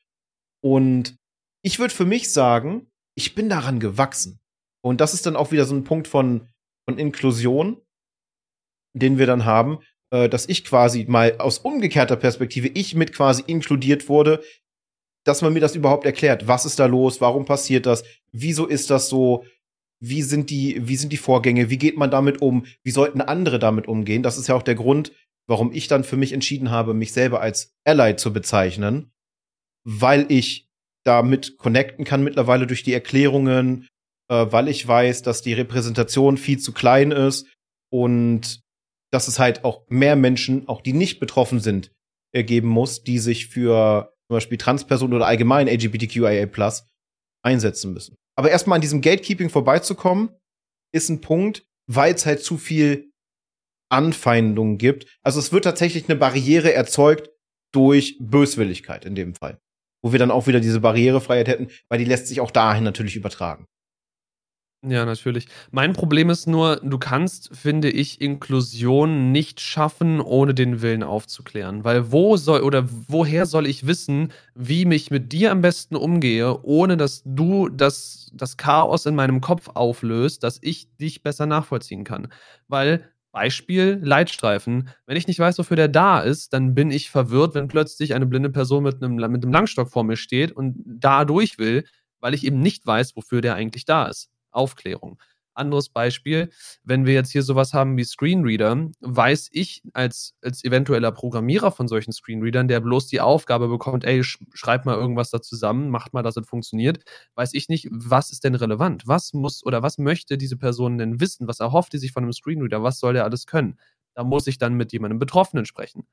Und 0.62 1.16
ich 1.62 1.78
würde 1.78 1.92
für 1.92 2.06
mich 2.06 2.32
sagen, 2.32 2.91
ich 3.14 3.34
bin 3.34 3.48
daran 3.48 3.80
gewachsen. 3.80 4.40
Und 4.82 5.00
das 5.00 5.14
ist 5.14 5.26
dann 5.26 5.36
auch 5.36 5.52
wieder 5.52 5.64
so 5.64 5.74
ein 5.74 5.84
Punkt 5.84 6.08
von, 6.08 6.48
von 6.88 6.98
Inklusion, 6.98 7.80
den 8.94 9.18
wir 9.18 9.26
dann 9.26 9.44
haben, 9.44 9.78
äh, 10.10 10.28
dass 10.28 10.48
ich 10.48 10.64
quasi 10.64 11.06
mal 11.08 11.38
aus 11.38 11.58
umgekehrter 11.58 12.16
Perspektive, 12.16 12.68
ich 12.68 12.94
mit 12.94 13.12
quasi 13.12 13.42
inkludiert 13.46 14.08
wurde, 14.08 14.42
dass 15.24 15.42
man 15.42 15.52
mir 15.52 15.60
das 15.60 15.76
überhaupt 15.76 16.04
erklärt. 16.04 16.48
Was 16.48 16.66
ist 16.66 16.78
da 16.78 16.86
los? 16.86 17.20
Warum 17.20 17.44
passiert 17.44 17.86
das? 17.86 18.04
Wieso 18.32 18.66
ist 18.66 18.90
das 18.90 19.08
so? 19.08 19.44
Wie 20.00 20.22
sind 20.22 20.50
die, 20.50 20.88
wie 20.88 20.96
sind 20.96 21.12
die 21.12 21.16
Vorgänge? 21.16 21.70
Wie 21.70 21.78
geht 21.78 21.96
man 21.96 22.10
damit 22.10 22.42
um? 22.42 22.66
Wie 22.82 22.90
sollten 22.90 23.20
andere 23.20 23.60
damit 23.60 23.86
umgehen? 23.86 24.24
Das 24.24 24.36
ist 24.36 24.48
ja 24.48 24.56
auch 24.56 24.64
der 24.64 24.74
Grund, 24.74 25.12
warum 25.46 25.72
ich 25.72 25.86
dann 25.86 26.02
für 26.02 26.16
mich 26.16 26.32
entschieden 26.32 26.72
habe, 26.72 26.92
mich 26.92 27.12
selber 27.12 27.40
als 27.40 27.76
Ally 27.84 28.16
zu 28.16 28.32
bezeichnen, 28.32 29.12
weil 29.84 30.26
ich 30.28 30.71
damit 31.04 31.58
connecten 31.58 32.04
kann 32.04 32.22
mittlerweile 32.22 32.66
durch 32.66 32.82
die 32.82 32.92
Erklärungen, 32.92 33.88
äh, 34.28 34.46
weil 34.50 34.68
ich 34.68 34.86
weiß, 34.86 35.22
dass 35.22 35.42
die 35.42 35.52
Repräsentation 35.52 36.36
viel 36.36 36.58
zu 36.58 36.72
klein 36.72 37.10
ist 37.10 37.46
und 37.90 38.60
dass 39.10 39.28
es 39.28 39.38
halt 39.38 39.64
auch 39.64 39.84
mehr 39.88 40.16
Menschen, 40.16 40.68
auch 40.68 40.80
die 40.80 40.94
nicht 40.94 41.20
betroffen 41.20 41.60
sind, 41.60 41.92
ergeben 42.34 42.68
muss, 42.68 43.02
die 43.02 43.18
sich 43.18 43.48
für 43.48 44.14
zum 44.28 44.36
Beispiel 44.36 44.58
Transpersonen 44.58 45.14
oder 45.14 45.26
allgemein 45.26 45.68
LGBTQIA 45.68 46.48
einsetzen 47.44 47.92
müssen. 47.92 48.16
Aber 48.36 48.50
erstmal 48.50 48.76
an 48.76 48.80
diesem 48.80 49.02
Gatekeeping 49.02 49.50
vorbeizukommen, 49.50 50.30
ist 50.94 51.10
ein 51.10 51.20
Punkt, 51.20 51.66
weil 51.86 52.14
es 52.14 52.24
halt 52.24 52.42
zu 52.42 52.56
viel 52.56 53.10
Anfeindungen 53.90 54.78
gibt. 54.78 55.06
Also 55.22 55.38
es 55.38 55.52
wird 55.52 55.64
tatsächlich 55.64 56.08
eine 56.08 56.16
Barriere 56.16 56.72
erzeugt 56.72 57.30
durch 57.72 58.16
Böswilligkeit 58.20 59.04
in 59.04 59.14
dem 59.14 59.34
Fall. 59.34 59.58
Wo 60.02 60.12
wir 60.12 60.18
dann 60.18 60.30
auch 60.30 60.46
wieder 60.46 60.60
diese 60.60 60.80
Barrierefreiheit 60.80 61.48
hätten, 61.48 61.68
weil 61.88 61.98
die 61.98 62.04
lässt 62.04 62.26
sich 62.26 62.40
auch 62.40 62.50
dahin 62.50 62.84
natürlich 62.84 63.16
übertragen. 63.16 63.66
Ja, 64.84 65.04
natürlich. 65.04 65.46
Mein 65.70 65.92
Problem 65.92 66.28
ist 66.28 66.48
nur, 66.48 66.80
du 66.82 66.98
kannst, 66.98 67.54
finde 67.54 67.88
ich, 67.88 68.20
Inklusion 68.20 69.30
nicht 69.30 69.60
schaffen, 69.60 70.20
ohne 70.20 70.54
den 70.54 70.82
Willen 70.82 71.04
aufzuklären. 71.04 71.84
Weil 71.84 72.10
wo 72.10 72.36
soll 72.36 72.62
oder 72.62 72.88
woher 73.06 73.46
soll 73.46 73.68
ich 73.68 73.86
wissen, 73.86 74.32
wie 74.56 74.84
mich 74.84 75.12
mit 75.12 75.30
dir 75.32 75.52
am 75.52 75.60
besten 75.60 75.94
umgehe, 75.94 76.64
ohne 76.64 76.96
dass 76.96 77.22
du 77.24 77.68
das, 77.68 78.32
das 78.34 78.56
Chaos 78.56 79.06
in 79.06 79.14
meinem 79.14 79.40
Kopf 79.40 79.68
auflöst, 79.74 80.42
dass 80.42 80.58
ich 80.62 80.96
dich 80.96 81.22
besser 81.22 81.46
nachvollziehen 81.46 82.02
kann. 82.02 82.26
Weil 82.66 83.08
Beispiel 83.32 83.98
Leitstreifen. 84.02 84.90
Wenn 85.06 85.16
ich 85.16 85.26
nicht 85.26 85.38
weiß, 85.38 85.58
wofür 85.58 85.76
der 85.76 85.88
da 85.88 86.20
ist, 86.20 86.52
dann 86.52 86.74
bin 86.74 86.90
ich 86.90 87.10
verwirrt, 87.10 87.54
wenn 87.54 87.68
plötzlich 87.68 88.14
eine 88.14 88.26
blinde 88.26 88.50
Person 88.50 88.84
mit 88.84 89.02
einem, 89.02 89.16
mit 89.16 89.42
einem 89.44 89.52
Langstock 89.52 89.90
vor 89.90 90.04
mir 90.04 90.16
steht 90.16 90.52
und 90.52 90.76
da 90.86 91.24
durch 91.24 91.58
will, 91.58 91.84
weil 92.20 92.34
ich 92.34 92.44
eben 92.44 92.60
nicht 92.60 92.86
weiß, 92.86 93.16
wofür 93.16 93.40
der 93.40 93.54
eigentlich 93.54 93.84
da 93.86 94.06
ist. 94.06 94.30
Aufklärung. 94.50 95.18
Anderes 95.54 95.88
Beispiel, 95.88 96.50
wenn 96.84 97.06
wir 97.06 97.14
jetzt 97.14 97.30
hier 97.32 97.42
sowas 97.42 97.74
haben 97.74 97.96
wie 97.96 98.04
Screenreader, 98.04 98.90
weiß 99.00 99.50
ich 99.52 99.82
als, 99.92 100.34
als 100.42 100.64
eventueller 100.64 101.12
Programmierer 101.12 101.72
von 101.72 101.88
solchen 101.88 102.12
Screenreadern, 102.12 102.68
der 102.68 102.80
bloß 102.80 103.06
die 103.08 103.20
Aufgabe 103.20 103.68
bekommt, 103.68 104.04
ey, 104.04 104.22
schreib 104.24 104.86
mal 104.86 104.96
irgendwas 104.96 105.30
da 105.30 105.42
zusammen, 105.42 105.90
macht 105.90 106.12
mal, 106.14 106.22
dass 106.22 106.36
es 106.36 106.46
funktioniert, 106.48 107.04
weiß 107.34 107.54
ich 107.54 107.68
nicht, 107.68 107.88
was 107.90 108.32
ist 108.32 108.44
denn 108.44 108.54
relevant? 108.54 109.06
Was 109.06 109.32
muss 109.32 109.64
oder 109.64 109.82
was 109.82 109.98
möchte 109.98 110.38
diese 110.38 110.56
Person 110.56 110.98
denn 110.98 111.20
wissen? 111.20 111.48
Was 111.48 111.60
erhofft 111.60 111.92
die 111.92 111.98
sich 111.98 112.12
von 112.12 112.22
einem 112.24 112.32
Screenreader? 112.32 112.82
Was 112.82 112.98
soll 112.98 113.14
der 113.14 113.24
alles 113.24 113.46
können? 113.46 113.78
Da 114.14 114.24
muss 114.24 114.46
ich 114.46 114.58
dann 114.58 114.74
mit 114.74 114.92
jemandem 114.92 115.18
Betroffenen 115.18 115.66
sprechen. 115.66 116.06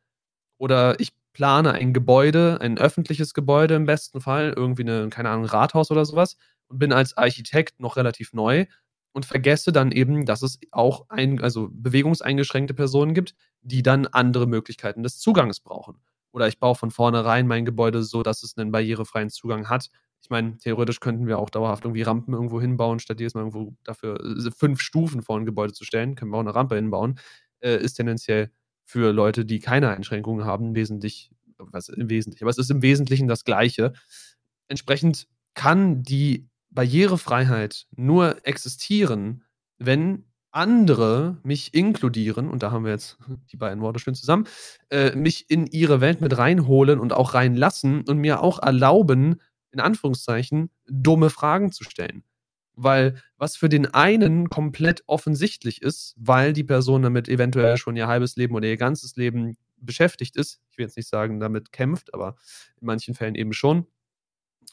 Oder 0.58 1.00
ich 1.00 1.14
plane 1.34 1.72
ein 1.74 1.94
Gebäude, 1.94 2.60
ein 2.62 2.78
öffentliches 2.78 3.34
Gebäude 3.34 3.76
im 3.76 3.86
besten 3.86 4.22
Fall, 4.22 4.54
irgendwie 4.56 4.84
eine, 4.84 5.10
keine 5.10 5.30
Ahnung, 5.30 5.46
Rathaus 5.46 5.90
oder 5.92 6.06
sowas 6.06 6.38
und 6.68 6.80
bin 6.80 6.94
als 6.94 7.18
Architekt 7.18 7.80
noch 7.80 7.98
relativ 7.98 8.34
neu 8.34 8.66
und 9.12 9.26
vergesse 9.26 9.72
dann 9.72 9.92
eben, 9.92 10.26
dass 10.26 10.42
es 10.42 10.60
auch 10.72 11.06
ein, 11.10 11.42
also 11.42 11.70
bewegungseingeschränkte 11.72 12.74
Personen 12.74 13.14
gibt, 13.14 13.36
die 13.62 13.84
dann 13.84 14.08
andere 14.08 14.48
Möglichkeiten 14.48 15.04
des 15.04 15.20
Zugangs 15.20 15.60
brauchen. 15.60 15.96
Oder 16.32 16.48
ich 16.48 16.60
baue 16.60 16.76
von 16.76 16.92
vornherein 16.92 17.48
mein 17.48 17.66
Gebäude 17.66 18.04
so, 18.04 18.24
dass 18.24 18.44
es 18.44 18.56
einen 18.58 18.72
barrierefreien 18.72 19.30
Zugang 19.30 19.68
hat. 19.68 19.90
Ich 20.22 20.30
meine, 20.30 20.58
theoretisch 20.58 21.00
könnten 21.00 21.28
wir 21.28 21.40
auch 21.40 21.50
dauerhaft 21.50 21.86
irgendwie 21.86 22.04
Rampen 22.04 22.34
irgendwo 22.34 22.62
hinbauen, 22.62 23.00
statt 23.00 23.20
jedes 23.20 23.34
Mal 23.34 23.42
irgendwo 23.42 23.76
dafür 23.84 24.20
äh, 24.20 24.52
fünf 24.52 24.82
Stufen 24.82 25.24
vor 25.24 25.40
ein 25.40 25.46
Gebäude 25.46 25.74
zu 25.74 25.86
stellen, 25.86 26.16
können 26.16 26.32
wir 26.32 26.38
auch 26.38 26.42
eine 26.42 26.54
Rampe 26.54 26.76
hinbauen. 26.76 27.20
Äh, 27.62 27.78
ist 27.78 27.94
tendenziell 27.94 28.52
für 28.86 29.12
Leute, 29.12 29.46
die 29.46 29.60
keine 29.60 29.90
Einschränkungen 29.90 30.46
haben, 30.46 30.76
wesentlich, 30.76 31.32
was 31.58 31.90
im 31.90 32.10
Wesentlichen, 32.10 32.44
aber 32.44 32.52
es 32.52 32.58
ist 32.58 32.72
im 32.72 32.82
Wesentlichen 32.82 33.28
das 33.28 33.44
Gleiche. 33.44 33.94
Entsprechend 34.68 35.28
kann 35.54 36.04
die 36.04 36.48
Barrierefreiheit 36.72 37.88
nur 37.96 38.46
existieren, 38.46 39.44
wenn 39.78 40.26
andere 40.52 41.38
mich 41.44 41.74
inkludieren, 41.74 42.50
und 42.50 42.64
da 42.64 42.72
haben 42.72 42.86
wir 42.86 42.92
jetzt 42.92 43.18
die 43.52 43.58
beiden 43.58 43.82
Worte 43.82 44.00
schön 44.00 44.16
zusammen, 44.16 44.48
äh, 44.90 45.16
mich 45.16 45.50
in 45.50 45.68
ihre 45.68 46.02
Welt 46.02 46.22
mit 46.22 46.38
reinholen 46.38 47.00
und 47.00 47.14
auch 47.14 47.34
reinlassen 47.34 48.04
und 48.08 48.18
mir 48.18 48.42
auch 48.42 48.62
erlauben, 48.62 49.42
in 49.72 49.80
Anführungszeichen, 49.80 50.72
dumme 50.88 51.30
Fragen 51.30 51.72
zu 51.72 51.84
stellen. 51.84 52.24
Weil 52.74 53.22
was 53.38 53.58
für 53.58 53.70
den 53.70 53.94
einen 53.94 54.50
komplett 54.50 55.04
offensichtlich 55.06 55.82
ist, 55.82 56.16
weil 56.18 56.54
die 56.54 56.64
Person 56.64 57.02
damit 57.04 57.28
eventuell 57.28 57.78
schon 57.78 57.96
ihr 57.96 58.08
halbes 58.08 58.36
Leben 58.36 58.56
oder 58.56 58.68
ihr 58.68 58.78
ganzes 58.78 59.16
Leben 59.16 59.58
beschäftigt 59.78 60.36
ist, 60.36 60.60
ich 60.72 60.78
will 60.78 60.86
jetzt 60.86 60.98
nicht 60.98 61.10
sagen, 61.10 61.40
damit 61.40 61.72
kämpft, 61.72 62.14
aber 62.14 62.36
in 62.80 62.88
manchen 62.88 63.14
Fällen 63.14 63.36
eben 63.36 63.54
schon, 63.54 63.86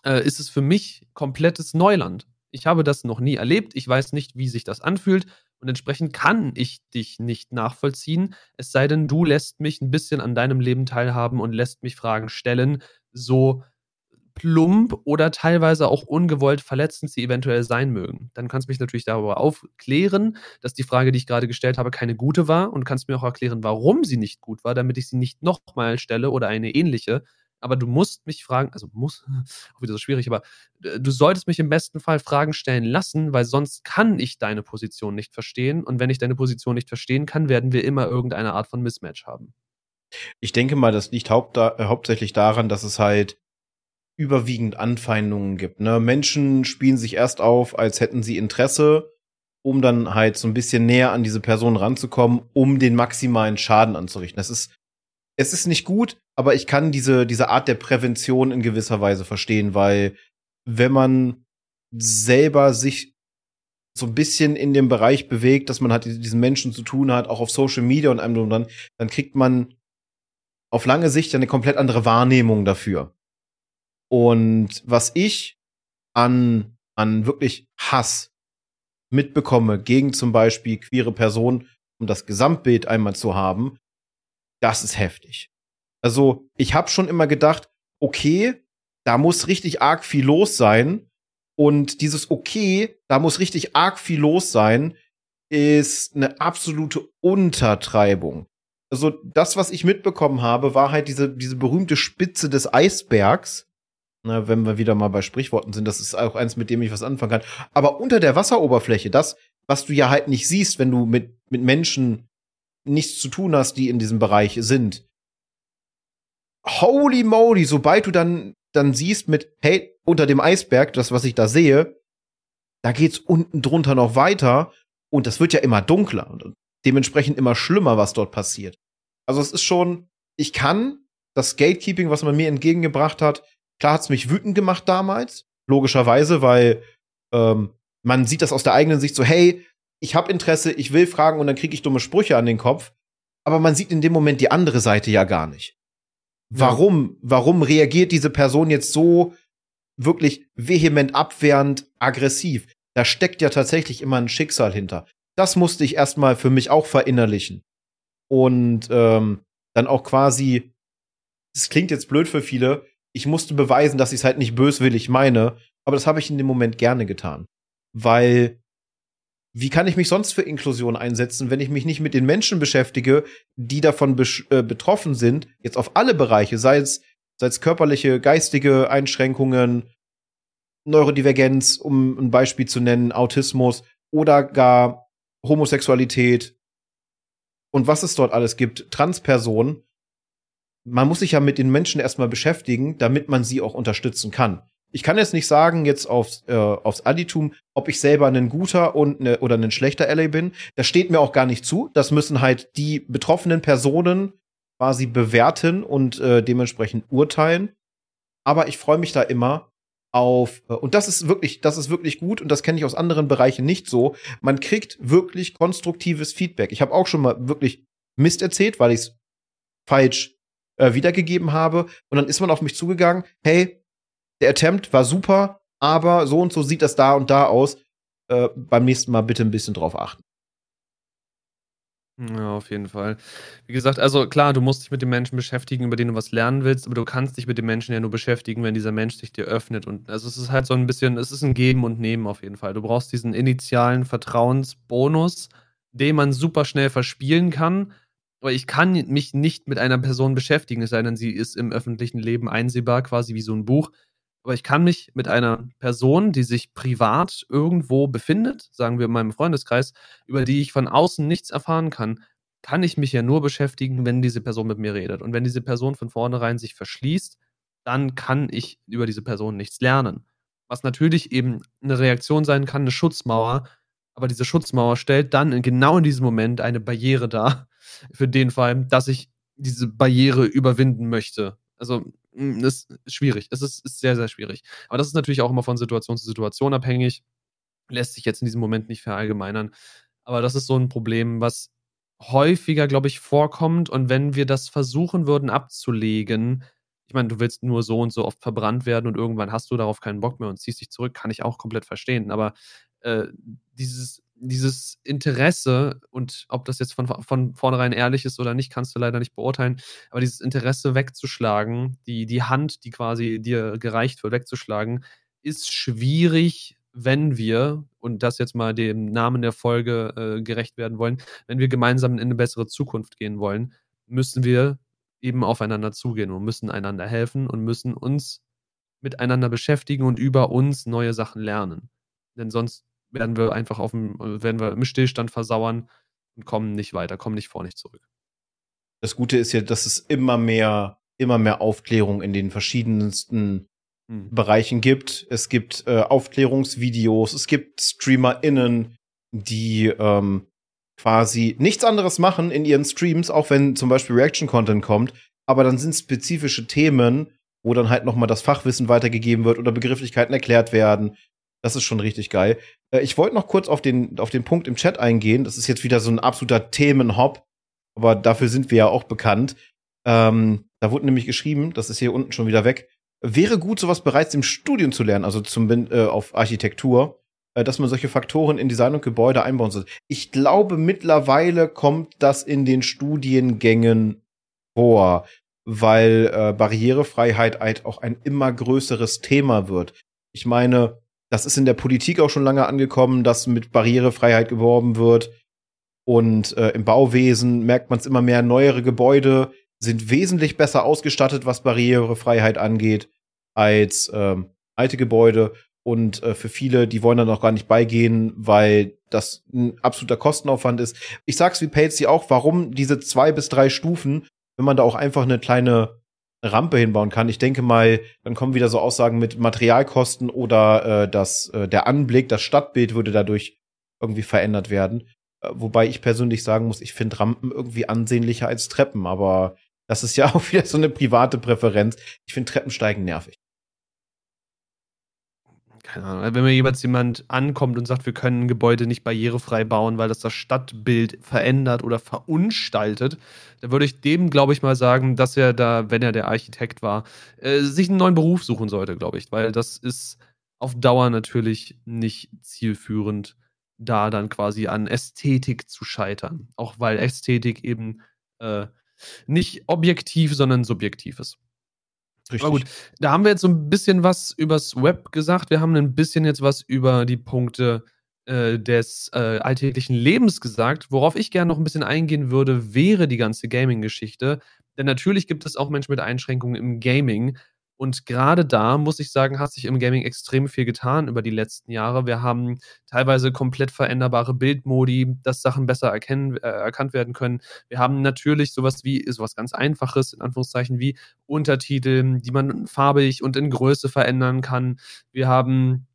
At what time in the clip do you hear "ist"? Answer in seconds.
0.25-0.41, 54.49-54.73, 55.53-55.67, 84.85-84.99, 95.49-96.15, 106.01-106.15, 129.53-129.63, 211.09-211.29, 211.77-211.91, 222.29-222.41, 240.39-240.51, 241.31-241.43, 251.31-251.55, 282.65-282.89, 283.63-283.85, 283.85-284.01, 285.09-285.15, 290.55-290.67, 308.25-308.39, 315.43-315.73, 339.37-339.53, 361.75-361.83, 365.59-365.67, 371.91-371.99, 391.47-391.57, 410.81-410.97, 430.05-430.17, 449.79-450.19, 461.21-461.39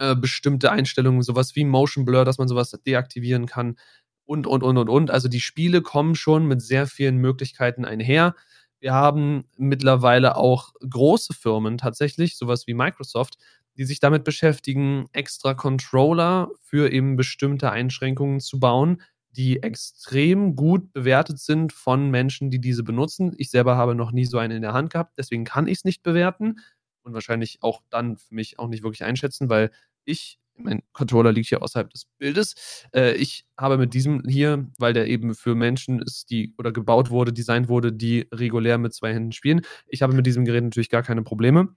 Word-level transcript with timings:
äh, 0.00 0.16
bestimmte 0.16 0.72
Einstellungen, 0.72 1.22
sowas 1.22 1.54
wie 1.54 1.64
Motion 1.64 2.04
Blur, 2.04 2.24
dass 2.24 2.38
man 2.38 2.48
sowas 2.48 2.70
deaktivieren 2.86 3.46
kann. 3.46 3.76
Und, 4.24 4.46
und, 4.46 4.62
und, 4.62 4.78
und, 4.78 4.88
und. 4.88 5.10
Also 5.10 5.28
die 5.28 5.40
Spiele 5.40 5.82
kommen 5.82 6.14
schon 6.14 6.46
mit 6.46 6.62
sehr 6.62 6.86
vielen 6.86 7.18
Möglichkeiten 7.18 7.84
einher. 7.84 8.34
Wir 8.80 8.94
haben 8.94 9.44
mittlerweile 9.56 10.36
auch 10.36 10.72
große 10.88 11.34
Firmen 11.34 11.78
tatsächlich, 11.78 12.36
sowas 12.36 12.66
wie 12.66 12.74
Microsoft, 12.74 13.36
die 13.76 13.84
sich 13.84 14.00
damit 14.00 14.24
beschäftigen, 14.24 15.06
extra 15.12 15.54
Controller 15.54 16.50
für 16.62 16.90
eben 16.90 17.16
bestimmte 17.16 17.70
Einschränkungen 17.70 18.40
zu 18.40 18.58
bauen, 18.58 19.02
die 19.32 19.62
extrem 19.62 20.56
gut 20.56 20.92
bewertet 20.92 21.38
sind 21.38 21.72
von 21.72 22.10
Menschen, 22.10 22.50
die 22.50 22.60
diese 22.60 22.82
benutzen. 22.82 23.32
Ich 23.38 23.50
selber 23.50 23.76
habe 23.76 23.94
noch 23.94 24.12
nie 24.12 24.24
so 24.24 24.38
einen 24.38 24.56
in 24.56 24.62
der 24.62 24.72
Hand 24.72 24.90
gehabt, 24.92 25.16
deswegen 25.18 25.44
kann 25.44 25.68
ich 25.68 25.78
es 25.78 25.84
nicht 25.84 26.02
bewerten 26.02 26.56
und 27.02 27.14
wahrscheinlich 27.14 27.62
auch 27.62 27.82
dann 27.90 28.16
für 28.16 28.34
mich 28.34 28.58
auch 28.58 28.68
nicht 28.68 28.82
wirklich 28.82 29.04
einschätzen, 29.04 29.48
weil 29.48 29.70
ich 30.04 30.39
mein 30.62 30.82
Controller 30.92 31.32
liegt 31.32 31.48
hier 31.48 31.62
außerhalb 31.62 31.90
des 31.90 32.06
Bildes. 32.18 32.86
Äh, 32.94 33.14
ich 33.14 33.44
habe 33.58 33.78
mit 33.78 33.94
diesem 33.94 34.22
hier, 34.26 34.66
weil 34.78 34.92
der 34.92 35.08
eben 35.08 35.34
für 35.34 35.54
Menschen 35.54 36.00
ist, 36.00 36.30
die 36.30 36.54
oder 36.58 36.72
gebaut 36.72 37.10
wurde, 37.10 37.32
designt 37.32 37.68
wurde, 37.68 37.92
die 37.92 38.28
regulär 38.32 38.78
mit 38.78 38.94
zwei 38.94 39.12
Händen 39.12 39.32
spielen. 39.32 39.62
Ich 39.86 40.02
habe 40.02 40.14
mit 40.14 40.26
diesem 40.26 40.44
Gerät 40.44 40.64
natürlich 40.64 40.90
gar 40.90 41.02
keine 41.02 41.22
Probleme, 41.22 41.68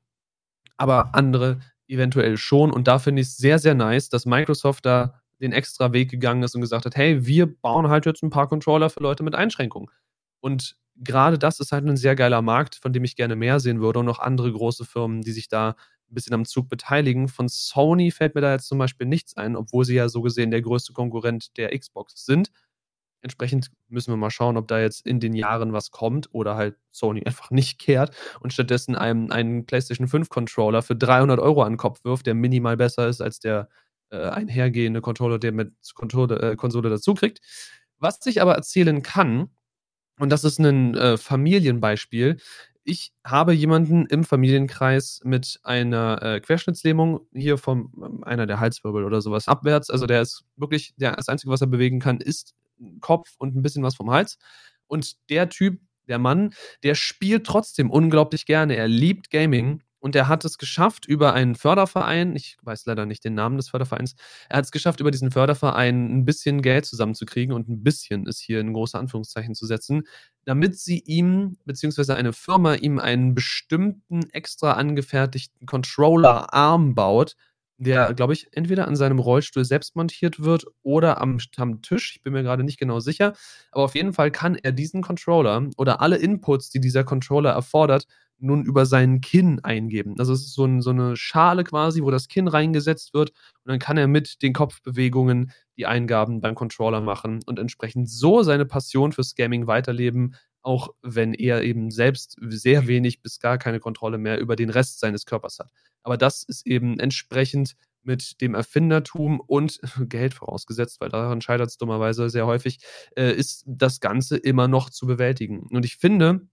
aber 0.77 1.15
andere 1.15 1.59
eventuell 1.87 2.37
schon. 2.37 2.71
Und 2.71 2.87
da 2.87 2.99
finde 2.99 3.21
ich 3.21 3.27
es 3.27 3.37
sehr, 3.37 3.59
sehr 3.59 3.75
nice, 3.75 4.09
dass 4.09 4.25
Microsoft 4.25 4.85
da 4.85 5.21
den 5.41 5.51
extra 5.51 5.93
Weg 5.93 6.09
gegangen 6.09 6.43
ist 6.43 6.55
und 6.55 6.61
gesagt 6.61 6.85
hat, 6.85 6.95
hey, 6.95 7.25
wir 7.25 7.47
bauen 7.47 7.89
halt 7.89 8.05
jetzt 8.05 8.23
ein 8.23 8.29
paar 8.29 8.47
Controller 8.47 8.89
für 8.89 9.01
Leute 9.01 9.23
mit 9.23 9.35
Einschränkungen. 9.35 9.89
Und 10.39 10.75
gerade 10.95 11.37
das 11.39 11.59
ist 11.59 11.71
halt 11.71 11.85
ein 11.85 11.97
sehr 11.97 12.15
geiler 12.15 12.41
Markt, 12.41 12.75
von 12.75 12.93
dem 12.93 13.03
ich 13.03 13.15
gerne 13.15 13.35
mehr 13.35 13.59
sehen 13.59 13.81
würde 13.81 13.99
und 13.99 14.05
noch 14.05 14.19
andere 14.19 14.51
große 14.51 14.85
Firmen, 14.85 15.21
die 15.21 15.31
sich 15.31 15.47
da 15.47 15.75
ein 16.13 16.15
bisschen 16.15 16.33
am 16.33 16.45
Zug 16.45 16.69
beteiligen. 16.69 17.27
Von 17.27 17.49
Sony 17.49 18.11
fällt 18.11 18.35
mir 18.35 18.41
da 18.41 18.53
jetzt 18.53 18.67
zum 18.67 18.77
Beispiel 18.77 19.07
nichts 19.07 19.35
ein, 19.35 19.55
obwohl 19.55 19.83
sie 19.83 19.95
ja 19.95 20.07
so 20.07 20.21
gesehen 20.21 20.51
der 20.51 20.61
größte 20.61 20.93
Konkurrent 20.93 21.57
der 21.57 21.77
Xbox 21.77 22.25
sind. 22.25 22.51
Entsprechend 23.21 23.71
müssen 23.87 24.11
wir 24.11 24.17
mal 24.17 24.29
schauen, 24.29 24.57
ob 24.57 24.67
da 24.67 24.79
jetzt 24.79 25.07
in 25.07 25.19
den 25.19 25.33
Jahren 25.33 25.71
was 25.73 25.91
kommt 25.91 26.29
oder 26.33 26.55
halt 26.55 26.75
Sony 26.91 27.23
einfach 27.25 27.51
nicht 27.51 27.79
kehrt 27.79 28.15
und 28.41 28.53
stattdessen 28.53 28.95
einem 28.95 29.31
einen 29.31 29.65
PlayStation 29.65 30.07
5 30.07 30.29
Controller 30.29 30.81
für 30.81 30.95
300 30.95 31.39
Euro 31.39 31.63
an 31.63 31.73
den 31.73 31.77
Kopf 31.77 32.03
wirft, 32.03 32.27
der 32.27 32.35
minimal 32.35 32.77
besser 32.77 33.07
ist 33.07 33.21
als 33.21 33.39
der 33.39 33.69
äh, 34.09 34.29
einhergehende 34.29 35.01
Controller, 35.01 35.39
der 35.39 35.53
mit 35.53 35.73
Konsole, 35.95 36.39
äh, 36.39 36.55
Konsole 36.55 36.89
dazu 36.89 37.13
kriegt. 37.13 37.39
Was 37.97 38.25
ich 38.25 38.41
aber 38.41 38.55
erzählen 38.55 39.01
kann, 39.01 39.49
und 40.19 40.29
das 40.29 40.43
ist 40.43 40.59
ein 40.59 40.95
äh, 40.95 41.17
Familienbeispiel, 41.17 42.37
ich 42.83 43.13
habe 43.25 43.53
jemanden 43.53 44.05
im 44.07 44.23
Familienkreis 44.23 45.21
mit 45.23 45.59
einer 45.63 46.21
äh, 46.21 46.39
Querschnittslähmung 46.41 47.21
hier 47.33 47.57
von 47.57 47.91
ähm, 47.97 48.23
einer 48.23 48.45
der 48.45 48.59
Halswirbel 48.59 49.05
oder 49.05 49.21
sowas 49.21 49.47
abwärts. 49.47 49.89
Also 49.89 50.05
der 50.05 50.21
ist 50.21 50.43
wirklich, 50.57 50.93
der, 50.97 51.13
das 51.15 51.29
Einzige, 51.29 51.51
was 51.51 51.61
er 51.61 51.67
bewegen 51.67 51.99
kann, 51.99 52.19
ist 52.19 52.55
Kopf 52.99 53.35
und 53.37 53.55
ein 53.55 53.61
bisschen 53.61 53.83
was 53.83 53.95
vom 53.95 54.11
Hals. 54.11 54.37
Und 54.87 55.15
der 55.29 55.49
Typ, 55.49 55.79
der 56.07 56.19
Mann, 56.19 56.53
der 56.83 56.95
spielt 56.95 57.45
trotzdem 57.45 57.89
unglaublich 57.89 58.45
gerne. 58.45 58.75
Er 58.75 58.87
liebt 58.87 59.29
Gaming 59.29 59.81
und 60.03 60.17
er 60.17 60.27
hat 60.27 60.43
es 60.43 60.57
geschafft 60.57 61.05
über 61.05 61.33
einen 61.33 61.55
Förderverein, 61.55 62.35
ich 62.35 62.57
weiß 62.61 62.85
leider 62.87 63.05
nicht 63.05 63.23
den 63.23 63.35
Namen 63.35 63.55
des 63.55 63.69
Fördervereins, 63.69 64.15
er 64.49 64.57
hat 64.57 64.65
es 64.65 64.71
geschafft, 64.71 64.99
über 64.99 65.11
diesen 65.11 65.31
Förderverein 65.31 66.13
ein 66.13 66.25
bisschen 66.25 66.61
Geld 66.61 66.85
zusammenzukriegen 66.85 67.55
und 67.55 67.69
ein 67.69 67.83
bisschen 67.83 68.27
ist 68.27 68.41
hier 68.41 68.59
in 68.59 68.73
große 68.73 68.99
Anführungszeichen 68.99 69.55
zu 69.55 69.65
setzen, 69.65 70.03
damit 70.43 70.77
sie 70.77 71.01
ihm, 71.05 71.55
beziehungsweise 71.63 72.15
eine 72.15 72.33
Firma 72.33 72.73
ihm 72.75 72.99
einen 72.99 73.33
bestimmten 73.33 74.29
extra 74.31 74.73
angefertigten 74.73 75.65
Controller-Arm 75.65 76.95
baut, 76.95 77.37
der, 77.77 78.13
glaube 78.13 78.33
ich, 78.33 78.49
entweder 78.51 78.87
an 78.87 78.95
seinem 78.95 79.19
Rollstuhl 79.19 79.65
selbst 79.65 79.95
montiert 79.95 80.43
wird 80.43 80.65
oder 80.83 81.21
am, 81.21 81.37
am, 81.57 81.81
Tisch. 81.81 82.13
Ich 82.15 82.21
bin 82.21 82.33
mir 82.33 82.43
gerade 82.43 82.63
nicht 82.63 82.79
genau 82.79 82.99
sicher. 82.99 83.33
Aber 83.71 83.85
auf 83.85 83.95
jeden 83.95 84.13
Fall 84.13 84.31
kann 84.31 84.55
er 84.55 84.71
diesen 84.71 85.01
Controller 85.01 85.69
oder 85.77 86.01
alle 86.01 86.17
Inputs, 86.17 86.69
die 86.69 86.79
dieser 86.79 87.03
Controller 87.03 87.51
erfordert, 87.51 88.05
nun 88.39 88.65
über 88.65 88.85
seinen 88.85 89.21
Kinn 89.21 89.59
eingeben. 89.63 90.15
Also 90.19 90.33
es 90.33 90.41
ist 90.41 90.53
so, 90.53 90.65
ein, 90.65 90.81
so, 90.81 90.89
eine 90.89 91.15
Schale 91.15 91.63
quasi, 91.63 92.03
wo 92.03 92.11
das 92.11 92.27
Kinn 92.27 92.47
reingesetzt 92.47 93.13
wird 93.13 93.29
und 93.29 93.69
dann 93.69 93.79
kann 93.79 93.97
er 93.97 94.07
mit 94.07 94.41
den 94.41 94.53
Kopfbewegungen 94.53 95.51
die 95.77 95.85
Eingaben 95.85 96.41
beim 96.41 96.55
Controller 96.55 97.01
machen 97.01 97.39
und 97.45 97.59
entsprechend 97.59 98.09
so 98.09 98.43
seine 98.43 98.65
Passion 98.65 99.11
fürs 99.11 99.35
Gaming 99.35 99.67
weiterleben, 99.67 100.35
auch 100.61 100.89
wenn 101.01 101.33
er 101.33 101.63
eben 101.63 101.91
selbst 101.91 102.37
sehr 102.41 102.87
wenig 102.87 103.21
bis 103.21 103.39
gar 103.39 103.57
keine 103.57 103.79
Kontrolle 103.79 104.17
mehr 104.17 104.39
über 104.39 104.55
den 104.55 104.69
Rest 104.69 104.99
seines 104.99 105.25
Körpers 105.25 105.59
hat. 105.59 105.71
Aber 106.03 106.17
das 106.17 106.43
ist 106.43 106.67
eben 106.67 106.99
entsprechend 106.99 107.75
mit 108.03 108.41
dem 108.41 108.53
Erfindertum 108.55 109.39
und 109.39 109.79
Geld 110.09 110.33
vorausgesetzt, 110.33 110.99
weil 111.01 111.09
daran 111.09 111.41
scheitert 111.41 111.69
es 111.69 111.77
dummerweise 111.77 112.29
sehr 112.29 112.45
häufig, 112.45 112.79
äh, 113.15 113.31
ist 113.31 113.63
das 113.65 113.99
Ganze 113.99 114.37
immer 114.37 114.67
noch 114.67 114.89
zu 114.89 115.07
bewältigen. 115.07 115.67
Und 115.71 115.85
ich 115.85 115.97
finde, 115.97 116.47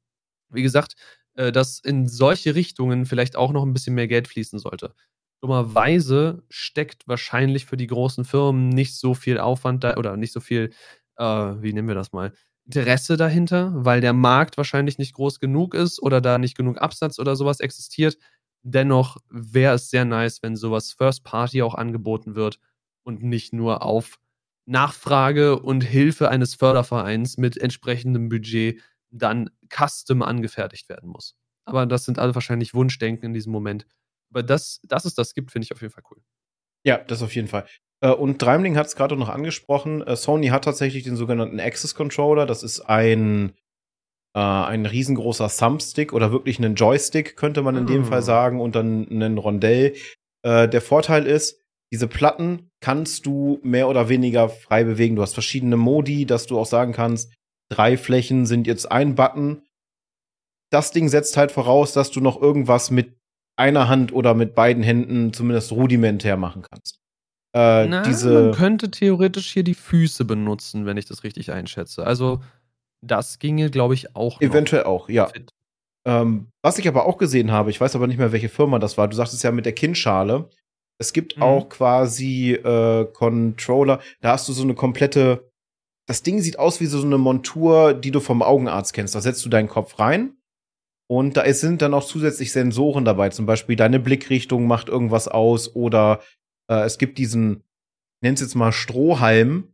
wie 0.51 0.63
gesagt, 0.63 0.95
äh, 1.41 1.53
dass 1.53 1.79
in 1.79 2.07
solche 2.07 2.55
Richtungen 2.55 3.07
vielleicht 3.07 3.35
auch 3.35 3.53
noch 3.53 3.65
ein 3.65 3.73
bisschen 3.73 3.95
mehr 3.95 4.09
Geld 4.09 4.29
fließen 4.29 4.59
sollte. 4.59 4.95
Dummerweise 5.43 6.43
steckt 6.51 7.09
wahrscheinlich 7.09 7.65
für 7.65 7.79
die 7.79 7.87
großen 7.87 8.27
Firmen 8.27 8.69
nicht 8.69 8.95
so 8.95 9.15
viel 9.15 9.39
Aufwand 9.39 9.83
da 9.83 9.97
oder 9.97 10.19
nicht 10.19 10.33
so 10.33 10.41
viel, 10.41 10.71
äh, 11.17 11.25
wie 11.25 11.73
nennen 11.73 11.89
wir 11.89 11.95
das 11.95 12.13
mal, 12.13 12.35
Interesse 12.67 13.17
dahinter, 13.17 13.73
weil 13.75 14.03
der 14.03 14.13
Markt 14.13 14.59
wahrscheinlich 14.59 14.99
nicht 14.99 15.15
groß 15.15 15.41
genug 15.41 15.75
ist 15.75 16.03
oder 16.03 16.21
da 16.21 16.37
nicht 16.37 16.59
genug 16.59 16.79
Absatz 16.79 17.19
oder 17.19 17.37
sowas 17.37 17.61
existiert. 17.61 18.19
Dennoch 18.63 19.17
wäre 19.31 19.77
es 19.77 19.89
sehr 19.89 20.05
nice, 20.05 20.43
wenn 20.43 20.57
sowas 20.57 20.93
First 20.93 21.25
Party 21.25 21.63
auch 21.63 21.75
angeboten 21.75 22.35
wird 22.35 22.59
und 23.03 23.23
nicht 23.23 23.55
nur 23.55 23.83
auf 23.83 24.19
Nachfrage 24.67 25.59
und 25.59 25.81
Hilfe 25.81 26.29
eines 26.29 26.55
Fördervereins 26.55 27.39
mit 27.39 27.57
entsprechendem 27.57 28.29
Budget 28.29 28.79
dann 29.11 29.51
custom 29.69 30.23
angefertigt 30.23 30.89
werden 30.89 31.09
muss. 31.11 31.37
Aber 31.65 31.87
das 31.87 32.05
sind 32.05 32.19
alle 32.19 32.35
wahrscheinlich 32.35 32.75
Wunschdenken 32.75 33.27
in 33.27 33.35
diesem 33.35 33.53
Moment. 33.53 33.87
Aber 34.31 34.43
das, 34.43 34.81
dass 34.85 35.05
es 35.05 35.15
das 35.15 35.35
gibt, 35.35 35.51
finde 35.51 35.65
ich 35.65 35.73
auf 35.73 35.81
jeden 35.81 35.93
Fall 35.93 36.05
cool. 36.11 36.23
Ja, 36.85 36.99
das 36.99 37.23
auf 37.23 37.35
jeden 37.35 37.49
Fall. 37.49 37.67
Äh, 38.01 38.11
und 38.11 38.41
Dreimling 38.41 38.77
hat 38.77 38.87
es 38.87 38.97
gerade 38.97 39.17
noch 39.17 39.29
angesprochen. 39.29 40.03
Äh, 40.03 40.17
Sony 40.17 40.49
hat 40.49 40.65
tatsächlich 40.65 41.05
den 41.05 41.17
sogenannten 41.17 41.61
Access 41.61 41.95
Controller. 41.95 42.47
Das 42.47 42.63
ist 42.63 42.81
ein, 42.81 43.53
äh, 44.35 44.41
ein 44.41 44.87
riesengroßer 44.87 45.49
Thumbstick 45.49 46.13
oder 46.13 46.33
wirklich 46.33 46.59
einen 46.59 46.75
Joystick, 46.75 47.37
könnte 47.37 47.63
man 47.63 47.77
in 47.77 47.87
dem 47.87 48.05
Fall 48.05 48.19
ah. 48.19 48.23
sagen, 48.23 48.61
und 48.61 48.75
dann 48.75 49.09
einen 49.09 49.39
Rondell. 49.39 49.95
Äh, 50.43 50.69
der 50.69 50.81
Vorteil 50.81 51.27
ist, 51.27 51.61
diese 51.93 52.07
Platten 52.07 52.71
kannst 52.81 53.27
du 53.27 53.59
mehr 53.63 53.89
oder 53.89 54.09
weniger 54.09 54.49
frei 54.49 54.85
bewegen. 54.85 55.17
Du 55.17 55.23
hast 55.23 55.35
verschiedene 55.35 55.77
Modi, 55.77 56.25
dass 56.25 56.47
du 56.47 56.59
auch 56.59 56.67
sagen 56.67 56.93
kannst, 56.93 57.35
drei 57.71 57.97
Flächen 57.97 58.45
sind 58.45 58.67
jetzt 58.67 58.91
ein 58.91 59.15
Button. 59.15 59.63
Das 60.71 60.93
Ding 60.93 61.09
setzt 61.09 61.37
halt 61.37 61.51
voraus, 61.51 61.93
dass 61.93 62.11
du 62.11 62.21
noch 62.21 62.41
irgendwas 62.41 62.91
mit 62.91 63.17
einer 63.57 63.89
Hand 63.89 64.13
oder 64.13 64.35
mit 64.35 64.55
beiden 64.55 64.83
Händen 64.83 65.33
zumindest 65.33 65.73
rudimentär 65.73 66.37
machen 66.37 66.63
kannst. 66.63 67.01
Äh, 67.53 67.87
Na, 67.87 68.03
diese 68.03 68.31
man 68.31 68.53
könnte 68.53 68.91
theoretisch 68.91 69.53
hier 69.53 69.65
die 69.65 69.75
Füße 69.75 70.25
benutzen, 70.25 70.87
wenn 70.87 70.97
ich 70.97 71.07
das 71.07 71.25
richtig 71.25 71.51
einschätze. 71.51 72.07
Also 72.07 72.41
das 73.03 73.39
ginge, 73.39 73.71
glaube 73.71 73.95
ich, 73.95 74.15
auch. 74.15 74.41
Eventuell 74.41 74.85
auch, 74.85 75.09
ja. 75.09 75.31
Ähm, 76.07 76.49
was 76.63 76.79
ich 76.79 76.89
aber 76.89 77.07
auch 77.07 77.19
gesehen 77.19 77.51
habe, 77.51 77.71
ich 77.71 77.81
weiß 77.81 77.95
aber 77.97 78.07
nicht 78.07 78.19
mehr, 78.19 78.33
welche 78.33 78.49
Firma 78.49 78.79
das 78.79 78.97
war. 78.97 79.09
Du 79.09 79.17
sagtest 79.17 79.43
ja 79.43 79.51
mit 79.51 79.67
der 79.67 79.75
Kinnschale. 79.75 80.49
Es 80.99 81.13
gibt 81.13 81.37
mhm. 81.37 81.43
auch 81.43 81.69
quasi 81.69 82.53
äh, 82.53 83.07
Controller, 83.13 84.01
da 84.21 84.33
hast 84.33 84.49
du 84.49 84.53
so 84.53 84.63
eine 84.63 84.75
komplette. 84.75 85.50
Das 86.11 86.25
Ding 86.25 86.41
sieht 86.41 86.59
aus 86.59 86.81
wie 86.81 86.87
so 86.87 87.01
eine 87.01 87.19
Montur, 87.19 87.95
die 87.95 88.11
du 88.11 88.19
vom 88.19 88.43
Augenarzt 88.43 88.95
kennst. 88.95 89.15
Da 89.15 89.21
setzt 89.21 89.45
du 89.45 89.49
deinen 89.49 89.69
Kopf 89.69 90.01
rein 90.01 90.33
und 91.09 91.37
da 91.37 91.53
sind 91.55 91.83
dann 91.83 91.95
auch 91.95 92.05
zusätzlich 92.05 92.51
Sensoren 92.51 93.05
dabei. 93.05 93.29
Zum 93.29 93.47
Beispiel 93.47 93.77
deine 93.77 94.01
Blickrichtung 94.01 94.67
macht 94.67 94.89
irgendwas 94.89 95.29
aus 95.29 95.77
oder 95.77 96.21
äh, 96.69 96.81
es 96.81 96.99
gibt 96.99 97.17
diesen, 97.19 97.63
nenn's 98.23 98.41
jetzt 98.41 98.57
mal 98.57 98.73
Strohhalm. 98.73 99.69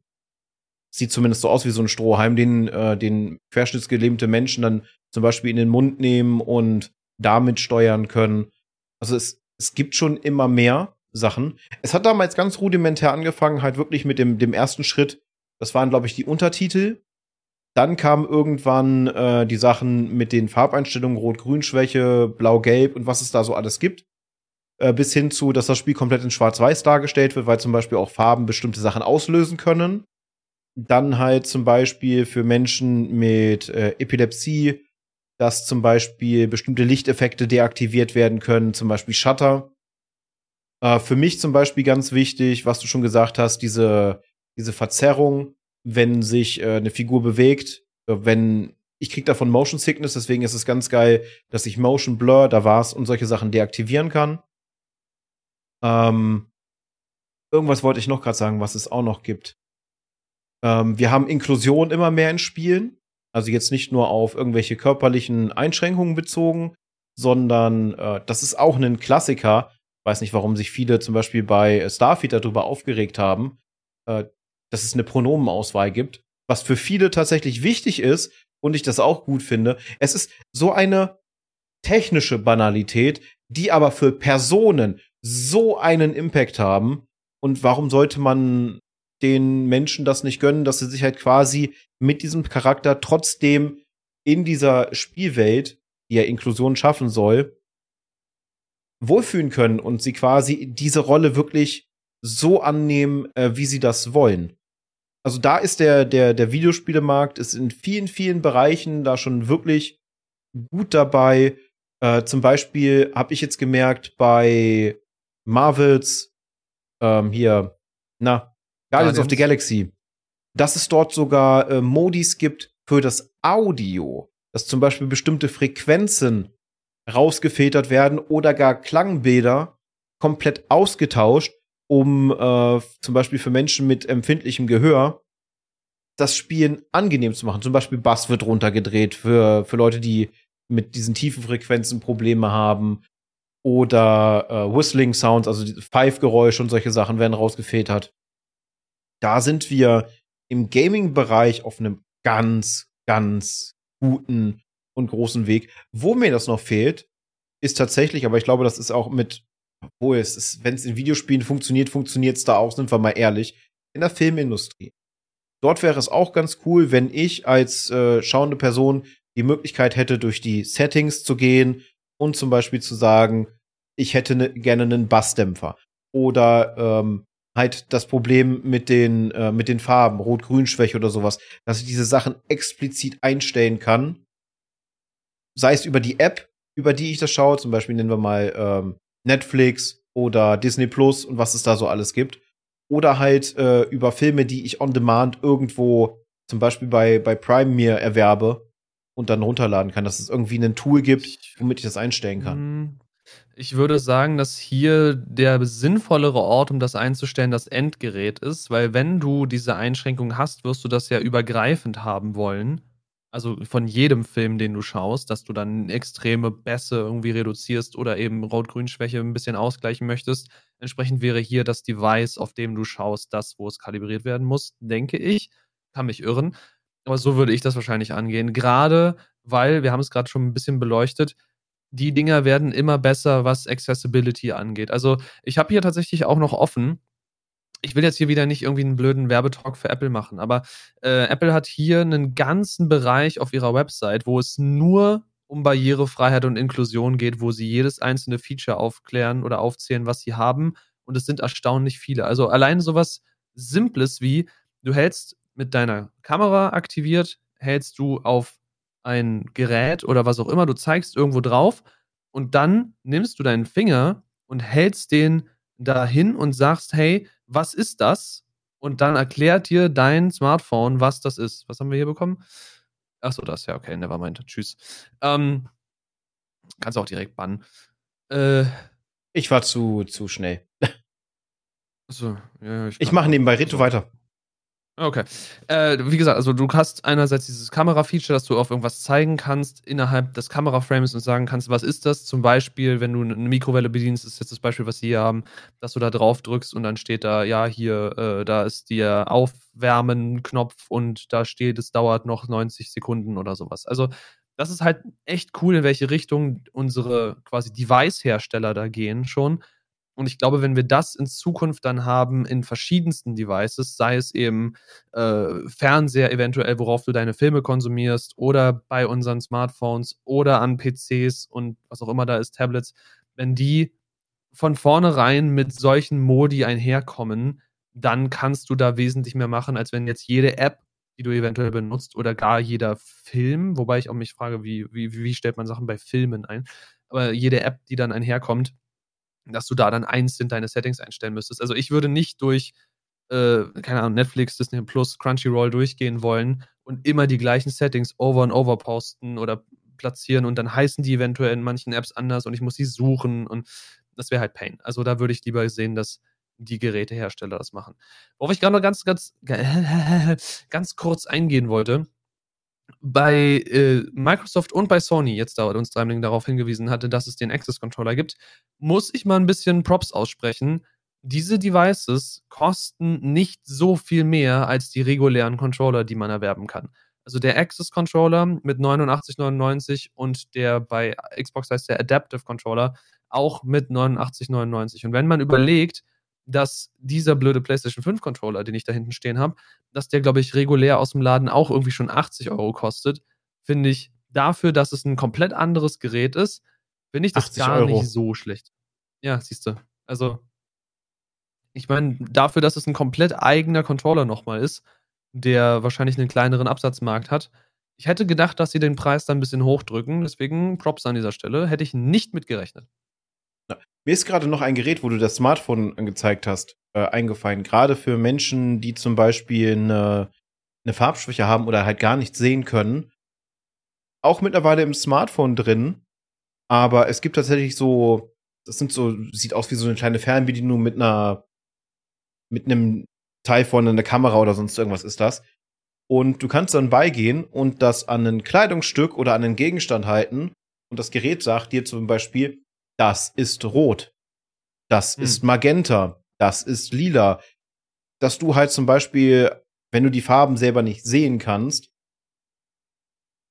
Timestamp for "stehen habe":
389.12-389.56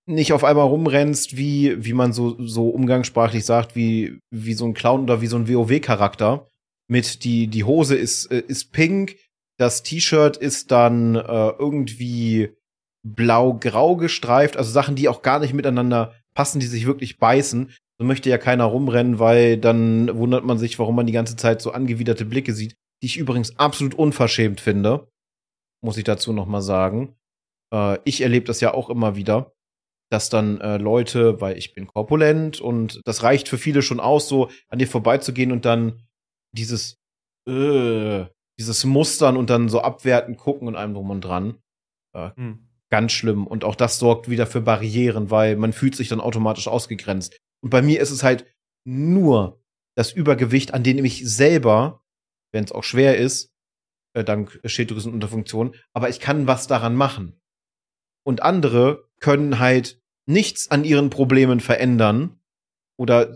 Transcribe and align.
nicht 0.08 0.34
auf 0.34 0.43
einmal 0.43 0.68
rumrennst, 0.68 1.36
wie, 1.36 1.84
wie 1.84 1.93
man 1.93 2.14
so, 2.14 2.36
so 2.46 2.70
umgangssprachlich 2.70 3.43
sagt, 3.46 3.76
wie, 3.76 4.20
wie 4.32 4.54
so 4.54 4.66
ein 4.66 4.74
Clown 4.74 5.04
oder 5.04 5.22
wie 5.22 5.28
so 5.28 5.36
ein 5.36 5.48
WoW-Charakter. 5.48 6.48
Mit 6.88 7.24
die, 7.24 7.48
die 7.48 7.64
Hose 7.64 7.96
ist, 7.96 8.28
äh, 8.28 8.43
ist 8.48 8.72
pink, 8.72 9.16
das 9.58 9.82
T-Shirt 9.82 10.38
ist 10.38 10.70
dann 10.70 11.16
äh, 11.16 11.50
irgendwie 11.58 12.56
blau-grau 13.04 13.96
gestreift, 13.96 14.58
also 14.58 14.72
Sachen, 14.72 14.96
die 14.96 15.08
auch 15.10 15.22
gar 15.22 15.39
nicht 15.39 15.54
miteinander 15.54 16.14
passen, 16.34 16.60
die 16.60 16.68
sich 16.68 16.86
wirklich 16.86 17.18
beißen. 17.18 17.72
So 17.98 18.06
möchte 18.06 18.30
ja 18.30 18.38
keiner 18.38 18.66
rumrennen, 18.66 19.20
weil 19.20 19.58
dann 19.58 20.18
wundert 20.18 20.43
man 20.43 20.58
sich, 20.58 20.78
warum 20.80 20.96
man 20.96 21.08
die 21.08 21.14
ganze 21.14 21.36
Zeit 21.36 21.62
so 21.62 21.72
angewiderte 21.72 22.26
Blicke 22.26 22.54
sieht, 22.54 22.76
die 23.02 23.08
ich 23.08 23.18
übrigens 23.18 23.58
absolut 23.58 23.93
unverschämt 23.93 24.60
finde. 24.60 25.08
Muss 25.82 25.98
ich 25.98 26.04
dazu 26.04 26.34
noch 26.34 26.46
mal 26.46 26.62
sagen. 26.62 27.16
Äh, 27.74 28.00
ich 28.04 28.22
erlebe 28.22 28.46
das 28.46 28.60
ja 28.60 28.74
auch 28.74 28.89
immer 28.89 29.16
wieder, 29.16 29.54
dass 30.12 30.30
dann 30.30 30.60
äh, 30.60 30.78
Leute, 30.78 31.39
weil 31.39 31.58
ich 31.58 31.74
bin 31.74 31.88
korpulent 31.88 32.60
und 32.60 33.02
das 33.06 33.24
reicht 33.24 33.48
für 33.48 33.58
viele 33.58 33.82
schon 33.82 34.00
aus, 34.00 34.28
so 34.28 34.50
an 34.68 34.80
dir 34.80 34.88
vorbeizugehen 34.88 35.52
und 35.52 35.66
dann 35.66 36.04
dieses 36.52 36.98
äh, 37.48 38.26
dieses 38.58 38.86
Mustern 38.86 39.38
und 39.38 39.50
dann 39.50 39.70
so 39.70 39.82
abwerten 39.82 40.38
gucken 40.38 40.68
und 40.68 40.76
einem 40.76 40.93
drum 40.93 41.10
und 41.10 41.22
dran. 41.22 41.58
Äh, 42.14 42.32
hm. 42.36 42.68
Ganz 42.89 43.12
schlimm. 43.12 43.48
Und 43.48 43.64
auch 43.64 43.76
das 43.76 44.00
sorgt 44.00 44.30
wieder 44.30 44.48
für 44.48 44.62
Barrieren, 44.62 45.32
weil 45.32 45.56
man 45.56 45.74
fühlt 45.74 45.96
sich 45.96 46.08
dann 46.08 46.22
automatisch 46.22 46.68
ausgegrenzt. 46.68 47.38
Und 47.66 47.72
bei 47.72 47.82
mir 47.82 47.99
ist 47.99 48.11
es 48.11 48.22
halt 48.22 48.45
nur 48.86 49.59
das 49.97 50.11
Übergewicht, 50.11 50.76
an 50.76 50.84
dem 50.84 51.03
ich 51.03 51.28
selber, 51.28 52.05
wenn 52.53 52.63
es 52.63 52.72
auch 52.72 52.84
schwer 52.84 53.18
ist, 53.18 53.51
äh, 54.13 54.24
dank 54.24 54.59
Schilddrüsenunterfunktion, 54.63 55.74
aber 55.91 56.09
ich 56.09 56.20
kann 56.20 56.45
was 56.45 56.68
daran 56.68 56.93
machen. 56.95 57.41
Und 58.24 58.43
andere 58.43 59.09
können 59.20 59.57
halt 59.57 59.99
nichts 60.28 60.70
an 60.70 60.84
ihren 60.84 61.09
Problemen 61.09 61.59
verändern 61.59 62.39
oder 62.99 63.36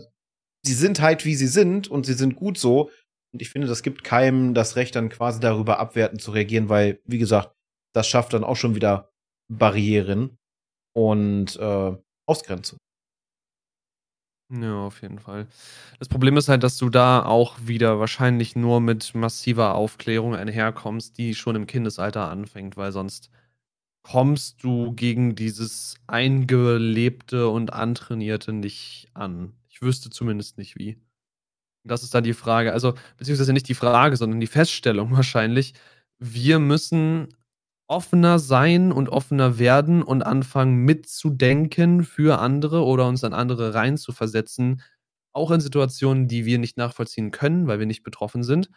sie 0.64 0.74
sind 0.74 1.00
halt 1.00 1.24
wie 1.24 1.34
sie 1.34 1.48
sind 1.48 1.88
und 1.88 2.06
sie 2.06 2.14
sind 2.14 2.36
gut 2.36 2.56
so. 2.56 2.88
Und 3.32 3.42
ich 3.42 3.50
finde, 3.50 3.66
das 3.66 3.82
gibt 3.82 4.04
keinem 4.04 4.54
das 4.54 4.76
Recht, 4.76 4.94
dann 4.94 5.08
quasi 5.08 5.40
darüber 5.40 5.80
abwertend 5.80 6.22
zu 6.22 6.30
reagieren, 6.30 6.68
weil, 6.68 7.00
wie 7.04 7.18
gesagt, 7.18 7.52
das 7.92 8.06
schafft 8.06 8.32
dann 8.32 8.44
auch 8.44 8.56
schon 8.56 8.76
wieder 8.76 9.10
Barrieren 9.48 10.38
und 10.94 11.56
äh, 11.56 11.96
Ausgrenzung. 12.28 12.78
Ja, 14.52 14.84
auf 14.86 15.00
jeden 15.02 15.20
Fall. 15.20 15.46
Das 16.00 16.08
Problem 16.08 16.36
ist 16.36 16.48
halt, 16.48 16.64
dass 16.64 16.76
du 16.76 16.88
da 16.90 17.22
auch 17.24 17.56
wieder 17.66 18.00
wahrscheinlich 18.00 18.56
nur 18.56 18.80
mit 18.80 19.14
massiver 19.14 19.74
Aufklärung 19.76 20.34
einherkommst, 20.34 21.16
die 21.18 21.34
schon 21.36 21.54
im 21.54 21.66
Kindesalter 21.68 22.28
anfängt, 22.28 22.76
weil 22.76 22.90
sonst 22.90 23.30
kommst 24.02 24.64
du 24.64 24.92
gegen 24.94 25.36
dieses 25.36 25.96
Eingelebte 26.08 27.48
und 27.48 27.72
Antrainierte 27.74 28.52
nicht 28.52 29.10
an. 29.14 29.54
Ich 29.68 29.82
wüsste 29.82 30.10
zumindest 30.10 30.58
nicht 30.58 30.76
wie. 30.76 30.98
Das 31.84 32.02
ist 32.02 32.14
dann 32.14 32.24
die 32.24 32.34
Frage. 32.34 32.72
Also, 32.72 32.94
beziehungsweise 33.18 33.52
nicht 33.52 33.68
die 33.68 33.74
Frage, 33.74 34.16
sondern 34.16 34.40
die 34.40 34.46
Feststellung 34.46 35.12
wahrscheinlich. 35.16 35.74
Wir 36.18 36.58
müssen 36.58 37.28
offener 37.90 38.38
sein 38.38 38.92
und 38.92 39.08
offener 39.08 39.58
werden 39.58 40.02
und 40.02 40.22
anfangen 40.22 40.84
mitzudenken 40.84 42.04
für 42.04 42.38
andere 42.38 42.84
oder 42.84 43.08
uns 43.08 43.24
an 43.24 43.34
andere 43.34 43.74
reinzuversetzen, 43.74 44.80
auch 45.32 45.50
in 45.50 45.60
Situationen, 45.60 46.28
die 46.28 46.44
wir 46.44 46.58
nicht 46.58 46.76
nachvollziehen 46.76 47.32
können, 47.32 47.66
weil 47.66 47.80
wir 47.80 47.86
nicht 47.86 48.04
betroffen 48.04 48.44
sind. 48.44 48.70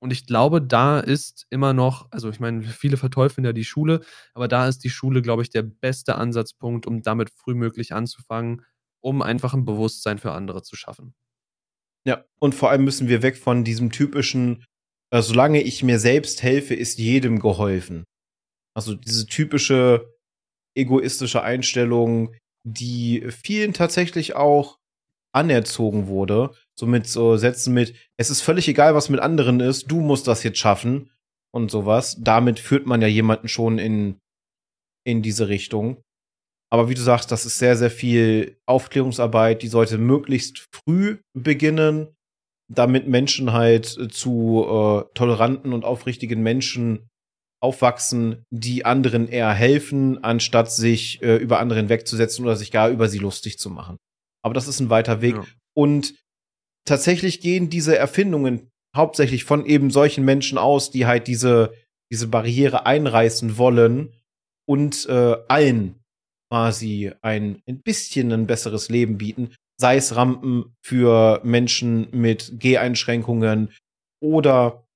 Und 0.00 0.12
ich 0.12 0.26
glaube, 0.26 0.60
da 0.60 0.98
ist 0.98 1.46
immer 1.50 1.72
noch, 1.72 2.10
also 2.10 2.30
ich 2.30 2.40
meine, 2.40 2.62
viele 2.62 2.96
verteufeln 2.96 3.44
ja 3.44 3.52
die 3.52 3.64
Schule, 3.64 4.00
aber 4.34 4.48
da 4.48 4.66
ist 4.66 4.82
die 4.82 4.90
Schule, 4.90 5.22
glaube 5.22 5.42
ich, 5.42 5.50
der 5.50 5.62
beste 5.62 6.16
Ansatzpunkt, 6.16 6.86
um 6.86 7.02
damit 7.02 7.30
frühmöglich 7.30 7.92
anzufangen, 7.94 8.62
um 9.00 9.22
einfach 9.22 9.54
ein 9.54 9.64
Bewusstsein 9.64 10.18
für 10.18 10.32
andere 10.32 10.62
zu 10.62 10.74
schaffen. 10.74 11.14
Ja, 12.04 12.24
und 12.40 12.56
vor 12.56 12.70
allem 12.70 12.84
müssen 12.84 13.08
wir 13.08 13.22
weg 13.22 13.36
von 13.36 13.62
diesem 13.62 13.90
typischen, 13.90 14.64
äh, 15.10 15.22
solange 15.22 15.62
ich 15.62 15.84
mir 15.84 16.00
selbst 16.00 16.42
helfe, 16.42 16.74
ist 16.74 16.98
jedem 16.98 17.38
geholfen. 17.38 18.04
Also 18.74 18.94
diese 18.94 19.26
typische 19.26 20.14
egoistische 20.74 21.42
Einstellung, 21.42 22.34
die 22.64 23.26
vielen 23.30 23.72
tatsächlich 23.72 24.36
auch 24.36 24.78
anerzogen 25.32 26.06
wurde. 26.06 26.50
So 26.78 26.86
mit 26.86 27.06
so 27.06 27.36
Sätzen 27.36 27.74
mit, 27.74 27.94
es 28.16 28.30
ist 28.30 28.40
völlig 28.40 28.68
egal, 28.68 28.94
was 28.94 29.08
mit 29.08 29.20
anderen 29.20 29.60
ist, 29.60 29.90
du 29.90 30.00
musst 30.00 30.26
das 30.26 30.42
jetzt 30.42 30.58
schaffen 30.58 31.10
und 31.52 31.70
sowas. 31.70 32.16
Damit 32.20 32.60
führt 32.60 32.86
man 32.86 33.02
ja 33.02 33.08
jemanden 33.08 33.48
schon 33.48 33.78
in, 33.78 34.20
in 35.04 35.22
diese 35.22 35.48
Richtung. 35.48 36.02
Aber 36.70 36.88
wie 36.88 36.94
du 36.94 37.00
sagst, 37.00 37.32
das 37.32 37.46
ist 37.46 37.58
sehr, 37.58 37.76
sehr 37.76 37.90
viel 37.90 38.58
Aufklärungsarbeit, 38.66 39.62
die 39.62 39.68
sollte 39.68 39.96
möglichst 39.96 40.68
früh 40.72 41.18
beginnen, 41.32 42.14
damit 42.70 43.08
Menschen 43.08 43.52
halt 43.52 43.86
zu 43.86 44.66
äh, 44.68 45.14
toleranten 45.14 45.72
und 45.72 45.84
aufrichtigen 45.84 46.42
Menschen 46.42 47.08
aufwachsen, 47.60 48.44
die 48.50 48.84
anderen 48.84 49.28
eher 49.28 49.52
helfen, 49.52 50.22
anstatt 50.22 50.70
sich 50.72 51.22
äh, 51.22 51.36
über 51.36 51.58
andere 51.58 51.80
hinwegzusetzen 51.80 52.44
oder 52.44 52.56
sich 52.56 52.70
gar 52.70 52.88
über 52.88 53.08
sie 53.08 53.18
lustig 53.18 53.58
zu 53.58 53.70
machen. 53.70 53.96
Aber 54.44 54.54
das 54.54 54.68
ist 54.68 54.80
ein 54.80 54.90
weiter 54.90 55.20
Weg. 55.20 55.36
Ja. 55.36 55.44
Und 55.76 56.14
tatsächlich 56.84 57.40
gehen 57.40 57.70
diese 57.70 57.96
Erfindungen 57.96 58.70
hauptsächlich 58.96 59.44
von 59.44 59.66
eben 59.66 59.90
solchen 59.90 60.24
Menschen 60.24 60.58
aus, 60.58 60.90
die 60.90 61.06
halt 61.06 61.26
diese, 61.26 61.72
diese 62.10 62.28
Barriere 62.28 62.86
einreißen 62.86 63.58
wollen 63.58 64.12
und 64.66 65.06
äh, 65.08 65.36
allen 65.48 66.00
quasi 66.50 67.12
ein, 67.22 67.62
ein 67.66 67.80
bisschen 67.82 68.32
ein 68.32 68.46
besseres 68.46 68.88
Leben 68.88 69.18
bieten. 69.18 69.54
Sei 69.80 69.96
es 69.96 70.16
Rampen 70.16 70.74
für 70.82 71.40
Menschen 71.44 72.08
mit 72.10 72.58
Geheinschränkungen 72.58 73.72
oder 74.20 74.87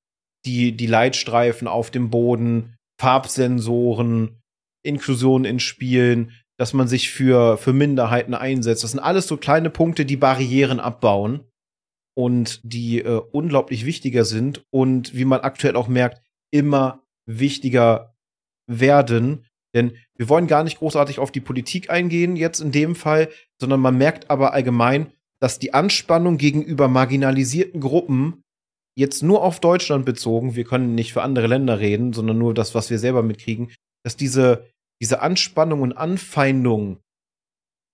die, 0.44 0.76
die 0.76 0.86
Leitstreifen 0.86 1.68
auf 1.68 1.90
dem 1.90 2.10
Boden, 2.10 2.76
Farbsensoren, 3.00 4.40
Inklusion 4.84 5.44
in 5.44 5.60
Spielen, 5.60 6.32
dass 6.58 6.72
man 6.72 6.88
sich 6.88 7.10
für, 7.10 7.56
für 7.58 7.72
Minderheiten 7.72 8.34
einsetzt. 8.34 8.84
Das 8.84 8.92
sind 8.92 9.00
alles 9.00 9.26
so 9.26 9.36
kleine 9.36 9.70
Punkte, 9.70 10.04
die 10.04 10.16
Barrieren 10.16 10.80
abbauen 10.80 11.40
und 12.14 12.60
die 12.62 13.00
äh, 13.00 13.20
unglaublich 13.32 13.86
wichtiger 13.86 14.24
sind 14.24 14.64
und 14.70 15.14
wie 15.14 15.24
man 15.24 15.40
aktuell 15.40 15.76
auch 15.76 15.88
merkt, 15.88 16.22
immer 16.52 17.02
wichtiger 17.26 18.14
werden. 18.66 19.46
Denn 19.74 19.96
wir 20.16 20.28
wollen 20.28 20.46
gar 20.46 20.64
nicht 20.64 20.78
großartig 20.78 21.18
auf 21.18 21.32
die 21.32 21.40
Politik 21.40 21.90
eingehen, 21.90 22.36
jetzt 22.36 22.60
in 22.60 22.72
dem 22.72 22.94
Fall, 22.94 23.30
sondern 23.60 23.80
man 23.80 23.96
merkt 23.96 24.30
aber 24.30 24.52
allgemein, 24.52 25.12
dass 25.40 25.58
die 25.58 25.74
Anspannung 25.74 26.36
gegenüber 26.36 26.88
marginalisierten 26.88 27.80
Gruppen 27.80 28.41
jetzt 28.96 29.22
nur 29.22 29.42
auf 29.42 29.60
Deutschland 29.60 30.04
bezogen, 30.04 30.54
wir 30.54 30.64
können 30.64 30.94
nicht 30.94 31.12
für 31.12 31.22
andere 31.22 31.46
Länder 31.46 31.78
reden, 31.78 32.12
sondern 32.12 32.38
nur 32.38 32.54
das, 32.54 32.74
was 32.74 32.90
wir 32.90 32.98
selber 32.98 33.22
mitkriegen, 33.22 33.72
dass 34.04 34.16
diese, 34.16 34.68
diese 35.00 35.22
Anspannung 35.22 35.80
und 35.82 35.92
Anfeindung 35.92 37.00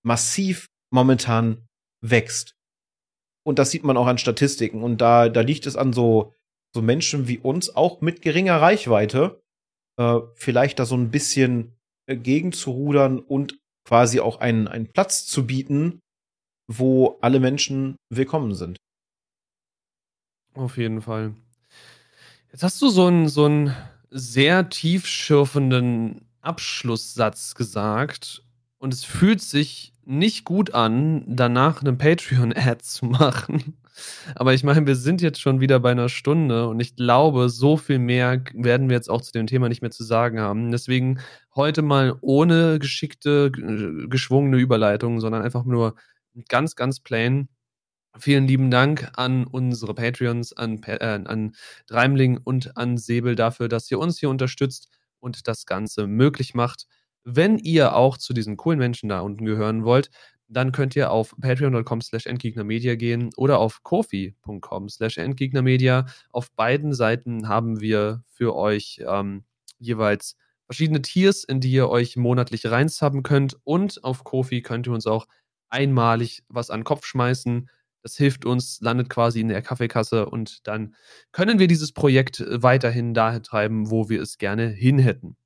massiv 0.04 0.68
momentan 0.90 1.66
wächst. 2.02 2.54
Und 3.46 3.58
das 3.58 3.70
sieht 3.70 3.84
man 3.84 3.96
auch 3.96 4.06
an 4.06 4.18
Statistiken. 4.18 4.82
Und 4.82 5.00
da, 5.00 5.28
da 5.28 5.40
liegt 5.40 5.66
es 5.66 5.76
an 5.76 5.92
so, 5.92 6.34
so 6.74 6.82
Menschen 6.82 7.28
wie 7.28 7.38
uns, 7.38 7.74
auch 7.74 8.00
mit 8.00 8.22
geringer 8.22 8.60
Reichweite, 8.60 9.40
äh, 9.98 10.20
vielleicht 10.34 10.78
da 10.78 10.84
so 10.84 10.96
ein 10.96 11.10
bisschen 11.10 11.76
äh, 12.06 12.16
gegenzurudern 12.16 13.18
und 13.18 13.58
quasi 13.86 14.20
auch 14.20 14.40
einen, 14.40 14.68
einen 14.68 14.92
Platz 14.92 15.26
zu 15.26 15.46
bieten, 15.46 16.00
wo 16.70 17.18
alle 17.22 17.40
Menschen 17.40 17.96
willkommen 18.10 18.54
sind. 18.54 18.76
Auf 20.58 20.76
jeden 20.76 21.02
Fall. 21.02 21.34
Jetzt 22.50 22.64
hast 22.64 22.82
du 22.82 22.88
so 22.88 23.06
einen, 23.06 23.28
so 23.28 23.70
sehr 24.10 24.68
tiefschürfenden 24.68 26.22
Abschlusssatz 26.40 27.54
gesagt 27.54 28.42
und 28.78 28.92
es 28.92 29.04
fühlt 29.04 29.40
sich 29.40 29.92
nicht 30.04 30.44
gut 30.44 30.74
an, 30.74 31.22
danach 31.28 31.80
einen 31.80 31.96
Patreon-Ad 31.96 32.82
zu 32.82 33.06
machen. 33.06 33.78
Aber 34.34 34.52
ich 34.52 34.64
meine, 34.64 34.84
wir 34.84 34.96
sind 34.96 35.22
jetzt 35.22 35.40
schon 35.40 35.60
wieder 35.60 35.78
bei 35.78 35.92
einer 35.92 36.08
Stunde 36.08 36.66
und 36.66 36.80
ich 36.80 36.96
glaube, 36.96 37.50
so 37.50 37.76
viel 37.76 38.00
mehr 38.00 38.42
werden 38.52 38.88
wir 38.88 38.96
jetzt 38.96 39.10
auch 39.10 39.22
zu 39.22 39.30
dem 39.30 39.46
Thema 39.46 39.68
nicht 39.68 39.82
mehr 39.82 39.92
zu 39.92 40.02
sagen 40.02 40.40
haben. 40.40 40.72
Deswegen 40.72 41.20
heute 41.54 41.82
mal 41.82 42.16
ohne 42.20 42.80
geschickte, 42.80 43.52
geschwungene 43.52 44.56
Überleitung, 44.56 45.20
sondern 45.20 45.42
einfach 45.42 45.64
nur 45.64 45.94
ganz, 46.48 46.74
ganz 46.74 46.98
plain. 46.98 47.48
Vielen 48.18 48.48
lieben 48.48 48.70
Dank 48.70 49.10
an 49.14 49.44
unsere 49.44 49.94
Patreons, 49.94 50.52
an, 50.52 50.82
äh, 50.84 50.98
an 51.24 51.54
Dreimling 51.86 52.38
und 52.38 52.76
an 52.76 52.96
Säbel 52.98 53.36
dafür, 53.36 53.68
dass 53.68 53.90
ihr 53.90 53.98
uns 53.98 54.18
hier 54.18 54.30
unterstützt 54.30 54.88
und 55.20 55.46
das 55.46 55.66
Ganze 55.66 56.06
möglich 56.06 56.54
macht. 56.54 56.86
Wenn 57.24 57.58
ihr 57.58 57.94
auch 57.94 58.16
zu 58.18 58.32
diesen 58.32 58.56
coolen 58.56 58.78
Menschen 58.78 59.08
da 59.08 59.20
unten 59.20 59.44
gehören 59.44 59.84
wollt, 59.84 60.10
dann 60.48 60.72
könnt 60.72 60.96
ihr 60.96 61.10
auf 61.10 61.34
patreon.com 61.40 62.00
slash 62.00 62.26
endgegnermedia 62.26 62.94
gehen 62.94 63.30
oder 63.36 63.58
auf 63.58 63.82
kofi.com 63.82 64.88
slash 64.88 65.18
endgegnermedia. 65.18 66.06
Auf 66.30 66.50
beiden 66.52 66.94
Seiten 66.94 67.48
haben 67.48 67.80
wir 67.80 68.24
für 68.32 68.56
euch 68.56 69.00
ähm, 69.06 69.44
jeweils 69.78 70.36
verschiedene 70.64 71.02
Tiers, 71.02 71.44
in 71.44 71.60
die 71.60 71.70
ihr 71.72 71.88
euch 71.88 72.16
monatlich 72.16 72.66
reinsubben 72.66 73.22
könnt 73.22 73.58
und 73.64 74.02
auf 74.04 74.24
Kofi 74.24 74.62
könnt 74.62 74.86
ihr 74.86 74.92
uns 74.92 75.06
auch 75.06 75.26
einmalig 75.68 76.42
was 76.48 76.70
an 76.70 76.80
den 76.80 76.84
Kopf 76.84 77.04
schmeißen 77.04 77.68
das 78.02 78.16
hilft 78.16 78.44
uns, 78.44 78.80
landet 78.80 79.08
quasi 79.10 79.40
in 79.40 79.48
der 79.48 79.62
Kaffeekasse 79.62 80.26
und 80.26 80.66
dann 80.66 80.94
können 81.32 81.58
wir 81.58 81.66
dieses 81.66 81.92
Projekt 81.92 82.40
äh, 82.40 82.62
weiterhin 82.62 83.14
dahin 83.14 83.42
treiben, 83.42 83.90
wo 83.90 84.08
wir 84.08 84.22
es 84.22 84.38
gerne 84.38 84.68
hin 84.68 84.98
hätten. 84.98 85.36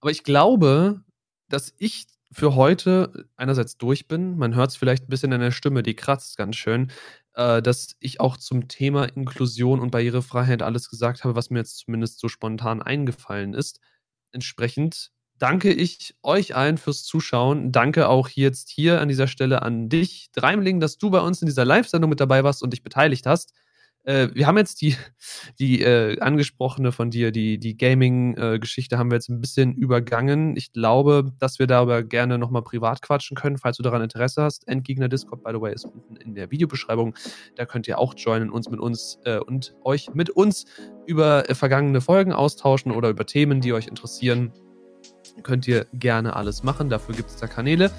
Aber 0.00 0.10
ich 0.10 0.24
glaube, 0.24 1.02
dass 1.48 1.72
ich 1.78 2.06
für 2.34 2.56
heute 2.56 3.28
einerseits 3.36 3.78
durch 3.78 4.08
bin. 4.08 4.36
Man 4.36 4.56
hört 4.56 4.70
es 4.70 4.76
vielleicht 4.76 5.04
ein 5.04 5.08
bisschen 5.08 5.30
in 5.30 5.40
der 5.40 5.52
Stimme, 5.52 5.84
die 5.84 5.94
kratzt 5.94 6.36
ganz 6.36 6.56
schön, 6.56 6.90
äh, 7.34 7.62
dass 7.62 7.94
ich 8.00 8.20
auch 8.20 8.36
zum 8.36 8.66
Thema 8.66 9.04
Inklusion 9.04 9.78
und 9.80 9.92
Barrierefreiheit 9.92 10.60
alles 10.60 10.90
gesagt 10.90 11.22
habe, 11.22 11.36
was 11.36 11.50
mir 11.50 11.60
jetzt 11.60 11.78
zumindest 11.78 12.18
so 12.18 12.28
spontan 12.28 12.82
eingefallen 12.82 13.54
ist. 13.54 13.78
Entsprechend 14.32 15.12
danke 15.38 15.72
ich 15.72 16.14
euch 16.22 16.54
allen 16.54 16.78
fürs 16.78 17.04
Zuschauen. 17.04 17.72
Danke 17.72 18.08
auch 18.08 18.28
jetzt 18.28 18.70
hier 18.70 19.00
an 19.00 19.08
dieser 19.08 19.26
Stelle 19.26 19.62
an 19.62 19.88
dich, 19.88 20.30
Dreimling, 20.32 20.80
dass 20.80 20.98
du 20.98 21.10
bei 21.10 21.20
uns 21.20 21.42
in 21.42 21.46
dieser 21.46 21.64
Live-Sendung 21.64 22.10
mit 22.10 22.20
dabei 22.20 22.44
warst 22.44 22.62
und 22.62 22.72
dich 22.72 22.82
beteiligt 22.82 23.26
hast. 23.26 23.52
Äh, 24.04 24.28
wir 24.34 24.46
haben 24.46 24.58
jetzt 24.58 24.82
die, 24.82 24.96
die 25.58 25.82
äh, 25.82 26.20
angesprochene 26.20 26.92
von 26.92 27.10
dir, 27.10 27.32
die, 27.32 27.58
die 27.58 27.76
Gaming-Geschichte 27.76 28.98
haben 28.98 29.10
wir 29.10 29.16
jetzt 29.16 29.28
ein 29.28 29.40
bisschen 29.40 29.74
übergangen. 29.74 30.56
Ich 30.56 30.72
glaube, 30.72 31.32
dass 31.38 31.58
wir 31.58 31.66
darüber 31.66 32.02
gerne 32.02 32.38
nochmal 32.38 32.62
privat 32.62 33.02
quatschen 33.02 33.36
können, 33.36 33.58
falls 33.58 33.78
du 33.78 33.82
daran 33.82 34.02
Interesse 34.02 34.42
hast. 34.42 34.68
Endgegner 34.68 35.08
Discord, 35.08 35.42
by 35.42 35.52
the 35.52 35.60
way, 35.60 35.74
ist 35.74 35.86
unten 35.86 36.16
in 36.16 36.34
der 36.34 36.50
Videobeschreibung. 36.50 37.14
Da 37.56 37.64
könnt 37.64 37.88
ihr 37.88 37.98
auch 37.98 38.14
joinen, 38.16 38.50
uns 38.50 38.68
mit 38.68 38.80
uns 38.80 39.18
äh, 39.24 39.38
und 39.38 39.74
euch 39.84 40.14
mit 40.14 40.30
uns 40.30 40.66
über 41.06 41.48
äh, 41.48 41.54
vergangene 41.54 42.00
Folgen 42.00 42.32
austauschen 42.32 42.92
oder 42.92 43.08
über 43.08 43.26
Themen, 43.26 43.60
die 43.60 43.72
euch 43.72 43.88
interessieren 43.88 44.52
könnt 45.42 45.66
ihr 45.68 45.86
gerne 45.94 46.36
alles 46.36 46.62
machen. 46.62 46.88
Dafür 46.88 47.14
gibt 47.14 47.30
es 47.30 47.36
da 47.36 47.46
Kanäle. 47.46 47.90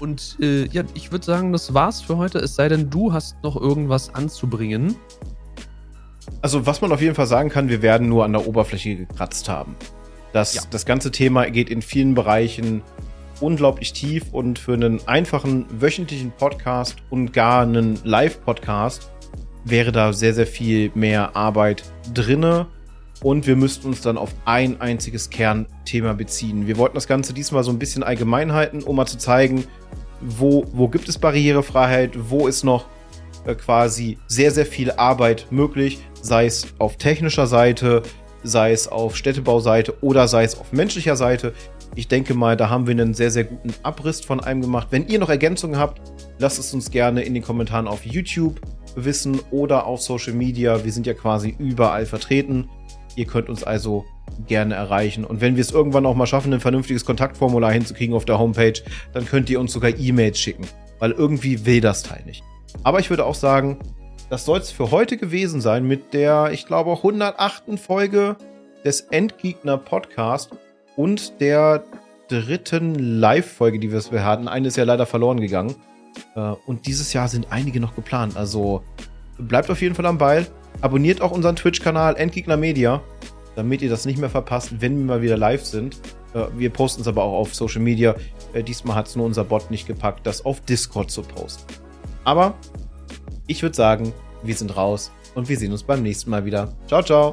Und 0.00 0.36
äh, 0.40 0.66
ja, 0.66 0.82
ich 0.94 1.12
würde 1.12 1.24
sagen, 1.24 1.52
das 1.52 1.74
war's 1.74 2.00
für 2.00 2.16
heute. 2.16 2.38
Es 2.38 2.54
sei 2.54 2.68
denn, 2.68 2.90
du 2.90 3.12
hast 3.12 3.42
noch 3.42 3.56
irgendwas 3.56 4.14
anzubringen. 4.14 4.96
Also, 6.40 6.66
was 6.66 6.80
man 6.80 6.92
auf 6.92 7.00
jeden 7.00 7.14
Fall 7.14 7.26
sagen 7.26 7.50
kann, 7.50 7.68
wir 7.68 7.82
werden 7.82 8.08
nur 8.08 8.24
an 8.24 8.32
der 8.32 8.46
Oberfläche 8.46 8.96
gekratzt 8.96 9.48
haben. 9.48 9.76
Das, 10.32 10.54
ja. 10.54 10.62
das 10.70 10.86
ganze 10.86 11.10
Thema 11.10 11.50
geht 11.50 11.68
in 11.68 11.82
vielen 11.82 12.14
Bereichen 12.14 12.82
unglaublich 13.40 13.92
tief 13.92 14.24
und 14.32 14.58
für 14.58 14.72
einen 14.72 15.06
einfachen 15.06 15.66
wöchentlichen 15.68 16.30
Podcast 16.30 16.96
und 17.10 17.32
gar 17.32 17.62
einen 17.62 17.98
Live-Podcast 18.04 19.10
wäre 19.64 19.92
da 19.92 20.12
sehr, 20.12 20.34
sehr 20.34 20.46
viel 20.46 20.90
mehr 20.94 21.36
Arbeit 21.36 21.82
drinne 22.14 22.66
und 23.22 23.46
wir 23.46 23.56
müssten 23.56 23.88
uns 23.88 24.00
dann 24.00 24.18
auf 24.18 24.34
ein 24.44 24.80
einziges 24.80 25.30
Kernthema 25.30 26.12
beziehen. 26.12 26.66
Wir 26.66 26.76
wollten 26.76 26.94
das 26.94 27.06
Ganze 27.06 27.32
diesmal 27.32 27.64
so 27.64 27.70
ein 27.70 27.78
bisschen 27.78 28.02
allgemein 28.02 28.52
halten, 28.52 28.82
um 28.82 28.96
mal 28.96 29.06
zu 29.06 29.18
zeigen, 29.18 29.64
wo, 30.20 30.64
wo 30.72 30.88
gibt 30.88 31.08
es 31.08 31.18
Barrierefreiheit, 31.18 32.12
wo 32.30 32.46
ist 32.46 32.64
noch 32.64 32.86
äh, 33.44 33.54
quasi 33.54 34.18
sehr, 34.26 34.50
sehr 34.50 34.66
viel 34.66 34.90
Arbeit 34.92 35.46
möglich, 35.50 36.00
sei 36.20 36.46
es 36.46 36.66
auf 36.78 36.96
technischer 36.96 37.46
Seite, 37.46 38.02
sei 38.44 38.72
es 38.72 38.88
auf 38.88 39.16
Städtebauseite 39.16 40.02
oder 40.02 40.28
sei 40.28 40.44
es 40.44 40.58
auf 40.58 40.72
menschlicher 40.72 41.16
Seite. 41.16 41.52
Ich 41.94 42.08
denke 42.08 42.34
mal, 42.34 42.56
da 42.56 42.70
haben 42.70 42.86
wir 42.86 42.92
einen 42.92 43.14
sehr, 43.14 43.30
sehr 43.30 43.44
guten 43.44 43.74
Abriss 43.82 44.20
von 44.20 44.40
einem 44.40 44.62
gemacht. 44.62 44.88
Wenn 44.90 45.06
ihr 45.08 45.18
noch 45.18 45.28
Ergänzungen 45.28 45.78
habt, 45.78 46.00
lasst 46.38 46.58
es 46.58 46.72
uns 46.72 46.90
gerne 46.90 47.22
in 47.22 47.34
den 47.34 47.42
Kommentaren 47.42 47.86
auf 47.86 48.06
YouTube 48.06 48.60
wissen 48.96 49.40
oder 49.50 49.86
auf 49.86 50.00
Social 50.00 50.32
Media. 50.32 50.84
Wir 50.84 50.92
sind 50.92 51.06
ja 51.06 51.14
quasi 51.14 51.54
überall 51.58 52.06
vertreten. 52.06 52.68
Ihr 53.16 53.26
könnt 53.26 53.48
uns 53.48 53.64
also 53.64 54.04
gerne 54.46 54.74
erreichen. 54.74 55.24
Und 55.24 55.40
wenn 55.40 55.56
wir 55.56 55.60
es 55.60 55.70
irgendwann 55.70 56.06
auch 56.06 56.14
mal 56.14 56.26
schaffen, 56.26 56.52
ein 56.52 56.60
vernünftiges 56.60 57.04
Kontaktformular 57.04 57.72
hinzukriegen 57.72 58.14
auf 58.14 58.24
der 58.24 58.38
Homepage, 58.38 58.80
dann 59.12 59.26
könnt 59.26 59.50
ihr 59.50 59.60
uns 59.60 59.72
sogar 59.72 59.90
E-Mails 59.96 60.38
schicken, 60.38 60.66
weil 60.98 61.12
irgendwie 61.12 61.66
will 61.66 61.80
das 61.80 62.02
Teil 62.02 62.22
nicht. 62.24 62.42
Aber 62.82 63.00
ich 63.00 63.10
würde 63.10 63.24
auch 63.24 63.34
sagen, 63.34 63.78
das 64.30 64.44
soll 64.46 64.58
es 64.58 64.70
für 64.70 64.90
heute 64.90 65.18
gewesen 65.18 65.60
sein 65.60 65.86
mit 65.86 66.14
der, 66.14 66.50
ich 66.52 66.66
glaube, 66.66 66.92
108. 66.92 67.78
Folge 67.78 68.36
des 68.84 69.02
Endgegner 69.02 69.76
Podcast 69.76 70.50
und 70.96 71.40
der 71.40 71.84
dritten 72.28 72.94
Live-Folge, 72.94 73.78
die 73.78 73.92
wir 73.92 74.24
hatten. 74.24 74.48
Eine 74.48 74.68
ist 74.68 74.76
ja 74.76 74.84
leider 74.84 75.04
verloren 75.04 75.40
gegangen. 75.40 75.74
Äh, 76.34 76.54
und 76.66 76.86
dieses 76.86 77.12
Jahr 77.12 77.28
sind 77.28 77.48
einige 77.50 77.78
noch 77.78 77.94
geplant. 77.94 78.36
Also 78.36 78.82
bleibt 79.38 79.70
auf 79.70 79.82
jeden 79.82 79.94
Fall 79.94 80.06
am 80.06 80.18
Ball. 80.18 80.46
Abonniert 80.80 81.20
auch 81.20 81.30
unseren 81.30 81.56
Twitch-Kanal 81.56 82.16
Endgegner 82.16 82.56
Media, 82.56 83.02
damit 83.56 83.82
ihr 83.82 83.90
das 83.90 84.04
nicht 84.04 84.18
mehr 84.18 84.30
verpasst, 84.30 84.80
wenn 84.80 84.98
wir 84.98 85.04
mal 85.04 85.22
wieder 85.22 85.36
live 85.36 85.64
sind. 85.64 86.00
Äh, 86.34 86.46
wir 86.56 86.70
posten 86.70 87.02
es 87.02 87.08
aber 87.08 87.22
auch 87.22 87.38
auf 87.38 87.54
Social 87.54 87.82
Media. 87.82 88.14
Äh, 88.52 88.62
diesmal 88.62 88.96
hat 88.96 89.08
es 89.08 89.16
nur 89.16 89.26
unser 89.26 89.44
Bot 89.44 89.70
nicht 89.70 89.86
gepackt, 89.86 90.26
das 90.26 90.44
auf 90.44 90.60
Discord 90.62 91.10
zu 91.10 91.22
posten. 91.22 91.72
Aber 92.24 92.54
ich 93.46 93.62
würde 93.62 93.76
sagen, 93.76 94.12
wir 94.42 94.54
sind 94.54 94.76
raus 94.76 95.12
und 95.34 95.48
wir 95.48 95.56
sehen 95.56 95.72
uns 95.72 95.82
beim 95.82 96.02
nächsten 96.02 96.30
Mal 96.30 96.44
wieder. 96.44 96.72
Ciao, 96.86 97.02
ciao. 97.02 97.32